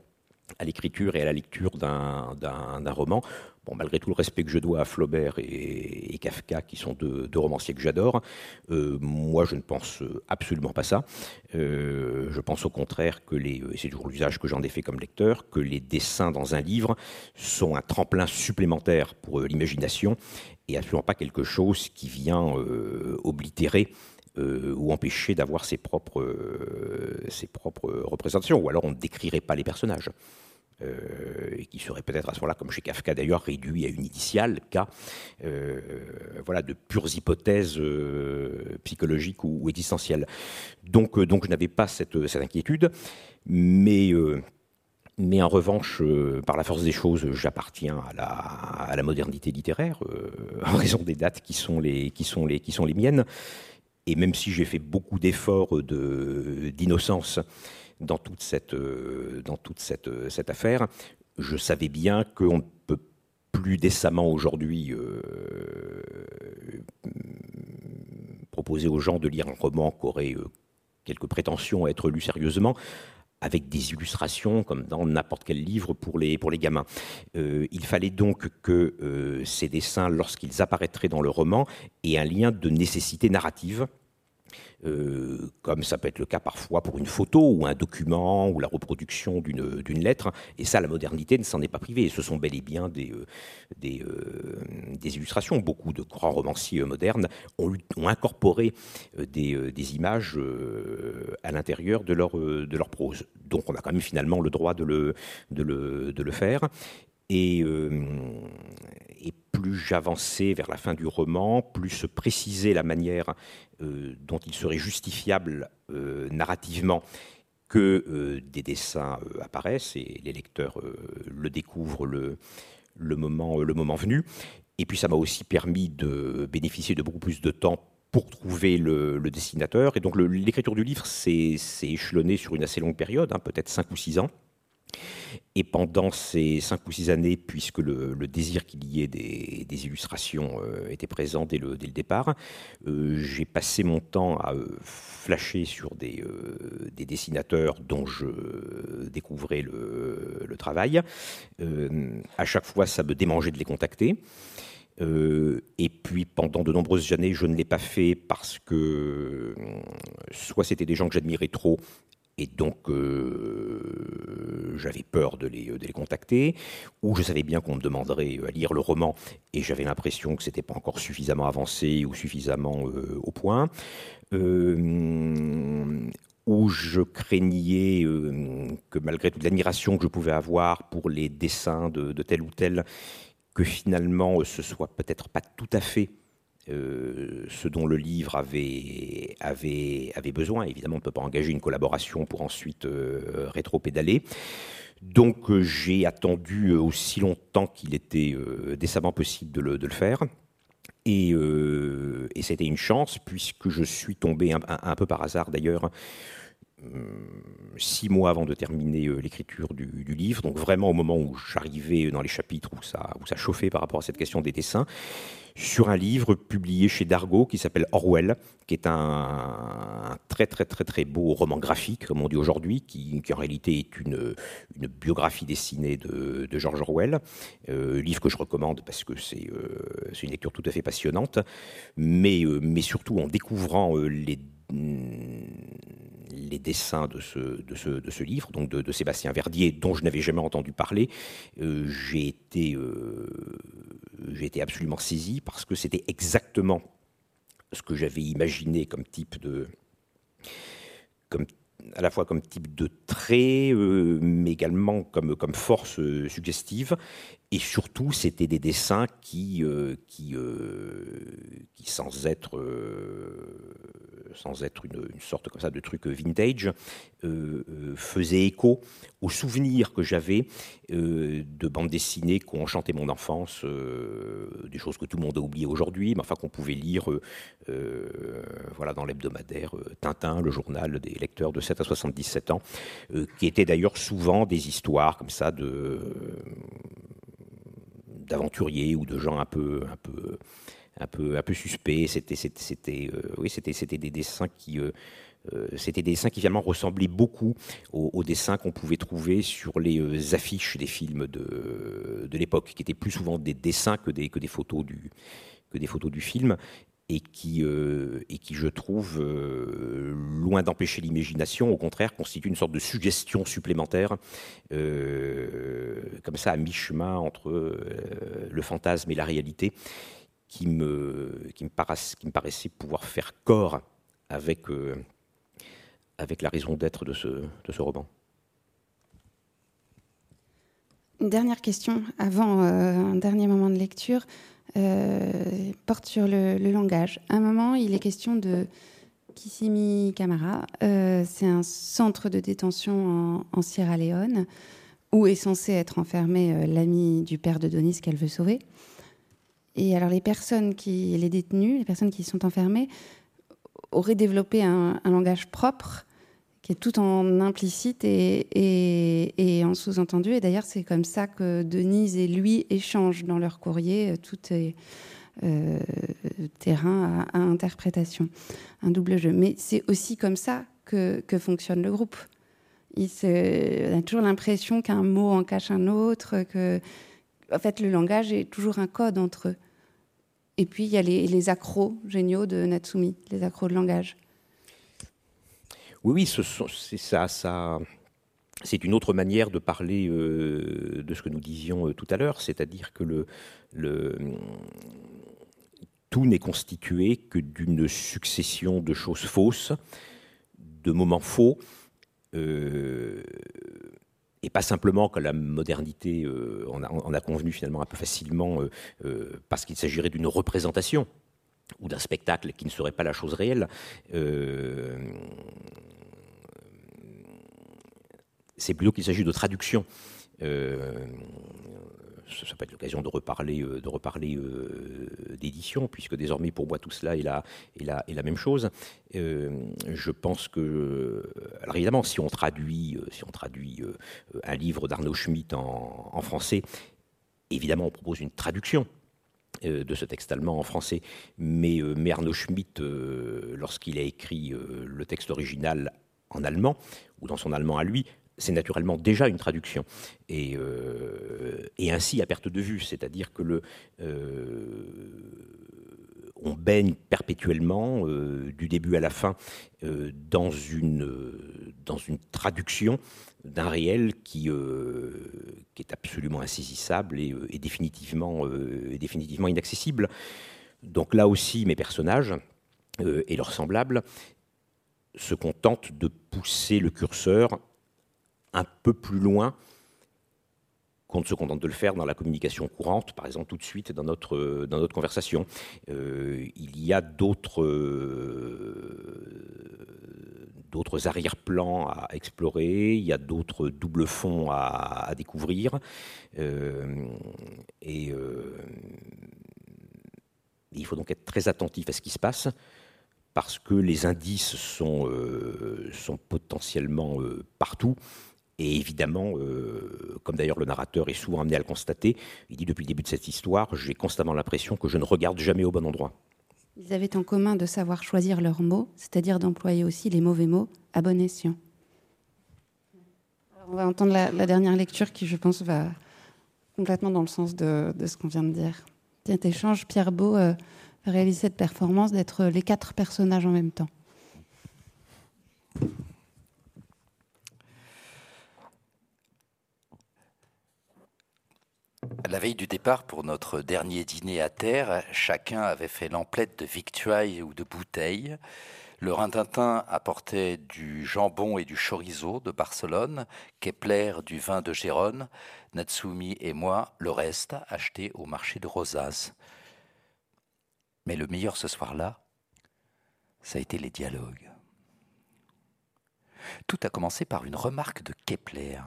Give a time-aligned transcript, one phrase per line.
[0.57, 3.21] à l'écriture et à la lecture d'un roman.
[3.65, 7.29] Bon, malgré tout le respect que je dois à Flaubert et, Kafka, qui sont deux,
[7.35, 8.21] romanciers que j'adore,
[8.71, 11.03] euh, moi je ne pense absolument pas ça.
[11.55, 14.99] Euh, je pense au contraire que les, c'est toujours l'usage que j'en ai fait comme
[14.99, 16.95] lecteur, que les dessins dans un livre
[17.35, 20.15] sont un tremplin supplémentaire pour euh, l'imagination
[20.67, 22.53] et absolument pas quelque chose qui vient
[23.23, 23.91] oblitérer
[24.39, 26.25] ou empêcher d'avoir ses propres,
[27.27, 30.09] ses propres représentations, ou alors on ne décrirait pas les personnages.
[30.81, 34.05] Euh, et qui serait peut-être à ce moment-là, comme chez Kafka d'ailleurs, réduit à une
[34.05, 34.87] initiale, cas
[35.43, 35.81] euh,
[36.45, 40.25] voilà, de pures hypothèses euh, psychologiques ou, existentielles.
[40.85, 42.91] Donc, donc je n'avais pas cette, cette, inquiétude,
[43.45, 44.11] mais...
[45.21, 46.01] Mais en revanche,
[46.45, 50.01] par la force des choses, j'appartiens à la, à la, modernité littéraire,
[50.65, 53.25] en raison des dates qui sont les, qui sont les, qui sont les miennes.
[54.09, 57.39] Et même si j'ai fait beaucoup d'efforts d'innocence
[57.99, 59.43] dans toute cette, euh,
[60.07, 60.87] euh, cette affaire.
[61.37, 62.99] Je savais bien qu'on ne peut
[63.51, 65.21] plus décemment aujourd'hui euh,
[68.51, 70.35] proposer aux gens de lire un roman qui aurait
[71.05, 72.75] quelques prétentions à être lu sérieusement
[73.41, 76.83] avec des illustrations comme dans n'importe quel livre pour les gamins.
[77.35, 81.65] il fallait donc que ces dessins, lorsqu'ils apparaîtraient dans le roman,
[82.03, 83.87] aient un lien de nécessité narrative
[84.85, 88.59] euh, comme ça peut être le cas parfois pour une photo ou un document ou
[88.59, 90.31] la reproduction d'une lettre.
[90.57, 92.09] Et ça, la modernité ne s'en est pas privée.
[92.09, 93.25] Ce sont bel et bien des, euh,
[93.83, 94.55] euh,
[94.93, 95.57] des, illustrations.
[95.57, 97.27] Beaucoup de grands romanciers modernes
[97.57, 97.73] ont,
[98.07, 98.73] incorporé
[99.17, 100.39] des, images
[101.43, 103.25] à l'intérieur de leur, prose.
[103.45, 105.13] Donc on a quand même finalement le droit de le,
[105.51, 106.67] de le, de le faire.
[107.29, 107.63] Et,
[109.21, 113.33] et, plus j'avançais vers la fin du roman, plus se précisait la manière
[113.81, 117.03] euh, dont il serait justifiable euh, narrativement
[117.67, 120.81] que euh, des dessins apparaissent et les lecteurs
[121.29, 122.37] le découvrent le,
[123.15, 124.23] moment venu.
[124.77, 128.77] Et puis ça m'a aussi permis de bénéficier de beaucoup plus de temps pour trouver
[128.77, 129.97] le, dessinateur.
[129.97, 133.91] Et donc l'écriture du livre s'est échelonnée sur une assez longue période, hein, peut-être 5
[133.91, 134.29] ou 6 ans.
[135.55, 140.61] Et pendant ces cinq ou six années, puisque le, désir qu'il y ait des, illustrations
[140.63, 142.35] euh, était présent dès le, départ,
[142.87, 146.23] euh, j'ai passé mon temps à euh, flasher sur des,
[147.05, 148.27] dessinateurs dont je
[149.09, 151.01] découvrais le, travail.
[152.37, 154.17] à chaque fois, ça me démangeait de les contacter.
[154.99, 159.55] et puis pendant de nombreuses années, je ne l'ai pas fait parce que
[160.31, 161.79] soit c'était des gens que j'admirais trop,
[162.39, 166.55] et donc euh, j'avais peur de les, de les, contacter,
[167.03, 169.13] ou je savais bien qu'on me demanderait à lire le roman,
[169.51, 173.69] et j'avais l'impression que c'était pas encore suffisamment avancé ou suffisamment euh, au point,
[174.33, 176.09] euh,
[176.45, 178.05] où je craignais
[178.89, 182.49] que malgré toute l'admiration que je pouvais avoir pour les dessins de, de tel ou
[182.55, 182.85] tel,
[183.53, 186.09] que finalement ce soit peut-être pas tout à fait
[186.69, 190.63] euh, ce dont le livre avait, avait, avait besoin.
[190.63, 194.23] Évidemment, on ne peut pas engager une collaboration pour ensuite euh, rétro-pédaler.
[195.01, 198.35] Donc j'ai attendu aussi longtemps qu'il était
[198.77, 200.23] décemment possible de le, faire.
[201.05, 201.33] Et,
[202.41, 205.89] c'était une chance puisque je suis tombé un peu par hasard d'ailleurs
[207.77, 212.11] six mois avant de terminer euh, l'écriture du, livre, donc vraiment au moment où j'arrivais
[212.11, 214.85] dans les chapitres où ça, où ça chauffait par rapport à cette question des dessins,
[215.59, 220.85] sur un livre publié chez Dargaud qui s'appelle Orwell, qui est un, très très très
[220.85, 224.35] très beau roman graphique, comme on dit aujourd'hui, qui, en réalité est une,
[225.01, 227.19] biographie dessinée de, de George Orwell,
[227.67, 231.39] euh, livre que je recommande parce que c'est euh, une lecture tout à fait passionnante,
[231.97, 234.39] mais, mais surtout en découvrant les
[236.49, 241.09] les dessins de ce, livre, donc de, Sébastien Verdier, dont je n'avais jamais entendu parler,
[241.61, 243.27] euh, j'ai été, euh,
[244.41, 246.81] été absolument saisi parce que c'était exactement
[247.73, 249.67] ce que j'avais imaginé comme type de,
[251.29, 251.45] comme
[251.95, 256.97] à la fois comme type de trait, euh, mais également comme, comme force euh, suggestive.
[257.51, 260.35] Et surtout, c'était des dessins qui, euh, qui,
[261.75, 262.63] qui, sans être,
[264.35, 266.71] sans être une, sorte comme ça de truc vintage,
[267.95, 268.81] faisaient écho
[269.21, 270.47] aux souvenirs que j'avais
[270.89, 275.41] de bandes dessinées qui ont enchanté mon enfance, des choses que tout le monde a
[275.41, 277.09] oubliées aujourd'hui, mais enfin qu'on pouvait lire
[278.77, 282.61] voilà, dans l'hebdomadaire Tintin, le journal des lecteurs de 7 à 77 ans,
[283.13, 285.99] euh, qui étaient d'ailleurs souvent des histoires comme ça de
[288.29, 290.37] d'aventuriers ou de gens un peu un peu
[290.99, 292.07] un peu un peu suspects.
[292.07, 294.91] C'était c'était euh, oui c'était c'était des dessins qui euh,
[295.77, 297.55] c'était des dessins qui finalement ressemblaient beaucoup
[297.93, 302.93] aux, dessins qu'on pouvait trouver sur les affiches des films de, de l'époque, qui étaient
[302.93, 305.09] plus souvent des dessins que des, que des photos du,
[305.71, 306.57] que des photos du film
[307.09, 312.55] et qui, euh, et qui je trouve, euh, loin d'empêcher l'imagination, au contraire, constitue une
[312.55, 314.15] sorte de suggestion supplémentaire,
[314.71, 317.79] euh, comme ça, à mi-chemin entre
[318.51, 319.73] le fantasme et la réalité,
[320.47, 323.81] qui me, qui me, paraissait, qui me paraissait pouvoir faire corps
[324.29, 324.65] avec,
[326.19, 328.07] avec la raison d'être de ce, de ce roman.
[331.19, 334.25] Une dernière question avant un dernier moment de lecture.
[334.77, 337.19] Euh, porte sur le, langage.
[337.29, 338.67] À un moment, il est question de
[339.35, 340.65] Kissimi Camara.
[340.83, 344.45] Euh, c'est un centre de détention en, Sierra Leone
[345.11, 348.59] où est censé être enfermé euh, l'ami du père de Donis qu'elle veut sauver.
[349.75, 352.89] Et alors les personnes qui, les détenus, les personnes qui sont enfermées,
[353.91, 356.05] auraient développé un langage propre
[356.69, 360.33] qui est tout en implicite et, en sous-entendu.
[360.33, 364.13] Et d'ailleurs, c'est comme ça que Denise et lui échangent dans leur courrier.
[364.19, 364.75] Tout est
[365.41, 365.79] euh,
[366.59, 368.29] terrain à, interprétation,
[368.83, 369.31] un double jeu.
[369.31, 372.15] Mais c'est aussi comme ça que, fonctionne le groupe.
[372.95, 376.35] Il on a toujours l'impression qu'un mot en cache un autre,
[377.51, 379.55] en fait, le langage est toujours un code entre eux.
[380.57, 384.17] Et puis, il y a les, les accros géniaux de Natsumi, les accros de langage.
[386.03, 387.27] Oui, ça
[388.63, 392.17] c'est une autre manière de parler euh, de ce que nous disions euh, tout à
[392.17, 393.25] l'heure, c'est-à-dire que
[396.09, 399.71] tout n'est constitué que d'une succession de choses fausses,
[400.57, 401.57] de moments faux,
[402.35, 403.23] euh,
[404.41, 406.25] et pas simplement que la modernité
[406.67, 408.61] en a, convenu finalement un peu facilement
[409.49, 411.07] parce qu'il s'agirait d'une représentation
[411.79, 413.67] ou d'un spectacle qui ne serait pas la chose réelle.
[414.13, 414.97] Euh,
[418.57, 419.85] c'est plutôt qu'il s'agit de traduction.
[420.41, 421.05] Euh,
[422.45, 424.37] ça peut être l'occasion de reparler, euh, de reparler
[425.39, 427.43] d'édition, puisque désormais pour moi tout cela est la,
[427.79, 428.69] est la, est la même chose.
[429.13, 431.23] je pense que,
[431.61, 433.81] alors évidemment, si on traduit, si on traduit
[434.43, 436.61] un livre d'Arnaud Schmitt en, en, français,
[437.49, 438.85] évidemment on propose une traduction.
[439.65, 441.01] Euh, de ce texte allemand en français,
[441.37, 445.91] mais, euh, Arnaud Schmitt, euh, lorsqu'il a écrit le texte original
[446.29, 446.77] en allemand,
[447.19, 448.05] ou dans son allemand à lui,
[448.37, 449.83] c'est naturellement déjà une traduction.
[450.29, 450.55] Et,
[451.77, 453.61] et, ainsi à perte de vue, c'est-à-dire que le,
[456.37, 459.35] on baigne perpétuellement, du début à la fin,
[459.81, 462.97] dans, une, dans une traduction
[463.43, 465.13] d'un réel qui, euh,
[465.75, 470.09] qui, est absolument insaisissable et, euh, euh, définitivement inaccessible.
[470.83, 472.33] Donc là aussi, mes personnages
[472.99, 474.03] et leurs semblables
[475.15, 477.59] se contentent de pousser le curseur
[478.51, 479.55] un peu plus loin
[481.09, 483.63] qu'on ne se contente de le faire dans la communication courante, par exemple tout de
[483.63, 485.45] suite dans notre, dans notre conversation.
[485.87, 487.65] il y a d'autres
[490.71, 495.79] d'autres arrière-plans à explorer, il y a d'autres doubles fonds à, découvrir.
[496.37, 498.13] et
[500.71, 502.47] il faut donc être très attentif à ce qui se passe
[503.33, 507.95] parce que les indices sont, euh, sont potentiellement euh, partout.
[508.59, 512.17] Et évidemment, euh, comme d'ailleurs le narrateur est souvent amené à le constater,
[512.49, 515.39] il dit depuis le début de cette histoire, j'ai constamment l'impression que je ne regarde
[515.39, 516.11] jamais au bon endroit.
[516.75, 520.67] Ils avaient en commun de savoir choisir leurs mots, c'est-à-dire d'employer aussi les mauvais mots
[520.93, 521.55] à bon escient.
[523.69, 525.87] on va entendre la, dernière lecture qui, je pense, va
[526.75, 528.85] complètement dans le sens de, de ce qu'on vient de dire.
[529.23, 530.37] Tiens, échange, Pierre Beau
[531.05, 533.87] réaliser cette performance d'être les quatre personnages en même temps
[542.27, 546.65] La veille du départ pour notre dernier dîner à terre, chacun avait fait l'emplette de
[546.65, 548.37] victuailles ou de bouteilles.
[548.99, 553.25] Le Rintintin apportait du jambon et du chorizo de Barcelone,
[553.61, 555.29] Kepler du vin de Gérone,
[555.73, 559.31] Natsumi et moi le reste acheté au marché de Rosas.
[561.05, 562.19] Mais le meilleur ce soir-là,
[563.41, 564.51] ça a été les dialogues.
[566.67, 568.79] Tout a commencé par une remarque de Kepler.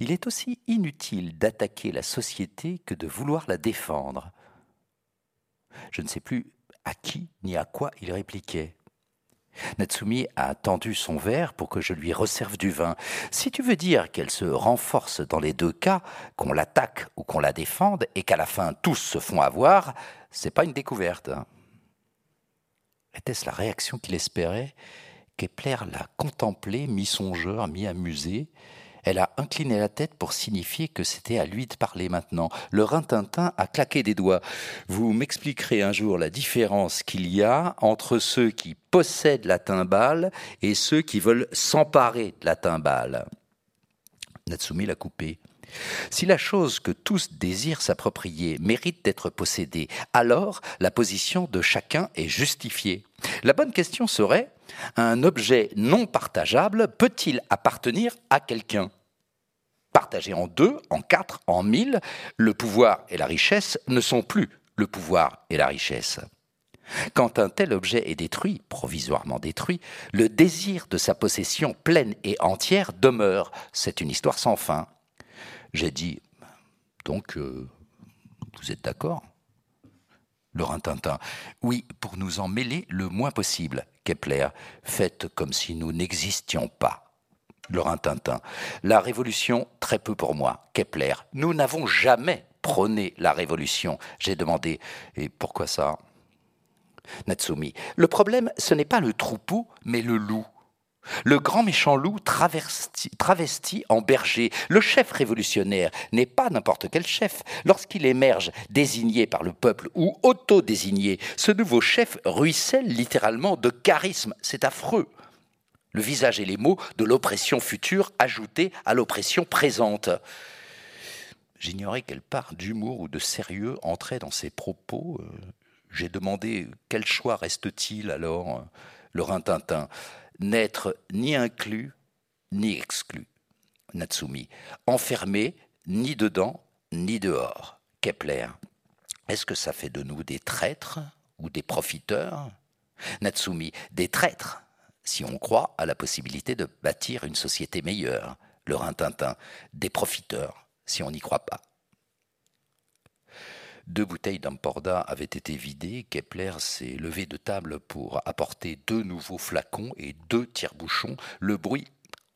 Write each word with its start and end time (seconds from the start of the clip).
Il 0.00 0.10
est 0.10 0.26
aussi 0.26 0.60
inutile 0.66 1.36
d'attaquer 1.38 1.92
la 1.92 2.02
société 2.02 2.78
que 2.80 2.94
de 2.94 3.06
vouloir 3.06 3.44
la 3.48 3.56
défendre. 3.56 4.30
Je 5.90 6.02
ne 6.02 6.08
sais 6.08 6.20
plus 6.20 6.46
à 6.84 6.94
qui 6.94 7.28
ni 7.42 7.56
à 7.56 7.64
quoi 7.64 7.90
il 8.00 8.12
répliquait. 8.12 8.74
Natsumi 9.78 10.26
a 10.36 10.54
tendu 10.54 10.94
son 10.94 11.16
verre 11.16 11.52
pour 11.52 11.68
que 11.68 11.80
je 11.80 11.92
lui 11.92 12.12
resserve 12.12 12.56
du 12.56 12.70
vin. 12.70 12.96
Si 13.30 13.50
tu 13.50 13.62
veux 13.62 13.76
dire 13.76 14.10
qu'elle 14.10 14.30
se 14.30 14.46
renforce 14.46 15.20
dans 15.20 15.40
les 15.40 15.52
deux 15.52 15.72
cas, 15.72 16.02
qu'on 16.36 16.52
l'attaque 16.52 17.06
ou 17.16 17.22
qu'on 17.22 17.40
la 17.40 17.52
défende, 17.52 18.06
et 18.14 18.22
qu'à 18.22 18.36
la 18.36 18.46
fin 18.46 18.72
tous 18.72 18.96
se 18.96 19.18
font 19.18 19.42
avoir, 19.42 19.94
c'est 20.30 20.50
pas 20.50 20.64
une 20.64 20.72
découverte. 20.72 21.30
Était-ce 23.14 23.44
la 23.44 23.52
réaction 23.52 23.98
qu'il 23.98 24.14
espérait? 24.14 24.74
Kepler 25.36 25.76
l'a 25.90 26.06
contemplé, 26.16 26.86
mi-songeur, 26.86 27.68
mi-amusé. 27.68 28.48
Elle 29.02 29.18
a 29.18 29.30
incliné 29.36 29.78
la 29.78 29.88
tête 29.88 30.14
pour 30.14 30.32
signifier 30.32 30.86
que 30.86 31.02
c'était 31.02 31.38
à 31.38 31.44
lui 31.44 31.66
de 31.66 31.74
parler 31.74 32.08
maintenant. 32.08 32.50
Le 32.70 32.84
rintintin 32.84 33.52
a 33.56 33.66
claqué 33.66 34.02
des 34.02 34.14
doigts. 34.14 34.40
Vous 34.86 35.12
m'expliquerez 35.12 35.82
un 35.82 35.92
jour 35.92 36.18
la 36.18 36.30
différence 36.30 37.02
qu'il 37.02 37.26
y 37.26 37.42
a 37.42 37.74
entre 37.78 38.18
ceux 38.18 38.50
qui 38.50 38.76
possèdent 38.92 39.46
la 39.46 39.58
timbale 39.58 40.30
et 40.62 40.74
ceux 40.74 41.02
qui 41.02 41.18
veulent 41.18 41.48
s'emparer 41.50 42.34
de 42.40 42.46
la 42.46 42.54
timbale. 42.54 43.26
Natsumi 44.48 44.86
l'a 44.86 44.94
coupé. 44.94 45.38
Si 46.10 46.26
la 46.26 46.36
chose 46.36 46.78
que 46.78 46.92
tous 46.92 47.32
désirent 47.32 47.82
s'approprier 47.82 48.58
mérite 48.60 49.04
d'être 49.04 49.30
possédée, 49.30 49.88
alors 50.12 50.60
la 50.80 50.90
position 50.90 51.48
de 51.50 51.62
chacun 51.62 52.10
est 52.14 52.28
justifiée. 52.28 53.04
La 53.42 53.52
bonne 53.52 53.72
question 53.72 54.06
serait, 54.06 54.51
un 54.96 55.22
objet 55.22 55.70
non 55.76 56.06
partageable 56.06 56.88
peut-il 56.88 57.40
appartenir 57.50 58.14
à 58.30 58.40
quelqu'un? 58.40 58.90
Partagé 59.92 60.32
en 60.32 60.46
deux, 60.46 60.78
en 60.90 61.02
quatre, 61.02 61.40
en 61.46 61.62
mille, 61.62 62.00
le 62.36 62.54
pouvoir 62.54 63.04
et 63.08 63.16
la 63.16 63.26
richesse 63.26 63.78
ne 63.88 64.00
sont 64.00 64.22
plus 64.22 64.48
le 64.76 64.86
pouvoir 64.86 65.44
et 65.50 65.56
la 65.56 65.66
richesse. 65.66 66.20
Quand 67.14 67.38
un 67.38 67.48
tel 67.48 67.72
objet 67.72 68.10
est 68.10 68.14
détruit, 68.14 68.62
provisoirement 68.68 69.38
détruit, 69.38 69.80
le 70.12 70.28
désir 70.28 70.86
de 70.90 70.98
sa 70.98 71.14
possession 71.14 71.74
pleine 71.84 72.14
et 72.24 72.36
entière 72.40 72.92
demeure. 72.92 73.52
C'est 73.72 74.00
une 74.00 74.10
histoire 74.10 74.38
sans 74.38 74.56
fin. 74.56 74.88
J'ai 75.72 75.90
dit, 75.90 76.20
donc, 77.04 77.36
euh, 77.36 77.68
vous 78.60 78.72
êtes 78.72 78.82
d'accord. 78.82 79.22
Oui, 81.62 81.86
pour 82.00 82.16
nous 82.16 82.40
en 82.40 82.48
mêler 82.48 82.86
le 82.88 83.08
moins 83.08 83.30
possible. 83.30 83.86
Kepler, 84.04 84.48
faites 84.82 85.28
comme 85.28 85.52
si 85.52 85.74
nous 85.74 85.92
n'existions 85.92 86.68
pas. 86.68 87.12
Le 87.68 87.80
Rintintin. 87.80 88.40
La 88.82 89.00
révolution, 89.00 89.68
très 89.80 89.98
peu 89.98 90.14
pour 90.14 90.34
moi. 90.34 90.68
Kepler, 90.74 91.14
nous 91.32 91.54
n'avons 91.54 91.86
jamais 91.86 92.44
prôné 92.60 93.14
la 93.18 93.32
révolution. 93.32 93.98
J'ai 94.18 94.36
demandé, 94.36 94.80
et 95.16 95.28
pourquoi 95.28 95.66
ça? 95.66 95.98
Natsumi, 97.26 97.74
le 97.96 98.08
problème, 98.08 98.50
ce 98.58 98.74
n'est 98.74 98.84
pas 98.84 99.00
le 99.00 99.12
troupeau, 99.12 99.68
mais 99.84 100.02
le 100.02 100.16
loup. 100.16 100.46
Le 101.24 101.38
grand 101.40 101.62
méchant 101.62 101.96
loup 101.96 102.18
travesti, 102.20 103.84
en 103.88 104.00
berger, 104.00 104.50
le 104.68 104.80
chef 104.80 105.10
révolutionnaire 105.12 105.90
n'est 106.12 106.26
pas 106.26 106.50
n'importe 106.50 106.88
quel 106.90 107.06
chef. 107.06 107.42
Lorsqu'il 107.64 108.06
émerge 108.06 108.52
désigné 108.70 109.26
par 109.26 109.42
le 109.42 109.52
peuple 109.52 109.88
ou 109.94 110.16
auto-désigné, 110.22 111.18
ce 111.36 111.52
nouveau 111.52 111.80
chef 111.80 112.18
ruisselle 112.24 112.86
littéralement 112.86 113.56
de 113.56 113.70
charisme. 113.70 114.34
C'est 114.42 114.64
affreux. 114.64 115.08
Le 115.92 116.02
visage 116.02 116.40
et 116.40 116.44
les 116.44 116.56
mots 116.56 116.78
de 116.96 117.04
l'oppression 117.04 117.60
future 117.60 118.12
ajoutés 118.18 118.72
à 118.86 118.94
l'oppression 118.94 119.44
présente. 119.44 120.08
J'ignorais 121.58 122.02
quelle 122.02 122.22
part 122.22 122.54
d'humour 122.54 123.00
ou 123.00 123.08
de 123.08 123.18
sérieux 123.18 123.76
entrait 123.82 124.18
dans 124.18 124.30
ses 124.30 124.50
propos. 124.50 125.20
J'ai 125.90 126.08
demandé 126.08 126.66
quel 126.88 127.04
choix 127.04 127.36
reste-t-il 127.36 128.10
alors 128.10 128.64
Le 129.12 129.22
rintintin 129.22 129.88
n'être 130.42 130.96
ni 131.12 131.34
inclus 131.36 131.92
ni 132.50 132.78
exclu. 132.78 133.26
Natsumi, 133.94 134.48
enfermé 134.86 135.56
ni 135.86 136.16
dedans 136.16 136.62
ni 136.92 137.20
dehors. 137.20 137.80
Kepler, 138.00 138.46
est-ce 139.28 139.46
que 139.46 139.54
ça 139.54 139.72
fait 139.72 139.90
de 139.90 140.02
nous 140.02 140.22
des 140.22 140.38
traîtres 140.38 141.00
ou 141.38 141.50
des 141.50 141.62
profiteurs? 141.62 142.50
Natsumi, 143.20 143.72
des 143.90 144.08
traîtres, 144.08 144.62
si 145.04 145.24
on 145.24 145.38
croit 145.38 145.74
à 145.78 145.86
la 145.86 145.94
possibilité 145.94 146.54
de 146.54 146.68
bâtir 146.82 147.24
une 147.24 147.34
société 147.34 147.82
meilleure. 147.82 148.36
Le 148.66 148.76
Rintintin, 148.76 149.36
des 149.72 149.90
profiteurs, 149.90 150.68
si 150.86 151.02
on 151.02 151.10
n'y 151.10 151.18
croit 151.18 151.44
pas. 151.44 151.60
Deux 153.86 154.04
bouteilles 154.04 154.38
d'Amporda 154.38 155.00
avaient 155.00 155.24
été 155.24 155.56
vidées. 155.56 156.06
Kepler 156.08 156.52
s'est 156.58 156.96
levé 156.98 157.26
de 157.26 157.36
table 157.36 157.80
pour 157.80 158.20
apporter 158.26 158.78
deux 158.86 159.02
nouveaux 159.02 159.38
flacons 159.38 159.92
et 159.96 160.14
deux 160.30 160.46
tire-bouchons. 160.46 161.16
Le 161.40 161.56
bruit 161.56 161.88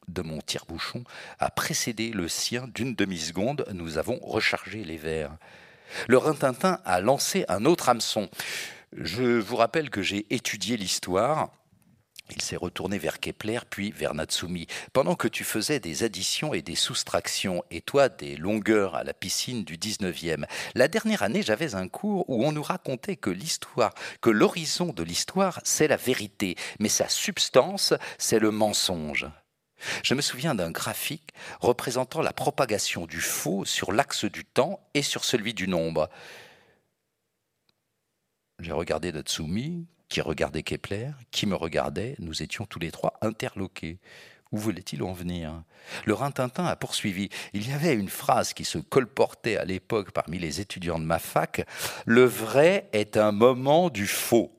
de 0.09 0.23
mon 0.23 0.41
tire-bouchon 0.41 1.05
a 1.39 1.51
précédé 1.51 2.11
le 2.11 2.29
sien 2.29 2.69
d'une 2.75 2.95
demi-seconde. 2.95 3.65
Nous 3.73 3.99
avons 3.99 4.19
rechargé 4.23 4.85
les 4.85 4.97
verres. 4.97 5.37
Le 6.09 6.19
Rintintin 6.19 6.81
a 6.85 7.01
lancé 7.01 7.45
un 7.49 7.65
autre 7.65 7.89
hameçon. 7.89 8.29
Je 8.93 9.39
vous 9.39 9.57
rappelle 9.57 9.91
que 9.91 10.03
j'ai 10.03 10.27
étudié 10.35 10.77
l'histoire 10.77 11.53
il 12.31 12.43
s'est 12.43 12.57
retourné 12.57 12.99
vers 12.99 13.21
Kepler, 13.21 13.61
puis 13.69 13.93
vers 13.93 14.15
Natsumi. 14.15 14.67
Pendant 14.93 15.15
que 15.15 15.29
tu 15.29 15.45
faisais 15.45 15.79
des 15.79 16.03
additions 16.03 16.55
et 16.55 16.63
des 16.63 16.75
soustractions, 16.75 17.63
et 17.71 17.81
toi 17.81 18.09
des 18.09 18.37
longueurs 18.37 18.95
à 18.97 19.05
la 19.05 19.15
piscine 19.15 19.65
du 19.65 19.77
19e, 19.77 20.45
la 20.75 20.89
dernière 20.89 21.23
année, 21.23 21.43
j'avais 21.43 21.75
un 21.75 21.89
cours 21.89 22.29
où 22.29 22.45
on 22.45 22.53
nous 22.53 22.63
racontait 22.63 23.17
que 23.17 23.31
l'histoire, 23.31 23.95
que 24.21 24.31
l'horizon 24.31 24.93
de 24.93 25.03
l'histoire, 25.03 25.61
c'est 25.65 25.89
la 25.89 25.97
vérité, 25.97 26.57
mais 26.81 26.89
sa 26.89 27.09
substance, 27.09 27.95
c'est 28.19 28.41
le 28.41 28.51
mensonge. 28.51 29.27
Je 30.03 30.15
me 30.15 30.23
souviens 30.23 30.55
d'un 30.55 30.71
graphique 30.71 31.33
représentant 31.61 32.23
la 32.23 32.33
propagation 32.33 33.07
du 33.07 33.21
faux 33.21 33.65
sur 33.65 33.93
l'axe 33.93 34.25
du 34.25 34.45
temps 34.45 34.81
et 34.95 35.03
sur 35.03 35.25
celui 35.25 35.55
du 35.55 35.69
nombre. 35.69 36.09
J'ai 38.59 38.73
regardé 38.73 39.13
Natsumi, 39.13 39.87
qui 40.09 40.21
regardait 40.21 40.63
Kepler, 40.63 41.11
qui 41.31 41.47
me 41.47 41.55
regardait, 41.55 42.17
nous 42.19 42.43
étions 42.43 42.67
tous 42.67 42.79
les 42.79 42.91
trois 42.91 43.15
interloqués. 43.21 43.99
Où 44.53 44.59
voulait-il 44.59 45.03
en 45.03 45.13
venir? 45.13 45.63
Le 46.05 46.15
Rintintin 46.15 46.65
a 46.65 46.77
poursuivi. 46.77 47.29
Il 47.53 47.69
y 47.69 47.73
avait 47.73 47.95
une 47.95 48.09
phrase 48.09 48.55
qui 48.55 48.65
se 48.65 48.79
colportait 48.79 49.57
à 49.57 49.65
l'époque 49.65 50.13
parmi 50.13 50.39
les 50.39 50.61
étudiants 50.61 51.01
de 51.01 51.05
ma 51.05 51.19
fac. 51.19 51.67
Le 52.05 52.25
vrai 52.25 52.89
est 52.93 53.17
un 53.17 53.33
moment 53.33 53.91
du 53.91 54.07
faux 54.07 54.56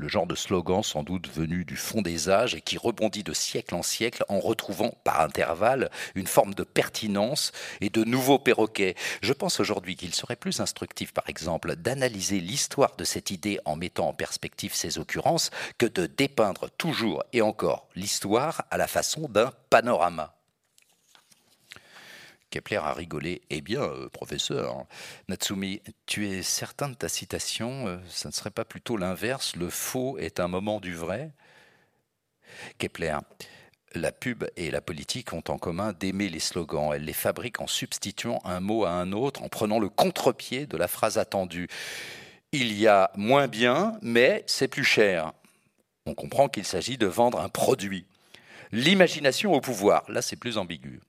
le 0.00 0.08
genre 0.08 0.26
de 0.26 0.34
slogan 0.34 0.82
sans 0.82 1.02
doute 1.02 1.28
venu 1.28 1.64
du 1.64 1.76
fond 1.76 2.00
des 2.00 2.30
âges 2.30 2.54
et 2.54 2.62
qui 2.62 2.78
rebondit 2.78 3.22
de 3.22 3.34
siècle 3.34 3.74
en 3.74 3.82
siècle 3.82 4.24
en 4.28 4.40
retrouvant 4.40 4.94
par 5.04 5.20
intervalle 5.20 5.90
une 6.14 6.26
forme 6.26 6.54
de 6.54 6.64
pertinence 6.64 7.52
et 7.82 7.90
de 7.90 8.02
nouveaux 8.02 8.38
perroquets. 8.38 8.94
Je 9.20 9.34
pense 9.34 9.60
aujourd'hui 9.60 9.96
qu'il 9.96 10.14
serait 10.14 10.36
plus 10.36 10.60
instructif, 10.60 11.12
par 11.12 11.28
exemple, 11.28 11.76
d'analyser 11.76 12.40
l'histoire 12.40 12.96
de 12.96 13.04
cette 13.04 13.30
idée 13.30 13.60
en 13.66 13.76
mettant 13.76 14.08
en 14.08 14.14
perspective 14.14 14.74
ses 14.74 14.98
occurrences 14.98 15.50
que 15.76 15.86
de 15.86 16.06
dépeindre 16.06 16.70
toujours 16.78 17.22
et 17.34 17.42
encore 17.42 17.86
l'histoire 17.94 18.64
à 18.70 18.78
la 18.78 18.86
façon 18.86 19.28
d'un 19.28 19.52
panorama. 19.68 20.39
Kepler 22.50 22.76
a 22.76 22.92
rigolé. 22.92 23.42
Eh 23.50 23.60
bien, 23.60 23.82
euh, 23.82 24.08
professeur, 24.08 24.84
Natsumi, 25.28 25.80
tu 26.06 26.28
es 26.28 26.42
certain 26.42 26.88
de 26.88 26.94
ta 26.94 27.08
citation 27.08 27.86
euh, 27.86 27.98
Ça 28.08 28.28
ne 28.28 28.34
serait 28.34 28.50
pas 28.50 28.64
plutôt 28.64 28.96
l'inverse 28.96 29.56
Le 29.56 29.70
faux 29.70 30.18
est 30.18 30.40
un 30.40 30.48
moment 30.48 30.80
du 30.80 30.94
vrai? 30.94 31.30
Kepler, 32.78 33.18
la 33.94 34.12
pub 34.12 34.44
et 34.56 34.70
la 34.70 34.80
politique 34.80 35.32
ont 35.32 35.42
en 35.48 35.58
commun 35.58 35.92
d'aimer 35.92 36.28
les 36.28 36.40
slogans. 36.40 36.92
Elles 36.94 37.04
les 37.04 37.12
fabriquent 37.12 37.60
en 37.60 37.66
substituant 37.66 38.40
un 38.44 38.60
mot 38.60 38.84
à 38.84 38.90
un 38.90 39.12
autre, 39.12 39.42
en 39.42 39.48
prenant 39.48 39.78
le 39.78 39.88
contre-pied 39.88 40.66
de 40.66 40.76
la 40.76 40.88
phrase 40.88 41.18
attendue. 41.18 41.68
Il 42.52 42.72
y 42.72 42.88
a 42.88 43.12
moins 43.16 43.46
bien, 43.46 43.98
mais 44.02 44.42
c'est 44.46 44.68
plus 44.68 44.84
cher. 44.84 45.32
On 46.06 46.14
comprend 46.14 46.48
qu'il 46.48 46.64
s'agit 46.64 46.98
de 46.98 47.06
vendre 47.06 47.40
un 47.40 47.48
produit. 47.48 48.06
L'imagination 48.72 49.52
au 49.52 49.60
pouvoir, 49.60 50.04
là 50.08 50.22
c'est 50.22 50.36
plus 50.36 50.58
ambigu. 50.58 51.00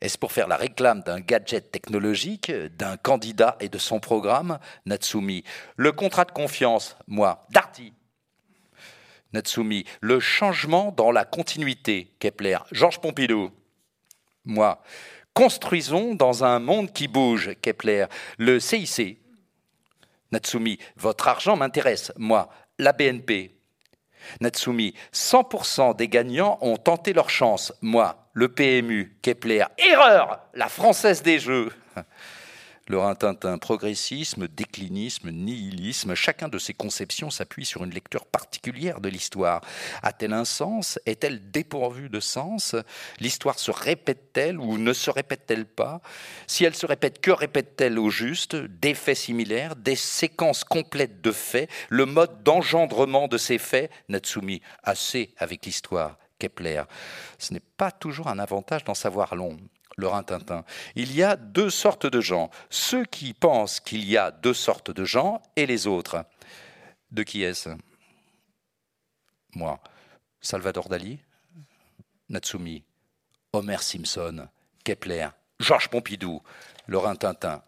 Est-ce 0.00 0.16
pour 0.16 0.32
faire 0.32 0.48
la 0.48 0.56
réclame 0.56 1.02
d'un 1.02 1.20
gadget 1.20 1.70
technologique, 1.70 2.50
d'un 2.50 2.96
candidat 2.96 3.56
et 3.60 3.68
de 3.68 3.76
son 3.76 4.00
programme 4.00 4.58
Natsumi? 4.86 5.44
Le 5.76 5.92
contrat 5.92 6.24
de 6.24 6.32
confiance, 6.32 6.96
moi. 7.06 7.46
Darty. 7.50 7.92
Natsumi. 9.34 9.84
Le 10.00 10.18
changement 10.18 10.90
dans 10.92 11.12
la 11.12 11.26
continuité, 11.26 12.14
Kepler. 12.18 12.58
Georges 12.72 13.00
Pompidou. 13.00 13.50
Moi. 14.46 14.82
Construisons 15.34 16.14
dans 16.14 16.44
un 16.44 16.58
monde 16.60 16.92
qui 16.92 17.06
bouge, 17.06 17.54
Kepler. 17.60 18.06
Le 18.38 18.58
CIC. 18.58 19.20
Natsumi. 20.32 20.78
Votre 20.96 21.28
argent 21.28 21.56
m'intéresse, 21.56 22.10
moi. 22.16 22.48
La 22.78 22.92
BNP. 22.92 23.54
Natsumi. 24.40 24.94
100% 25.12 25.94
des 25.94 26.08
gagnants 26.08 26.56
ont 26.62 26.78
tenté 26.78 27.12
leur 27.12 27.28
chance, 27.28 27.74
moi 27.82 28.29
le 28.40 28.48
PMU, 28.48 29.14
Kepler, 29.20 29.64
erreur, 29.76 30.40
la 30.54 30.70
française 30.70 31.22
des 31.22 31.38
jeux. 31.38 31.70
Le 32.88 32.96
Rintintin, 32.96 33.58
progressisme, 33.58 34.48
déclinisme, 34.48 35.30
nihilisme, 35.30 36.14
chacun 36.14 36.48
de 36.48 36.58
ces 36.58 36.72
conceptions 36.72 37.28
s'appuie 37.28 37.66
sur 37.66 37.84
une 37.84 37.90
lecture 37.90 38.24
particulière 38.24 39.02
de 39.02 39.10
l'histoire. 39.10 39.60
A-t-elle 40.02 40.32
un 40.32 40.46
sens? 40.46 40.98
Est-elle 41.04 41.50
dépourvue 41.50 42.08
de 42.08 42.18
sens? 42.18 42.74
L'histoire 43.18 43.58
se 43.58 43.70
répète-t-elle 43.70 44.58
ou 44.58 44.78
ne 44.78 44.94
se 44.94 45.10
répète-t-elle 45.10 45.66
pas? 45.66 46.00
Si 46.46 46.64
elle 46.64 46.74
se 46.74 46.86
répète, 46.86 47.20
que 47.20 47.30
répète-t-elle 47.30 47.98
au 47.98 48.08
juste? 48.08 48.56
Des 48.56 48.94
faits 48.94 49.18
similaires, 49.18 49.76
des 49.76 49.96
séquences 49.96 50.64
complètes 50.64 51.20
de 51.20 51.30
faits, 51.30 51.68
le 51.90 52.06
mode 52.06 52.42
d'engendrement 52.42 53.28
de 53.28 53.36
ces 53.36 53.58
faits 53.58 53.90
Natsumi, 54.08 54.62
assez 54.82 55.34
avec 55.36 55.66
l'histoire. 55.66 56.16
Kepler. 56.40 56.82
Ce 57.38 57.52
n'est 57.52 57.60
pas 57.60 57.92
toujours 57.92 58.26
un 58.26 58.40
avantage 58.40 58.82
d'en 58.82 58.94
savoir 58.94 59.36
long. 59.36 59.56
Le 59.96 60.08
Rintintin. 60.08 60.64
Il 60.96 61.14
y 61.14 61.22
a 61.22 61.36
deux 61.36 61.68
sortes 61.68 62.06
de 62.06 62.20
gens. 62.20 62.50
Ceux 62.70 63.04
qui 63.04 63.34
pensent 63.34 63.80
qu'il 63.80 64.04
y 64.04 64.16
a 64.16 64.30
deux 64.30 64.54
sortes 64.54 64.90
de 64.90 65.04
gens 65.04 65.42
et 65.56 65.66
les 65.66 65.86
autres. 65.86 66.24
De 67.10 67.22
qui 67.22 67.42
est-ce? 67.42 67.68
Moi. 69.54 69.78
Salvador 70.40 70.88
Dali? 70.88 71.18
Natsumi. 72.28 72.82
Homer 73.52 73.82
Simpson. 73.82 74.48
Kepler. 74.84 75.28
Georges 75.58 75.88
Pompidou. 75.88 76.40
Le 76.86 76.96
Rintintin. 76.96 77.62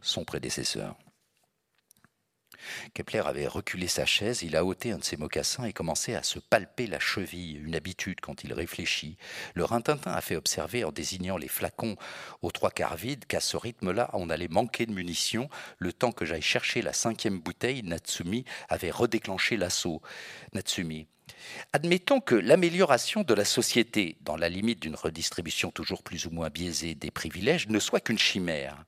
Son 0.00 0.24
prédécesseur. 0.24 0.96
Kepler 2.94 3.22
avait 3.26 3.46
reculé 3.46 3.86
sa 3.86 4.06
chaise, 4.06 4.42
il 4.42 4.56
a 4.56 4.64
ôté 4.64 4.92
un 4.92 4.98
de 4.98 5.04
ses 5.04 5.16
mocassins 5.16 5.64
et 5.64 5.72
commencé 5.72 6.14
à 6.14 6.22
se 6.22 6.38
palper 6.38 6.86
la 6.86 7.00
cheville, 7.00 7.60
une 7.62 7.74
habitude 7.74 8.20
quand 8.20 8.44
il 8.44 8.52
réfléchit. 8.52 9.16
Le 9.54 9.64
Rintintin 9.64 10.12
a 10.12 10.20
fait 10.20 10.36
observer 10.36 10.84
en 10.84 10.92
désignant 10.92 11.36
les 11.36 11.48
flacons 11.48 11.96
aux 12.42 12.50
trois 12.50 12.70
quarts 12.70 12.96
vides 12.96 13.26
qu'à 13.26 13.40
ce 13.40 13.56
rythme-là, 13.56 14.10
on 14.12 14.30
allait 14.30 14.48
manquer 14.48 14.86
de 14.86 14.92
munitions. 14.92 15.48
Le 15.78 15.92
temps 15.92 16.12
que 16.12 16.24
j'aille 16.24 16.42
chercher 16.42 16.82
la 16.82 16.92
cinquième 16.92 17.40
bouteille, 17.40 17.82
Natsumi 17.82 18.44
avait 18.68 18.90
redéclenché 18.90 19.56
l'assaut. 19.56 20.02
Natsumi. 20.52 21.06
Admettons 21.72 22.20
que 22.20 22.34
l'amélioration 22.34 23.22
de 23.22 23.34
la 23.34 23.44
société, 23.44 24.16
dans 24.20 24.36
la 24.36 24.48
limite 24.48 24.80
d'une 24.80 24.94
redistribution 24.94 25.70
toujours 25.70 26.02
plus 26.02 26.26
ou 26.26 26.30
moins 26.30 26.50
biaisée 26.50 26.94
des 26.94 27.10
privilèges, 27.10 27.68
ne 27.68 27.78
soit 27.78 28.00
qu'une 28.00 28.18
chimère. 28.18 28.84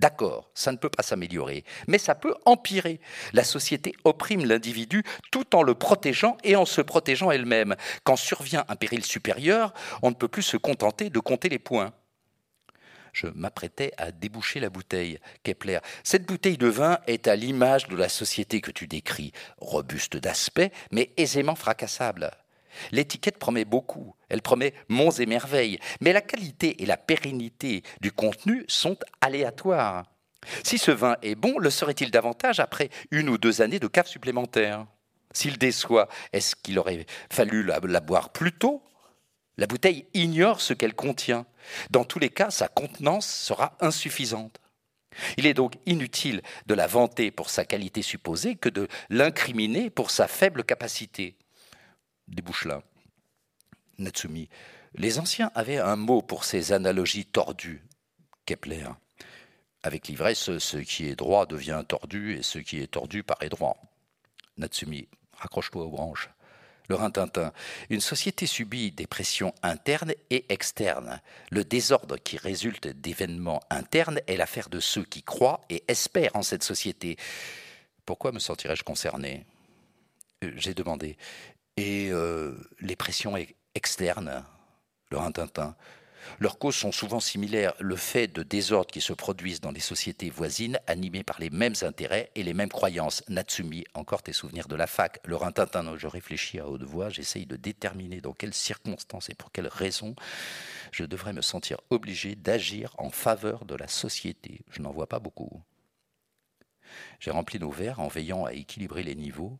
D'accord, 0.00 0.50
ça 0.54 0.72
ne 0.72 0.78
peut 0.78 0.88
pas 0.88 1.02
s'améliorer, 1.02 1.62
mais 1.86 1.98
ça 1.98 2.14
peut 2.14 2.34
empirer. 2.46 3.00
La 3.34 3.44
société 3.44 3.94
opprime 4.04 4.46
l'individu 4.46 5.02
tout 5.30 5.54
en 5.54 5.62
le 5.62 5.74
protégeant 5.74 6.38
et 6.42 6.56
en 6.56 6.64
se 6.64 6.80
protégeant 6.80 7.30
elle-même. 7.30 7.76
Quand 8.02 8.16
survient 8.16 8.64
un 8.68 8.76
péril 8.76 9.04
supérieur, 9.04 9.74
on 10.00 10.08
ne 10.08 10.14
peut 10.14 10.26
plus 10.26 10.42
se 10.42 10.56
contenter 10.56 11.10
de 11.10 11.18
compter 11.18 11.50
les 11.50 11.58
points. 11.58 11.92
Je 13.12 13.26
m'apprêtais 13.26 13.92
à 13.98 14.10
déboucher 14.10 14.58
la 14.58 14.70
bouteille. 14.70 15.18
Kepler, 15.42 15.80
cette 16.02 16.24
bouteille 16.24 16.56
de 16.56 16.68
vin 16.68 16.98
est 17.06 17.28
à 17.28 17.36
l'image 17.36 17.86
de 17.88 17.96
la 17.96 18.08
société 18.08 18.62
que 18.62 18.70
tu 18.70 18.86
décris, 18.86 19.32
robuste 19.58 20.16
d'aspect, 20.16 20.72
mais 20.92 21.10
aisément 21.18 21.56
fracassable. 21.56 22.30
L'étiquette 22.92 23.38
promet 23.38 23.64
beaucoup, 23.64 24.14
elle 24.28 24.42
promet 24.42 24.74
monts 24.88 25.10
et 25.10 25.26
merveilles, 25.26 25.78
mais 26.00 26.12
la 26.12 26.20
qualité 26.20 26.82
et 26.82 26.86
la 26.86 26.96
pérennité 26.96 27.82
du 28.00 28.12
contenu 28.12 28.64
sont 28.68 28.96
aléatoires. 29.20 30.04
Si 30.64 30.78
ce 30.78 30.90
vin 30.90 31.16
est 31.22 31.34
bon, 31.34 31.58
le 31.58 31.70
serait-il 31.70 32.10
davantage 32.10 32.60
après 32.60 32.90
une 33.10 33.28
ou 33.28 33.38
deux 33.38 33.60
années 33.60 33.78
de 33.78 33.88
cave 33.88 34.06
supplémentaire? 34.06 34.86
S'il 35.32 35.58
déçoit, 35.58 36.08
est-ce 36.32 36.56
qu'il 36.56 36.78
aurait 36.78 37.06
fallu 37.30 37.62
la, 37.62 37.78
la 37.82 38.00
boire 38.00 38.30
plus 38.30 38.52
tôt? 38.52 38.82
La 39.58 39.66
bouteille 39.66 40.06
ignore 40.14 40.60
ce 40.60 40.72
qu'elle 40.72 40.94
contient. 40.94 41.44
Dans 41.90 42.04
tous 42.04 42.18
les 42.18 42.30
cas, 42.30 42.50
sa 42.50 42.68
contenance 42.68 43.26
sera 43.26 43.76
insuffisante. 43.80 44.58
Il 45.36 45.46
est 45.46 45.54
donc 45.54 45.74
inutile 45.86 46.40
de 46.66 46.74
la 46.74 46.86
vanter 46.86 47.30
pour 47.30 47.50
sa 47.50 47.64
qualité 47.64 48.00
supposée 48.00 48.56
que 48.56 48.68
de 48.68 48.88
l'incriminer 49.10 49.90
pour 49.90 50.10
sa 50.10 50.28
faible 50.28 50.64
capacité 50.64 51.36
débouche 52.30 52.64
là. 52.64 52.82
Natsumi. 53.98 54.48
Les 54.94 55.18
anciens 55.18 55.50
avaient 55.54 55.78
un 55.78 55.96
mot 55.96 56.22
pour 56.22 56.44
ces 56.44 56.72
analogies 56.72 57.26
tordues. 57.26 57.84
Kepler. 58.46 58.88
Avec 59.82 60.08
l'ivresse, 60.08 60.58
ce 60.58 60.78
qui 60.78 61.06
est 61.06 61.16
droit 61.16 61.46
devient 61.46 61.84
tordu 61.86 62.34
et 62.34 62.42
ce 62.42 62.58
qui 62.58 62.80
est 62.80 62.90
tordu 62.90 63.22
paraît 63.22 63.48
droit. 63.48 63.80
Natsumi. 64.56 65.08
Raccroche-toi 65.38 65.84
aux 65.84 65.90
branches. 65.90 66.30
Le 66.88 66.96
Rintintin. 66.96 67.52
Une 67.88 68.00
société 68.00 68.46
subit 68.46 68.90
des 68.90 69.06
pressions 69.06 69.54
internes 69.62 70.12
et 70.30 70.44
externes. 70.48 71.20
Le 71.50 71.64
désordre 71.64 72.16
qui 72.16 72.36
résulte 72.36 72.88
d'événements 72.88 73.62
internes 73.70 74.20
est 74.26 74.36
l'affaire 74.36 74.68
de 74.68 74.80
ceux 74.80 75.04
qui 75.04 75.22
croient 75.22 75.60
et 75.70 75.84
espèrent 75.86 76.34
en 76.34 76.42
cette 76.42 76.64
société. 76.64 77.16
Pourquoi 78.04 78.32
me 78.32 78.40
sentirais-je 78.40 78.82
concerné? 78.82 79.46
Euh, 80.42 80.50
J'ai 80.56 80.74
demandé 80.74 81.16
et 81.76 82.10
euh, 82.10 82.54
les 82.80 82.96
pressions 82.96 83.36
externes, 83.74 84.44
le 85.10 85.18
rintintin. 85.18 85.76
Leurs 86.38 86.58
causes 86.58 86.76
sont 86.76 86.92
souvent 86.92 87.20
similaires. 87.20 87.72
Le 87.80 87.96
fait 87.96 88.28
de 88.28 88.42
désordres 88.42 88.90
qui 88.90 89.00
se 89.00 89.12
produisent 89.12 89.60
dans 89.60 89.70
les 89.70 89.80
sociétés 89.80 90.30
voisines, 90.30 90.78
animées 90.86 91.22
par 91.22 91.40
les 91.40 91.50
mêmes 91.50 91.74
intérêts 91.82 92.30
et 92.34 92.42
les 92.42 92.54
mêmes 92.54 92.68
croyances. 92.68 93.22
Natsumi, 93.28 93.84
encore 93.94 94.22
tes 94.22 94.32
souvenirs 94.32 94.68
de 94.68 94.76
la 94.76 94.86
fac. 94.86 95.20
Le 95.24 95.36
rintintin, 95.36 95.96
je 95.96 96.06
réfléchis 96.06 96.58
à 96.58 96.68
haute 96.68 96.82
voix, 96.82 97.08
j'essaye 97.08 97.46
de 97.46 97.56
déterminer 97.56 98.20
dans 98.20 98.32
quelles 98.32 98.54
circonstances 98.54 99.30
et 99.30 99.34
pour 99.34 99.50
quelles 99.50 99.68
raisons 99.68 100.14
je 100.92 101.04
devrais 101.04 101.32
me 101.32 101.42
sentir 101.42 101.78
obligé 101.90 102.34
d'agir 102.34 102.94
en 102.98 103.10
faveur 103.10 103.64
de 103.64 103.74
la 103.74 103.88
société. 103.88 104.60
Je 104.70 104.82
n'en 104.82 104.92
vois 104.92 105.06
pas 105.06 105.20
beaucoup. 105.20 105.62
J'ai 107.20 107.30
rempli 107.30 107.58
nos 107.58 107.70
verres 107.70 108.00
en 108.00 108.08
veillant 108.08 108.44
à 108.44 108.52
équilibrer 108.52 109.02
les 109.02 109.14
niveaux. 109.14 109.58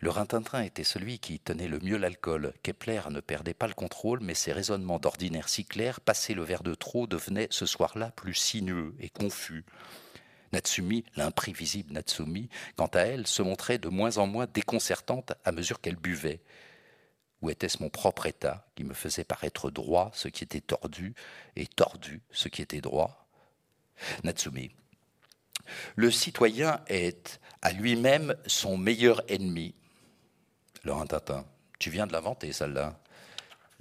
Le 0.00 0.08
Rintintin 0.08 0.62
était 0.62 0.82
celui 0.82 1.18
qui 1.18 1.38
tenait 1.40 1.68
le 1.68 1.78
mieux 1.78 1.98
l'alcool. 1.98 2.54
Kepler 2.62 3.02
ne 3.10 3.20
perdait 3.20 3.52
pas 3.52 3.66
le 3.66 3.74
contrôle, 3.74 4.20
mais 4.22 4.32
ses 4.32 4.52
raisonnements 4.52 4.98
d'ordinaire 4.98 5.50
si 5.50 5.66
clairs, 5.66 6.00
passé 6.00 6.32
le 6.32 6.42
verre 6.42 6.62
de 6.62 6.74
trop, 6.74 7.06
devenaient 7.06 7.48
ce 7.50 7.66
soir-là 7.66 8.10
plus 8.12 8.32
sinueux 8.32 8.94
et 8.98 9.10
confus. 9.10 9.66
Natsumi, 10.52 11.04
l'imprévisible 11.16 11.92
Natsumi, 11.92 12.48
quant 12.76 12.86
à 12.86 13.00
elle, 13.00 13.26
se 13.26 13.42
montrait 13.42 13.76
de 13.76 13.90
moins 13.90 14.16
en 14.16 14.26
moins 14.26 14.46
déconcertante 14.46 15.34
à 15.44 15.52
mesure 15.52 15.82
qu'elle 15.82 15.96
buvait. 15.96 16.40
Ou 17.42 17.50
était-ce 17.50 17.82
mon 17.82 17.90
propre 17.90 18.24
état 18.24 18.66
qui 18.76 18.84
me 18.84 18.94
faisait 18.94 19.24
paraître 19.24 19.70
droit 19.70 20.10
ce 20.14 20.28
qui 20.28 20.44
était 20.44 20.62
tordu 20.62 21.14
et 21.56 21.66
tordu 21.66 22.22
ce 22.30 22.48
qui 22.48 22.62
était 22.62 22.80
droit? 22.80 23.28
Natsumi. 24.24 24.70
Le 25.94 26.10
citoyen 26.10 26.80
est 26.88 27.38
à 27.60 27.72
lui-même 27.72 28.34
son 28.46 28.78
meilleur 28.78 29.22
ennemi. 29.28 29.74
Laurent 30.84 31.06
Tatin, 31.06 31.44
tu 31.78 31.90
viens 31.90 32.06
de 32.06 32.12
l'inventer, 32.12 32.52
celle-là. 32.52 32.98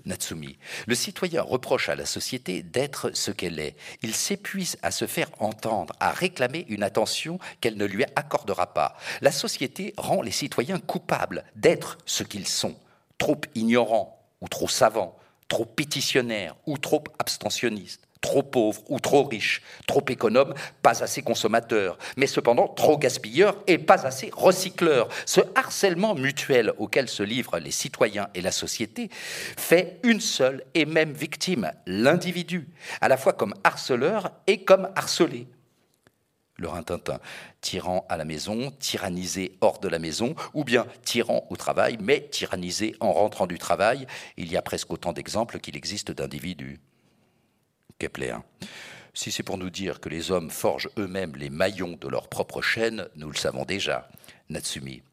Natsumi. 0.05 0.57
Le 0.87 0.95
citoyen 0.95 1.41
reproche 1.41 1.89
à 1.89 1.95
la 1.95 2.05
société 2.05 2.63
d'être 2.63 3.11
ce 3.13 3.31
qu'elle 3.31 3.59
est. 3.59 3.75
Il 4.01 4.15
s'épuise 4.15 4.77
à 4.81 4.91
se 4.91 5.05
faire 5.07 5.29
entendre, 5.39 5.93
à 5.99 6.11
réclamer 6.11 6.65
une 6.69 6.83
attention 6.83 7.37
qu'elle 7.59 7.75
ne 7.75 7.85
lui 7.85 8.05
accordera 8.15 8.73
pas. 8.73 8.95
La 9.21 9.31
société 9.31 9.93
rend 9.97 10.21
les 10.21 10.31
citoyens 10.31 10.79
coupables 10.79 11.43
d'être 11.55 11.97
ce 12.05 12.23
qu'ils 12.23 12.47
sont, 12.47 12.75
trop 13.17 13.39
ignorants 13.55 14.25
ou 14.41 14.47
trop 14.47 14.69
savants, 14.69 15.17
trop 15.49 15.65
pétitionnaires 15.65 16.55
ou 16.65 16.77
trop 16.77 17.03
abstentionnistes 17.19 18.08
trop 18.21 18.43
pauvre 18.43 18.81
ou 18.89 18.99
trop 18.99 19.23
riche, 19.23 19.61
trop 19.87 20.03
économe, 20.09 20.53
pas 20.81 21.03
assez 21.03 21.21
consommateur, 21.21 21.97
mais 22.17 22.27
cependant 22.27 22.67
trop 22.67 22.97
gaspilleur 22.97 23.57
et 23.67 23.77
pas 23.77 24.05
assez 24.05 24.29
recycleur. 24.33 25.07
Ce 25.25 25.41
harcèlement 25.55 26.15
mutuel 26.15 26.73
auquel 26.77 27.07
se 27.07 27.23
livrent 27.23 27.59
les 27.59 27.71
citoyens 27.71 28.27
et 28.35 28.41
la 28.41 28.51
société 28.51 29.09
fait 29.11 29.99
une 30.03 30.21
seule 30.21 30.63
et 30.73 30.85
même 30.85 31.13
victime, 31.13 31.71
l'individu, 31.85 32.67
à 33.01 33.07
la 33.07 33.17
fois 33.17 33.33
comme 33.33 33.53
harceleur 33.63 34.31
et 34.47 34.63
comme 34.63 34.89
harcelé. 34.95 35.47
Le 36.57 36.67
rintintin, 36.67 37.19
tyran 37.61 38.05
à 38.09 38.17
la 38.17 38.25
maison, 38.25 38.71
tyrannisé 38.79 39.57
hors 39.61 39.79
de 39.79 39.87
la 39.87 39.97
maison, 39.97 40.35
ou 40.53 40.65
bien 40.65 40.85
tyran 41.05 41.45
au 41.49 41.55
travail, 41.55 41.97
mais 42.01 42.27
tyrannisé 42.29 42.97
en 42.99 43.13
rentrant 43.13 43.47
du 43.47 43.57
travail. 43.57 44.05
Il 44.35 44.51
y 44.51 44.57
a 44.57 44.61
presque 44.61 44.91
autant 44.91 45.13
d'exemples 45.13 45.59
qu'il 45.59 45.77
existe 45.77 46.11
d'individus. 46.11 46.81
Kepler. 47.99 48.37
Si 49.13 49.31
c'est 49.31 49.43
pour 49.43 49.57
nous 49.57 49.69
dire 49.69 49.99
que 49.99 50.09
les 50.09 50.31
hommes 50.31 50.49
forgent 50.49 50.89
eux-mêmes 50.97 51.35
les 51.35 51.49
maillons 51.49 51.97
de 51.99 52.07
leur 52.07 52.29
propre 52.29 52.61
chaîne, 52.61 53.07
nous 53.15 53.29
le 53.29 53.35
savons 53.35 53.65
déjà. 53.65 54.09
Natsumi. 54.49 55.03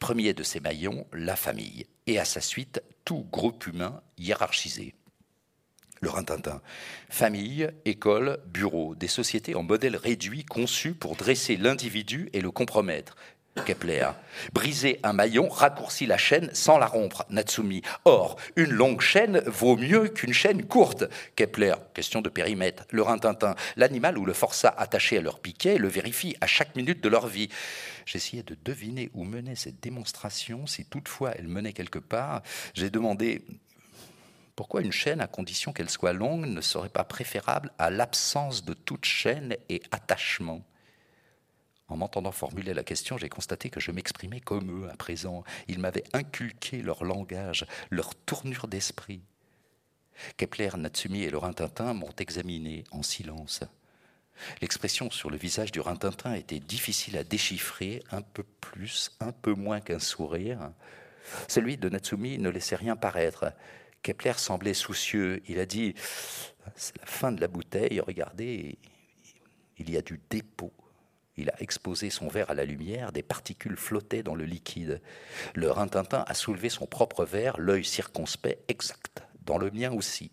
Premier 0.00 0.34
de 0.34 0.42
ces 0.42 0.60
maillons, 0.60 1.06
la 1.12 1.36
famille, 1.36 1.86
et 2.06 2.18
à 2.18 2.24
sa 2.24 2.40
suite, 2.40 2.82
tout 3.04 3.26
groupe 3.30 3.66
humain 3.66 4.02
hiérarchisé. 4.18 4.94
Le 6.00 6.10
Rintintin. 6.10 6.60
Famille, 7.08 7.70
école, 7.84 8.40
bureau, 8.46 8.94
des 8.94 9.08
sociétés 9.08 9.54
en 9.54 9.62
modèle 9.62 9.96
réduit 9.96 10.44
conçues 10.44 10.94
pour 10.94 11.16
dresser 11.16 11.56
l'individu 11.56 12.28
et 12.32 12.40
le 12.40 12.50
compromettre. 12.50 13.16
Kepler. 13.64 14.10
Briser 14.52 15.00
un 15.02 15.12
maillon 15.12 15.48
raccourcit 15.48 16.06
la 16.06 16.18
chaîne 16.18 16.50
sans 16.52 16.78
la 16.78 16.86
rompre, 16.86 17.24
Natsumi. 17.30 17.82
Or, 18.04 18.36
une 18.56 18.70
longue 18.70 19.00
chaîne 19.00 19.40
vaut 19.46 19.76
mieux 19.76 20.08
qu'une 20.08 20.32
chaîne 20.32 20.64
courte. 20.64 21.04
Kepler. 21.36 21.74
Question 21.94 22.20
de 22.20 22.28
périmètre. 22.28 22.84
Le 22.90 23.02
rintintin. 23.02 23.54
L'animal 23.76 24.18
ou 24.18 24.24
le 24.24 24.32
forçat 24.32 24.74
attaché 24.76 25.18
à 25.18 25.20
leur 25.20 25.40
piquet 25.40 25.78
le 25.78 25.88
vérifie 25.88 26.36
à 26.40 26.46
chaque 26.46 26.76
minute 26.76 27.02
de 27.02 27.08
leur 27.08 27.26
vie. 27.26 27.48
J'essayais 28.06 28.42
de 28.42 28.56
deviner 28.64 29.10
où 29.14 29.24
menait 29.24 29.56
cette 29.56 29.80
démonstration, 29.80 30.66
si 30.66 30.84
toutefois 30.84 31.32
elle 31.36 31.48
menait 31.48 31.72
quelque 31.72 31.98
part. 31.98 32.42
J'ai 32.74 32.90
demandé 32.90 33.42
pourquoi 34.56 34.80
une 34.80 34.92
chaîne, 34.92 35.20
à 35.20 35.28
condition 35.28 35.72
qu'elle 35.72 35.90
soit 35.90 36.12
longue, 36.12 36.46
ne 36.46 36.60
serait 36.60 36.88
pas 36.88 37.04
préférable 37.04 37.70
à 37.78 37.90
l'absence 37.90 38.64
de 38.64 38.74
toute 38.74 39.04
chaîne 39.04 39.56
et 39.68 39.82
attachement 39.92 40.64
en 41.88 41.96
m'entendant 41.96 42.32
formuler 42.32 42.74
la 42.74 42.84
question, 42.84 43.16
j'ai 43.16 43.28
constaté 43.28 43.70
que 43.70 43.80
je 43.80 43.90
m'exprimais 43.90 44.40
comme 44.40 44.84
eux 44.84 44.90
à 44.90 44.96
présent. 44.96 45.42
Ils 45.68 45.78
m'avaient 45.78 46.04
inculqué 46.12 46.82
leur 46.82 47.04
langage, 47.04 47.66
leur 47.90 48.14
tournure 48.14 48.68
d'esprit. 48.68 49.22
Kepler, 50.36 50.70
Natsumi 50.76 51.22
et 51.22 51.30
le 51.30 51.38
Rintintin 51.38 51.94
m'ont 51.94 52.14
examiné 52.18 52.84
en 52.90 53.02
silence. 53.02 53.62
L'expression 54.60 55.10
sur 55.10 55.30
le 55.30 55.36
visage 55.36 55.72
du 55.72 55.80
Rintintin 55.80 56.34
était 56.34 56.60
difficile 56.60 57.16
à 57.16 57.24
déchiffrer, 57.24 58.02
un 58.10 58.22
peu 58.22 58.44
plus, 58.60 59.10
un 59.20 59.32
peu 59.32 59.54
moins 59.54 59.80
qu'un 59.80 59.98
sourire. 59.98 60.72
Celui 61.48 61.76
de 61.76 61.88
Natsumi 61.88 62.38
ne 62.38 62.48
laissait 62.48 62.76
rien 62.76 62.96
paraître. 62.96 63.52
Kepler 64.02 64.34
semblait 64.36 64.74
soucieux. 64.74 65.42
Il 65.48 65.58
a 65.58 65.66
dit 65.66 65.94
C'est 66.76 66.98
la 66.98 67.06
fin 67.06 67.32
de 67.32 67.40
la 67.40 67.48
bouteille, 67.48 68.00
regardez, 68.00 68.78
il 69.78 69.90
y 69.90 69.96
a 69.96 70.02
du 70.02 70.20
dépôt. 70.30 70.72
Il 71.38 71.50
a 71.50 71.62
exposé 71.62 72.10
son 72.10 72.26
verre 72.26 72.50
à 72.50 72.54
la 72.54 72.64
lumière, 72.64 73.12
des 73.12 73.22
particules 73.22 73.76
flottaient 73.76 74.24
dans 74.24 74.34
le 74.34 74.44
liquide. 74.44 75.00
Le 75.54 75.70
Rintintin 75.70 76.24
a 76.26 76.34
soulevé 76.34 76.68
son 76.68 76.86
propre 76.86 77.24
verre, 77.24 77.58
l'œil 77.60 77.84
circonspect, 77.84 78.60
exact, 78.68 79.22
dans 79.42 79.56
le 79.56 79.70
mien 79.70 79.92
aussi. 79.92 80.32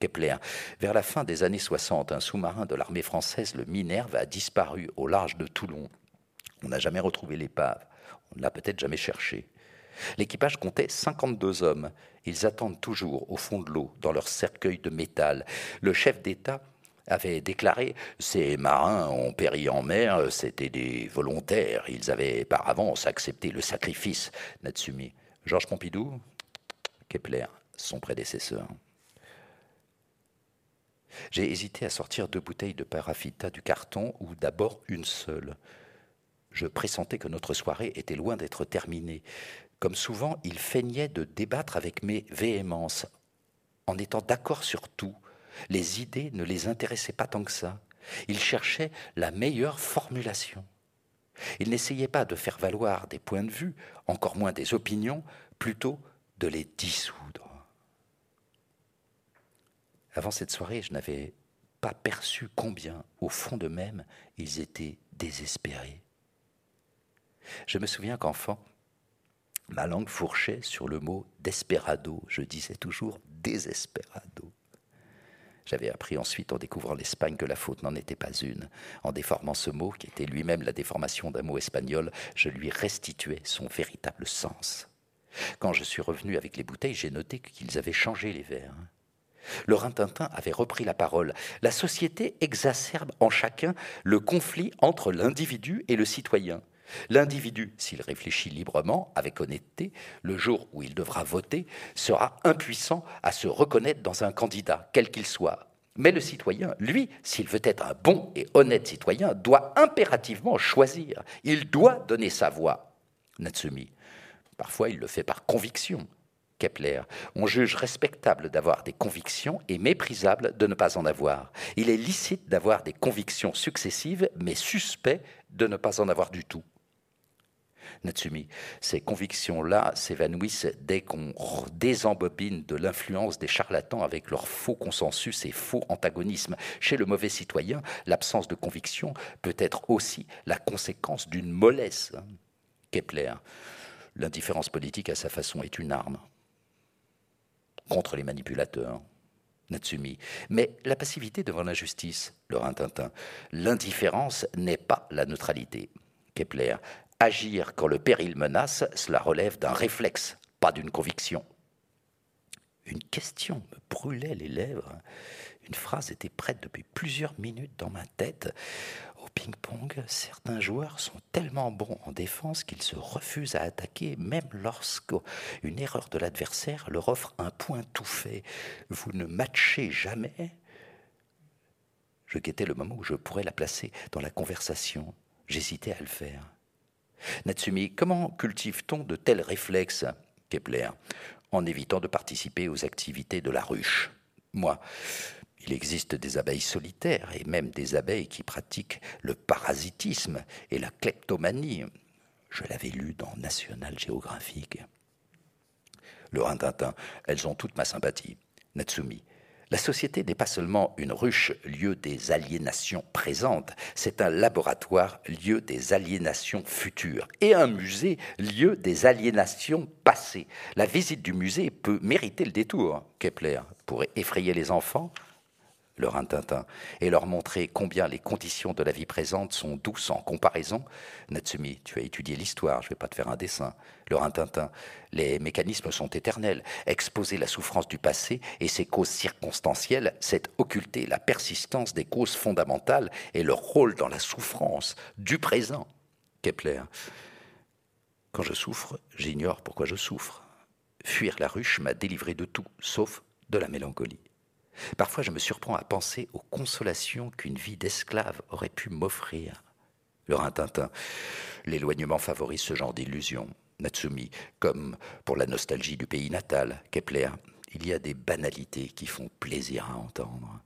Kepler. 0.00 0.36
Vers 0.78 0.92
la 0.92 1.02
fin 1.02 1.24
des 1.24 1.42
années 1.42 1.58
60, 1.58 2.12
un 2.12 2.20
sous-marin 2.20 2.66
de 2.66 2.74
l'armée 2.74 3.00
française, 3.00 3.54
le 3.54 3.64
Minerve, 3.64 4.14
a 4.14 4.26
disparu 4.26 4.90
au 4.96 5.06
large 5.06 5.38
de 5.38 5.46
Toulon. 5.46 5.88
On 6.62 6.68
n'a 6.68 6.78
jamais 6.78 7.00
retrouvé 7.00 7.38
l'épave. 7.38 7.86
On 8.30 8.36
ne 8.36 8.42
l'a 8.42 8.50
peut-être 8.50 8.78
jamais 8.78 8.98
cherché. 8.98 9.48
L'équipage 10.18 10.58
comptait 10.58 10.88
52 10.88 11.62
hommes. 11.62 11.90
Ils 12.26 12.44
attendent 12.44 12.80
toujours 12.80 13.30
au 13.32 13.38
fond 13.38 13.62
de 13.62 13.70
l'eau, 13.70 13.94
dans 14.02 14.12
leur 14.12 14.28
cercueil 14.28 14.78
de 14.78 14.90
métal. 14.90 15.46
Le 15.80 15.94
chef 15.94 16.20
d'État 16.20 16.60
avait 17.06 17.40
déclaré 17.40 17.94
Ces 18.18 18.56
marins 18.56 19.08
ont 19.08 19.32
péri 19.32 19.68
en 19.68 19.82
mer, 19.82 20.32
c'était 20.32 20.68
des 20.68 21.08
volontaires, 21.08 21.84
ils 21.88 22.10
avaient 22.10 22.44
par 22.44 22.68
avance 22.68 23.06
accepté 23.06 23.50
le 23.50 23.60
sacrifice. 23.60 24.30
Natsumi. 24.62 25.14
Georges 25.44 25.66
Pompidou 25.66 26.20
Kepler, 27.08 27.46
son 27.76 28.00
prédécesseur. 28.00 28.66
J'ai 31.30 31.50
hésité 31.50 31.86
à 31.86 31.90
sortir 31.90 32.28
deux 32.28 32.40
bouteilles 32.40 32.74
de 32.74 32.84
parafita 32.84 33.50
du 33.50 33.62
carton 33.62 34.14
ou 34.20 34.34
d'abord 34.34 34.80
une 34.88 35.04
seule. 35.04 35.56
Je 36.50 36.66
pressentais 36.66 37.18
que 37.18 37.28
notre 37.28 37.54
soirée 37.54 37.92
était 37.96 38.16
loin 38.16 38.36
d'être 38.36 38.64
terminée. 38.64 39.22
Comme 39.80 39.94
souvent, 39.94 40.38
il 40.44 40.58
feignait 40.58 41.08
de 41.08 41.24
débattre 41.24 41.76
avec 41.76 42.02
mes 42.02 42.24
véhémences, 42.30 43.06
en 43.86 43.98
étant 43.98 44.20
d'accord 44.20 44.64
sur 44.64 44.88
tout, 44.88 45.16
les 45.68 46.00
idées 46.00 46.30
ne 46.32 46.44
les 46.44 46.68
intéressaient 46.68 47.12
pas 47.12 47.26
tant 47.26 47.44
que 47.44 47.52
ça. 47.52 47.80
Il 48.28 48.38
cherchait 48.38 48.90
la 49.16 49.30
meilleure 49.30 49.80
formulation. 49.80 50.64
Il 51.58 51.70
n'essayait 51.70 52.08
pas 52.08 52.24
de 52.24 52.36
faire 52.36 52.58
valoir 52.58 53.06
des 53.08 53.18
points 53.18 53.44
de 53.44 53.50
vue, 53.50 53.74
encore 54.06 54.36
moins 54.36 54.52
des 54.52 54.74
opinions, 54.74 55.24
plutôt 55.58 55.98
de 56.38 56.48
les 56.48 56.64
dissoudre. 56.76 57.66
Avant 60.14 60.30
cette 60.30 60.50
soirée, 60.50 60.82
je 60.82 60.92
n'avais 60.92 61.34
pas 61.80 61.92
perçu 61.92 62.48
combien, 62.54 63.04
au 63.20 63.28
fond 63.28 63.56
d'eux-mêmes, 63.56 64.04
ils 64.38 64.60
étaient 64.60 64.98
désespérés. 65.12 66.00
Je 67.66 67.78
me 67.78 67.86
souviens 67.86 68.16
qu'enfant, 68.16 68.58
ma 69.68 69.86
langue 69.86 70.08
fourchait 70.08 70.62
sur 70.62 70.88
le 70.88 71.00
mot 71.00 71.26
desperado. 71.40 72.22
Je 72.26 72.42
disais 72.42 72.76
toujours 72.76 73.18
désespérado. 73.28 74.53
J'avais 75.66 75.90
appris 75.90 76.18
ensuite 76.18 76.52
en 76.52 76.58
découvrant 76.58 76.94
l'Espagne 76.94 77.36
que 77.36 77.46
la 77.46 77.56
faute 77.56 77.82
n'en 77.82 77.94
était 77.94 78.16
pas 78.16 78.32
une. 78.42 78.68
En 79.02 79.12
déformant 79.12 79.54
ce 79.54 79.70
mot, 79.70 79.90
qui 79.90 80.06
était 80.06 80.26
lui-même 80.26 80.62
la 80.62 80.72
déformation 80.72 81.30
d'un 81.30 81.42
mot 81.42 81.56
espagnol, 81.56 82.12
je 82.34 82.50
lui 82.50 82.70
restituais 82.70 83.40
son 83.44 83.66
véritable 83.66 84.26
sens. 84.26 84.88
Quand 85.58 85.72
je 85.72 85.84
suis 85.84 86.02
revenu 86.02 86.36
avec 86.36 86.56
les 86.56 86.64
bouteilles, 86.64 86.94
j'ai 86.94 87.10
noté 87.10 87.38
qu'ils 87.38 87.78
avaient 87.78 87.92
changé 87.92 88.32
les 88.32 88.42
verres. 88.42 88.74
Le 89.66 89.74
Rintintin 89.74 90.28
avait 90.32 90.52
repris 90.52 90.84
la 90.84 90.94
parole. 90.94 91.34
La 91.62 91.70
société 91.70 92.36
exacerbe 92.40 93.12
en 93.20 93.30
chacun 93.30 93.74
le 94.02 94.20
conflit 94.20 94.70
entre 94.78 95.12
l'individu 95.12 95.84
et 95.88 95.96
le 95.96 96.04
citoyen. 96.04 96.62
L'individu, 97.08 97.74
s'il 97.78 98.02
réfléchit 98.02 98.50
librement, 98.50 99.12
avec 99.14 99.40
honnêteté, 99.40 99.92
le 100.22 100.36
jour 100.36 100.68
où 100.72 100.82
il 100.82 100.94
devra 100.94 101.24
voter, 101.24 101.66
sera 101.94 102.36
impuissant 102.44 103.04
à 103.22 103.32
se 103.32 103.48
reconnaître 103.48 104.02
dans 104.02 104.24
un 104.24 104.32
candidat, 104.32 104.90
quel 104.92 105.10
qu'il 105.10 105.26
soit. 105.26 105.68
Mais 105.96 106.10
le 106.10 106.20
citoyen, 106.20 106.74
lui, 106.80 107.08
s'il 107.22 107.48
veut 107.48 107.60
être 107.62 107.86
un 107.86 107.94
bon 108.02 108.32
et 108.34 108.46
honnête 108.54 108.86
citoyen, 108.86 109.32
doit 109.32 109.78
impérativement 109.78 110.58
choisir. 110.58 111.22
Il 111.44 111.70
doit 111.70 112.04
donner 112.08 112.30
sa 112.30 112.50
voix. 112.50 112.96
Natsumi. 113.38 113.92
Parfois, 114.56 114.88
il 114.88 114.98
le 114.98 115.06
fait 115.06 115.22
par 115.22 115.46
conviction. 115.46 116.06
Kepler. 116.58 117.02
On 117.34 117.46
juge 117.46 117.74
respectable 117.74 118.48
d'avoir 118.48 118.84
des 118.84 118.92
convictions 118.92 119.60
et 119.68 119.78
méprisable 119.78 120.56
de 120.56 120.66
ne 120.66 120.74
pas 120.74 120.96
en 120.96 121.04
avoir. 121.04 121.52
Il 121.76 121.90
est 121.90 121.96
licite 121.96 122.48
d'avoir 122.48 122.82
des 122.82 122.92
convictions 122.92 123.54
successives, 123.54 124.28
mais 124.36 124.54
suspect 124.54 125.22
de 125.50 125.66
ne 125.66 125.76
pas 125.76 126.00
en 126.00 126.08
avoir 126.08 126.30
du 126.30 126.44
tout. 126.44 126.62
Natsumi. 128.04 128.48
Ces 128.80 129.00
convictions-là 129.00 129.92
s'évanouissent 129.94 130.66
dès 130.80 131.00
qu'on 131.00 131.32
désembobine 131.72 132.64
de 132.64 132.76
l'influence 132.76 133.38
des 133.38 133.46
charlatans 133.46 134.02
avec 134.02 134.30
leurs 134.30 134.48
faux 134.48 134.74
consensus 134.74 135.44
et 135.44 135.52
faux 135.52 135.82
antagonismes. 135.88 136.56
Chez 136.80 136.96
le 136.96 137.06
mauvais 137.06 137.28
citoyen, 137.28 137.82
l'absence 138.06 138.48
de 138.48 138.54
conviction 138.54 139.14
peut 139.42 139.56
être 139.58 139.90
aussi 139.90 140.26
la 140.46 140.56
conséquence 140.56 141.28
d'une 141.28 141.50
mollesse. 141.50 142.12
Kepler. 142.90 143.34
L'indifférence 144.16 144.68
politique 144.68 145.08
à 145.08 145.14
sa 145.14 145.28
façon 145.28 145.62
est 145.62 145.78
une 145.78 145.92
arme. 145.92 146.18
contre 147.88 148.16
les 148.16 148.22
manipulateurs. 148.22 149.02
Natsumi. 149.70 150.18
Mais 150.50 150.76
la 150.84 150.96
passivité 150.96 151.42
devant 151.42 151.62
l'injustice, 151.62 152.34
le 152.48 152.58
Tintin. 152.74 153.10
L'indifférence 153.52 154.46
n'est 154.56 154.76
pas 154.76 155.06
la 155.10 155.26
neutralité. 155.26 155.90
Kepler. 156.34 156.76
Agir 157.24 157.74
quand 157.74 157.86
le 157.86 157.98
péril 157.98 158.36
menace, 158.36 158.84
cela 158.94 159.18
relève 159.18 159.58
d'un 159.58 159.72
réflexe, 159.72 160.36
pas 160.60 160.72
d'une 160.72 160.90
conviction. 160.90 161.42
Une 162.84 163.02
question 163.02 163.62
me 163.72 163.78
brûlait 163.88 164.34
les 164.34 164.46
lèvres. 164.46 165.00
Une 165.66 165.74
phrase 165.74 166.10
était 166.10 166.28
prête 166.28 166.62
depuis 166.62 166.82
plusieurs 166.82 167.32
minutes 167.40 167.72
dans 167.78 167.88
ma 167.88 168.04
tête. 168.04 168.54
Au 169.24 169.28
ping-pong, 169.34 170.04
certains 170.06 170.60
joueurs 170.60 171.00
sont 171.00 171.18
tellement 171.32 171.70
bons 171.70 171.98
en 172.04 172.12
défense 172.12 172.62
qu'ils 172.62 172.82
se 172.82 172.96
refusent 172.96 173.54
à 173.54 173.62
attaquer, 173.62 174.16
même 174.18 174.50
lorsqu'une 174.52 175.78
erreur 175.78 176.10
de 176.10 176.18
l'adversaire 176.18 176.90
leur 176.90 177.08
offre 177.08 177.34
un 177.38 177.48
point 177.48 177.84
tout 177.94 178.04
fait. 178.04 178.42
Vous 178.90 179.12
ne 179.12 179.24
matchez 179.24 179.90
jamais? 179.90 180.54
Je 182.26 182.38
guettais 182.38 182.66
le 182.66 182.74
moment 182.74 182.96
où 182.96 183.02
je 183.02 183.14
pourrais 183.14 183.44
la 183.44 183.50
placer 183.50 183.92
dans 184.12 184.20
la 184.20 184.28
conversation. 184.28 185.14
J'hésitais 185.46 185.92
à 185.94 186.00
le 186.00 186.06
faire. 186.06 186.53
Natsumi, 187.46 187.94
comment 187.94 188.30
cultive-t-on 188.30 188.98
de 188.98 189.16
tels 189.16 189.40
réflexes 189.40 190.04
Kepler, 190.50 190.88
en 191.52 191.66
évitant 191.66 192.00
de 192.00 192.06
participer 192.06 192.68
aux 192.68 192.84
activités 192.84 193.40
de 193.40 193.50
la 193.50 193.62
ruche? 193.62 194.10
Moi, 194.52 194.80
il 195.66 195.72
existe 195.72 196.14
des 196.14 196.38
abeilles 196.38 196.60
solitaires 196.60 197.30
et 197.34 197.44
même 197.44 197.70
des 197.70 197.96
abeilles 197.96 198.28
qui 198.28 198.42
pratiquent 198.42 199.00
le 199.22 199.34
parasitisme 199.34 200.44
et 200.70 200.78
la 200.78 200.90
kleptomanie. 200.90 201.84
Je 202.50 202.64
l'avais 202.68 202.90
lu 202.90 203.14
dans 203.14 203.34
National 203.36 203.98
Geographic. 203.98 204.78
Le 206.30 206.42
rintintin, 206.42 206.94
elles 207.26 207.46
ont 207.48 207.54
toute 207.54 207.76
ma 207.76 207.84
sympathie. 207.84 208.36
Natsumi, 208.74 209.22
la 209.74 209.78
société 209.78 210.22
n'est 210.22 210.36
pas 210.36 210.46
seulement 210.46 210.94
une 210.98 211.10
ruche, 211.10 211.50
lieu 211.64 211.96
des 211.96 212.30
aliénations 212.30 213.02
présentes, 213.12 213.72
c'est 213.96 214.20
un 214.20 214.30
laboratoire, 214.30 215.18
lieu 215.44 215.60
des 215.60 215.92
aliénations 215.92 216.62
futures, 216.64 217.26
et 217.40 217.54
un 217.54 217.66
musée, 217.66 218.18
lieu 218.38 218.76
des 218.76 219.04
aliénations 219.04 219.88
passées. 220.04 220.46
La 220.76 220.86
visite 220.86 221.22
du 221.22 221.32
musée 221.32 221.72
peut 221.72 221.98
mériter 222.02 222.44
le 222.44 222.52
détour, 222.52 223.02
Kepler, 223.18 223.62
pour 223.84 224.04
effrayer 224.14 224.54
les 224.54 224.70
enfants, 224.70 225.12
leur 225.96 226.14
Tintin, 226.26 226.66
et 227.00 227.10
leur 227.10 227.26
montrer 227.26 227.68
combien 227.68 228.08
les 228.08 228.18
conditions 228.18 228.72
de 228.72 228.82
la 228.82 228.92
vie 228.92 229.06
présente 229.06 229.52
sont 229.52 229.76
douces 229.76 230.10
en 230.10 230.16
comparaison. 230.16 230.84
Natsumi, 231.30 231.80
tu 231.84 231.98
as 231.98 232.02
étudié 232.02 232.36
l'histoire, 232.36 232.82
je 232.82 232.86
ne 232.86 232.90
vais 232.90 232.96
pas 232.96 233.08
te 233.08 233.14
faire 233.14 233.28
un 233.28 233.36
dessin. 233.36 233.74
Leur 234.10 234.30
Tintin, 234.32 234.70
les 235.12 235.38
mécanismes 235.38 235.92
sont 235.92 236.08
éternels. 236.08 236.64
Exposer 236.86 237.36
la 237.36 237.46
souffrance 237.46 237.86
du 237.86 237.98
passé 237.98 238.40
et 238.60 238.68
ses 238.68 238.86
causes 238.86 239.08
circonstancielles, 239.08 240.14
c'est 240.20 240.50
occulter 240.58 241.06
la 241.06 241.18
persistance 241.18 241.94
des 241.94 242.04
causes 242.04 242.34
fondamentales 242.34 243.10
et 243.32 243.42
leur 243.42 243.60
rôle 243.60 243.94
dans 243.94 244.08
la 244.08 244.18
souffrance 244.18 244.96
du 245.16 245.38
présent. 245.38 245.86
Kepler, 246.42 246.82
quand 248.32 248.42
je 248.42 248.52
souffre, 248.52 248.98
j'ignore 249.16 249.62
pourquoi 249.62 249.86
je 249.86 249.94
souffre. 249.94 250.42
Fuir 251.04 251.36
la 251.38 251.46
ruche 251.46 251.78
m'a 251.78 251.94
délivré 251.94 252.34
de 252.34 252.44
tout, 252.44 252.64
sauf 252.80 253.22
de 253.50 253.58
la 253.58 253.68
mélancolie. 253.68 254.23
Parfois, 254.96 255.22
je 255.22 255.30
me 255.30 255.38
surprends 255.38 255.76
à 255.76 255.84
penser 255.84 256.28
aux 256.32 256.42
consolations 256.50 257.30
qu'une 257.30 257.56
vie 257.56 257.76
d'esclave 257.76 258.42
aurait 258.50 258.68
pu 258.68 258.90
m'offrir. 258.90 259.62
Le 260.26 260.36
Rintintin, 260.36 260.90
l'éloignement 261.66 262.18
favorise 262.18 262.60
ce 262.60 262.74
genre 262.74 262.94
d'illusion. 262.94 263.48
Natsumi, 263.80 264.30
comme 264.60 264.96
pour 265.24 265.36
la 265.36 265.46
nostalgie 265.46 265.96
du 265.96 266.06
pays 266.06 266.30
natal, 266.30 266.82
Kepler, 266.90 267.28
il 267.74 267.86
y 267.86 267.92
a 267.92 267.98
des 267.98 268.14
banalités 268.14 268.88
qui 268.88 269.06
font 269.06 269.28
plaisir 269.40 269.90
à 269.90 269.98
entendre. 269.98 270.60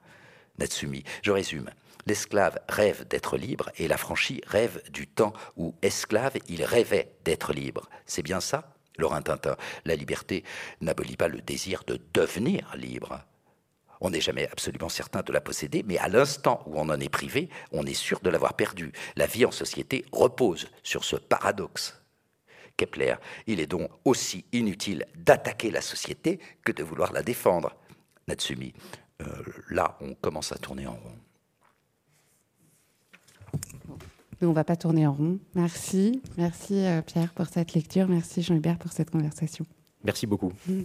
Natsumi, 0.58 1.04
je 1.22 1.30
résume. 1.30 1.70
L'esclave 2.06 2.58
rêve 2.68 3.06
d'être 3.08 3.36
libre 3.36 3.70
et 3.76 3.88
l'affranchi 3.88 4.40
rêve 4.46 4.82
du 4.90 5.06
temps 5.06 5.32
où, 5.56 5.74
esclave, 5.82 6.38
il 6.48 6.64
rêvait 6.64 7.12
d'être 7.24 7.52
libre. 7.52 7.88
C'est 8.06 8.22
bien 8.22 8.40
ça, 8.40 8.74
Laurent 8.98 9.22
Tintin 9.22 9.56
La 9.84 9.94
liberté 9.94 10.44
n'abolit 10.80 11.16
pas 11.16 11.28
le 11.28 11.40
désir 11.40 11.82
de 11.86 12.00
devenir 12.14 12.74
libre. 12.76 13.24
On 14.00 14.10
n'est 14.10 14.20
jamais 14.20 14.48
absolument 14.50 14.88
certain 14.88 15.22
de 15.22 15.32
la 15.32 15.40
posséder, 15.40 15.82
mais 15.86 15.98
à 15.98 16.08
l'instant 16.08 16.62
où 16.66 16.78
on 16.78 16.88
en 16.88 17.00
est 17.00 17.08
privé, 17.08 17.48
on 17.72 17.84
est 17.84 17.94
sûr 17.94 18.20
de 18.20 18.30
l'avoir 18.30 18.54
perdue. 18.54 18.92
La 19.16 19.26
vie 19.26 19.44
en 19.44 19.50
société 19.50 20.04
repose 20.12 20.68
sur 20.82 21.04
ce 21.04 21.16
paradoxe. 21.16 22.00
Kepler, 22.76 23.16
il 23.46 23.60
est 23.60 23.66
donc 23.66 23.90
aussi 24.04 24.44
inutile 24.52 25.04
d'attaquer 25.16 25.70
la 25.70 25.80
société 25.80 26.38
que 26.64 26.72
de 26.72 26.84
vouloir 26.84 27.12
la 27.12 27.22
défendre. 27.22 27.74
Natsumi, 28.28 28.72
euh, 29.20 29.26
là, 29.70 29.98
on 30.00 30.14
commence 30.14 30.52
à 30.52 30.58
tourner 30.58 30.86
en 30.86 30.94
rond. 30.94 31.18
Nous, 34.40 34.46
on 34.46 34.50
ne 34.50 34.54
va 34.54 34.64
pas 34.64 34.76
tourner 34.76 35.06
en 35.06 35.12
rond. 35.12 35.40
Merci. 35.54 36.22
Merci 36.36 36.86
euh, 36.86 37.02
Pierre 37.02 37.32
pour 37.32 37.46
cette 37.46 37.72
lecture. 37.72 38.06
Merci 38.06 38.42
Jean-Hubert 38.42 38.78
pour 38.78 38.92
cette 38.92 39.10
conversation. 39.10 39.66
Merci 40.04 40.26
beaucoup. 40.26 40.52
Mm. 40.68 40.82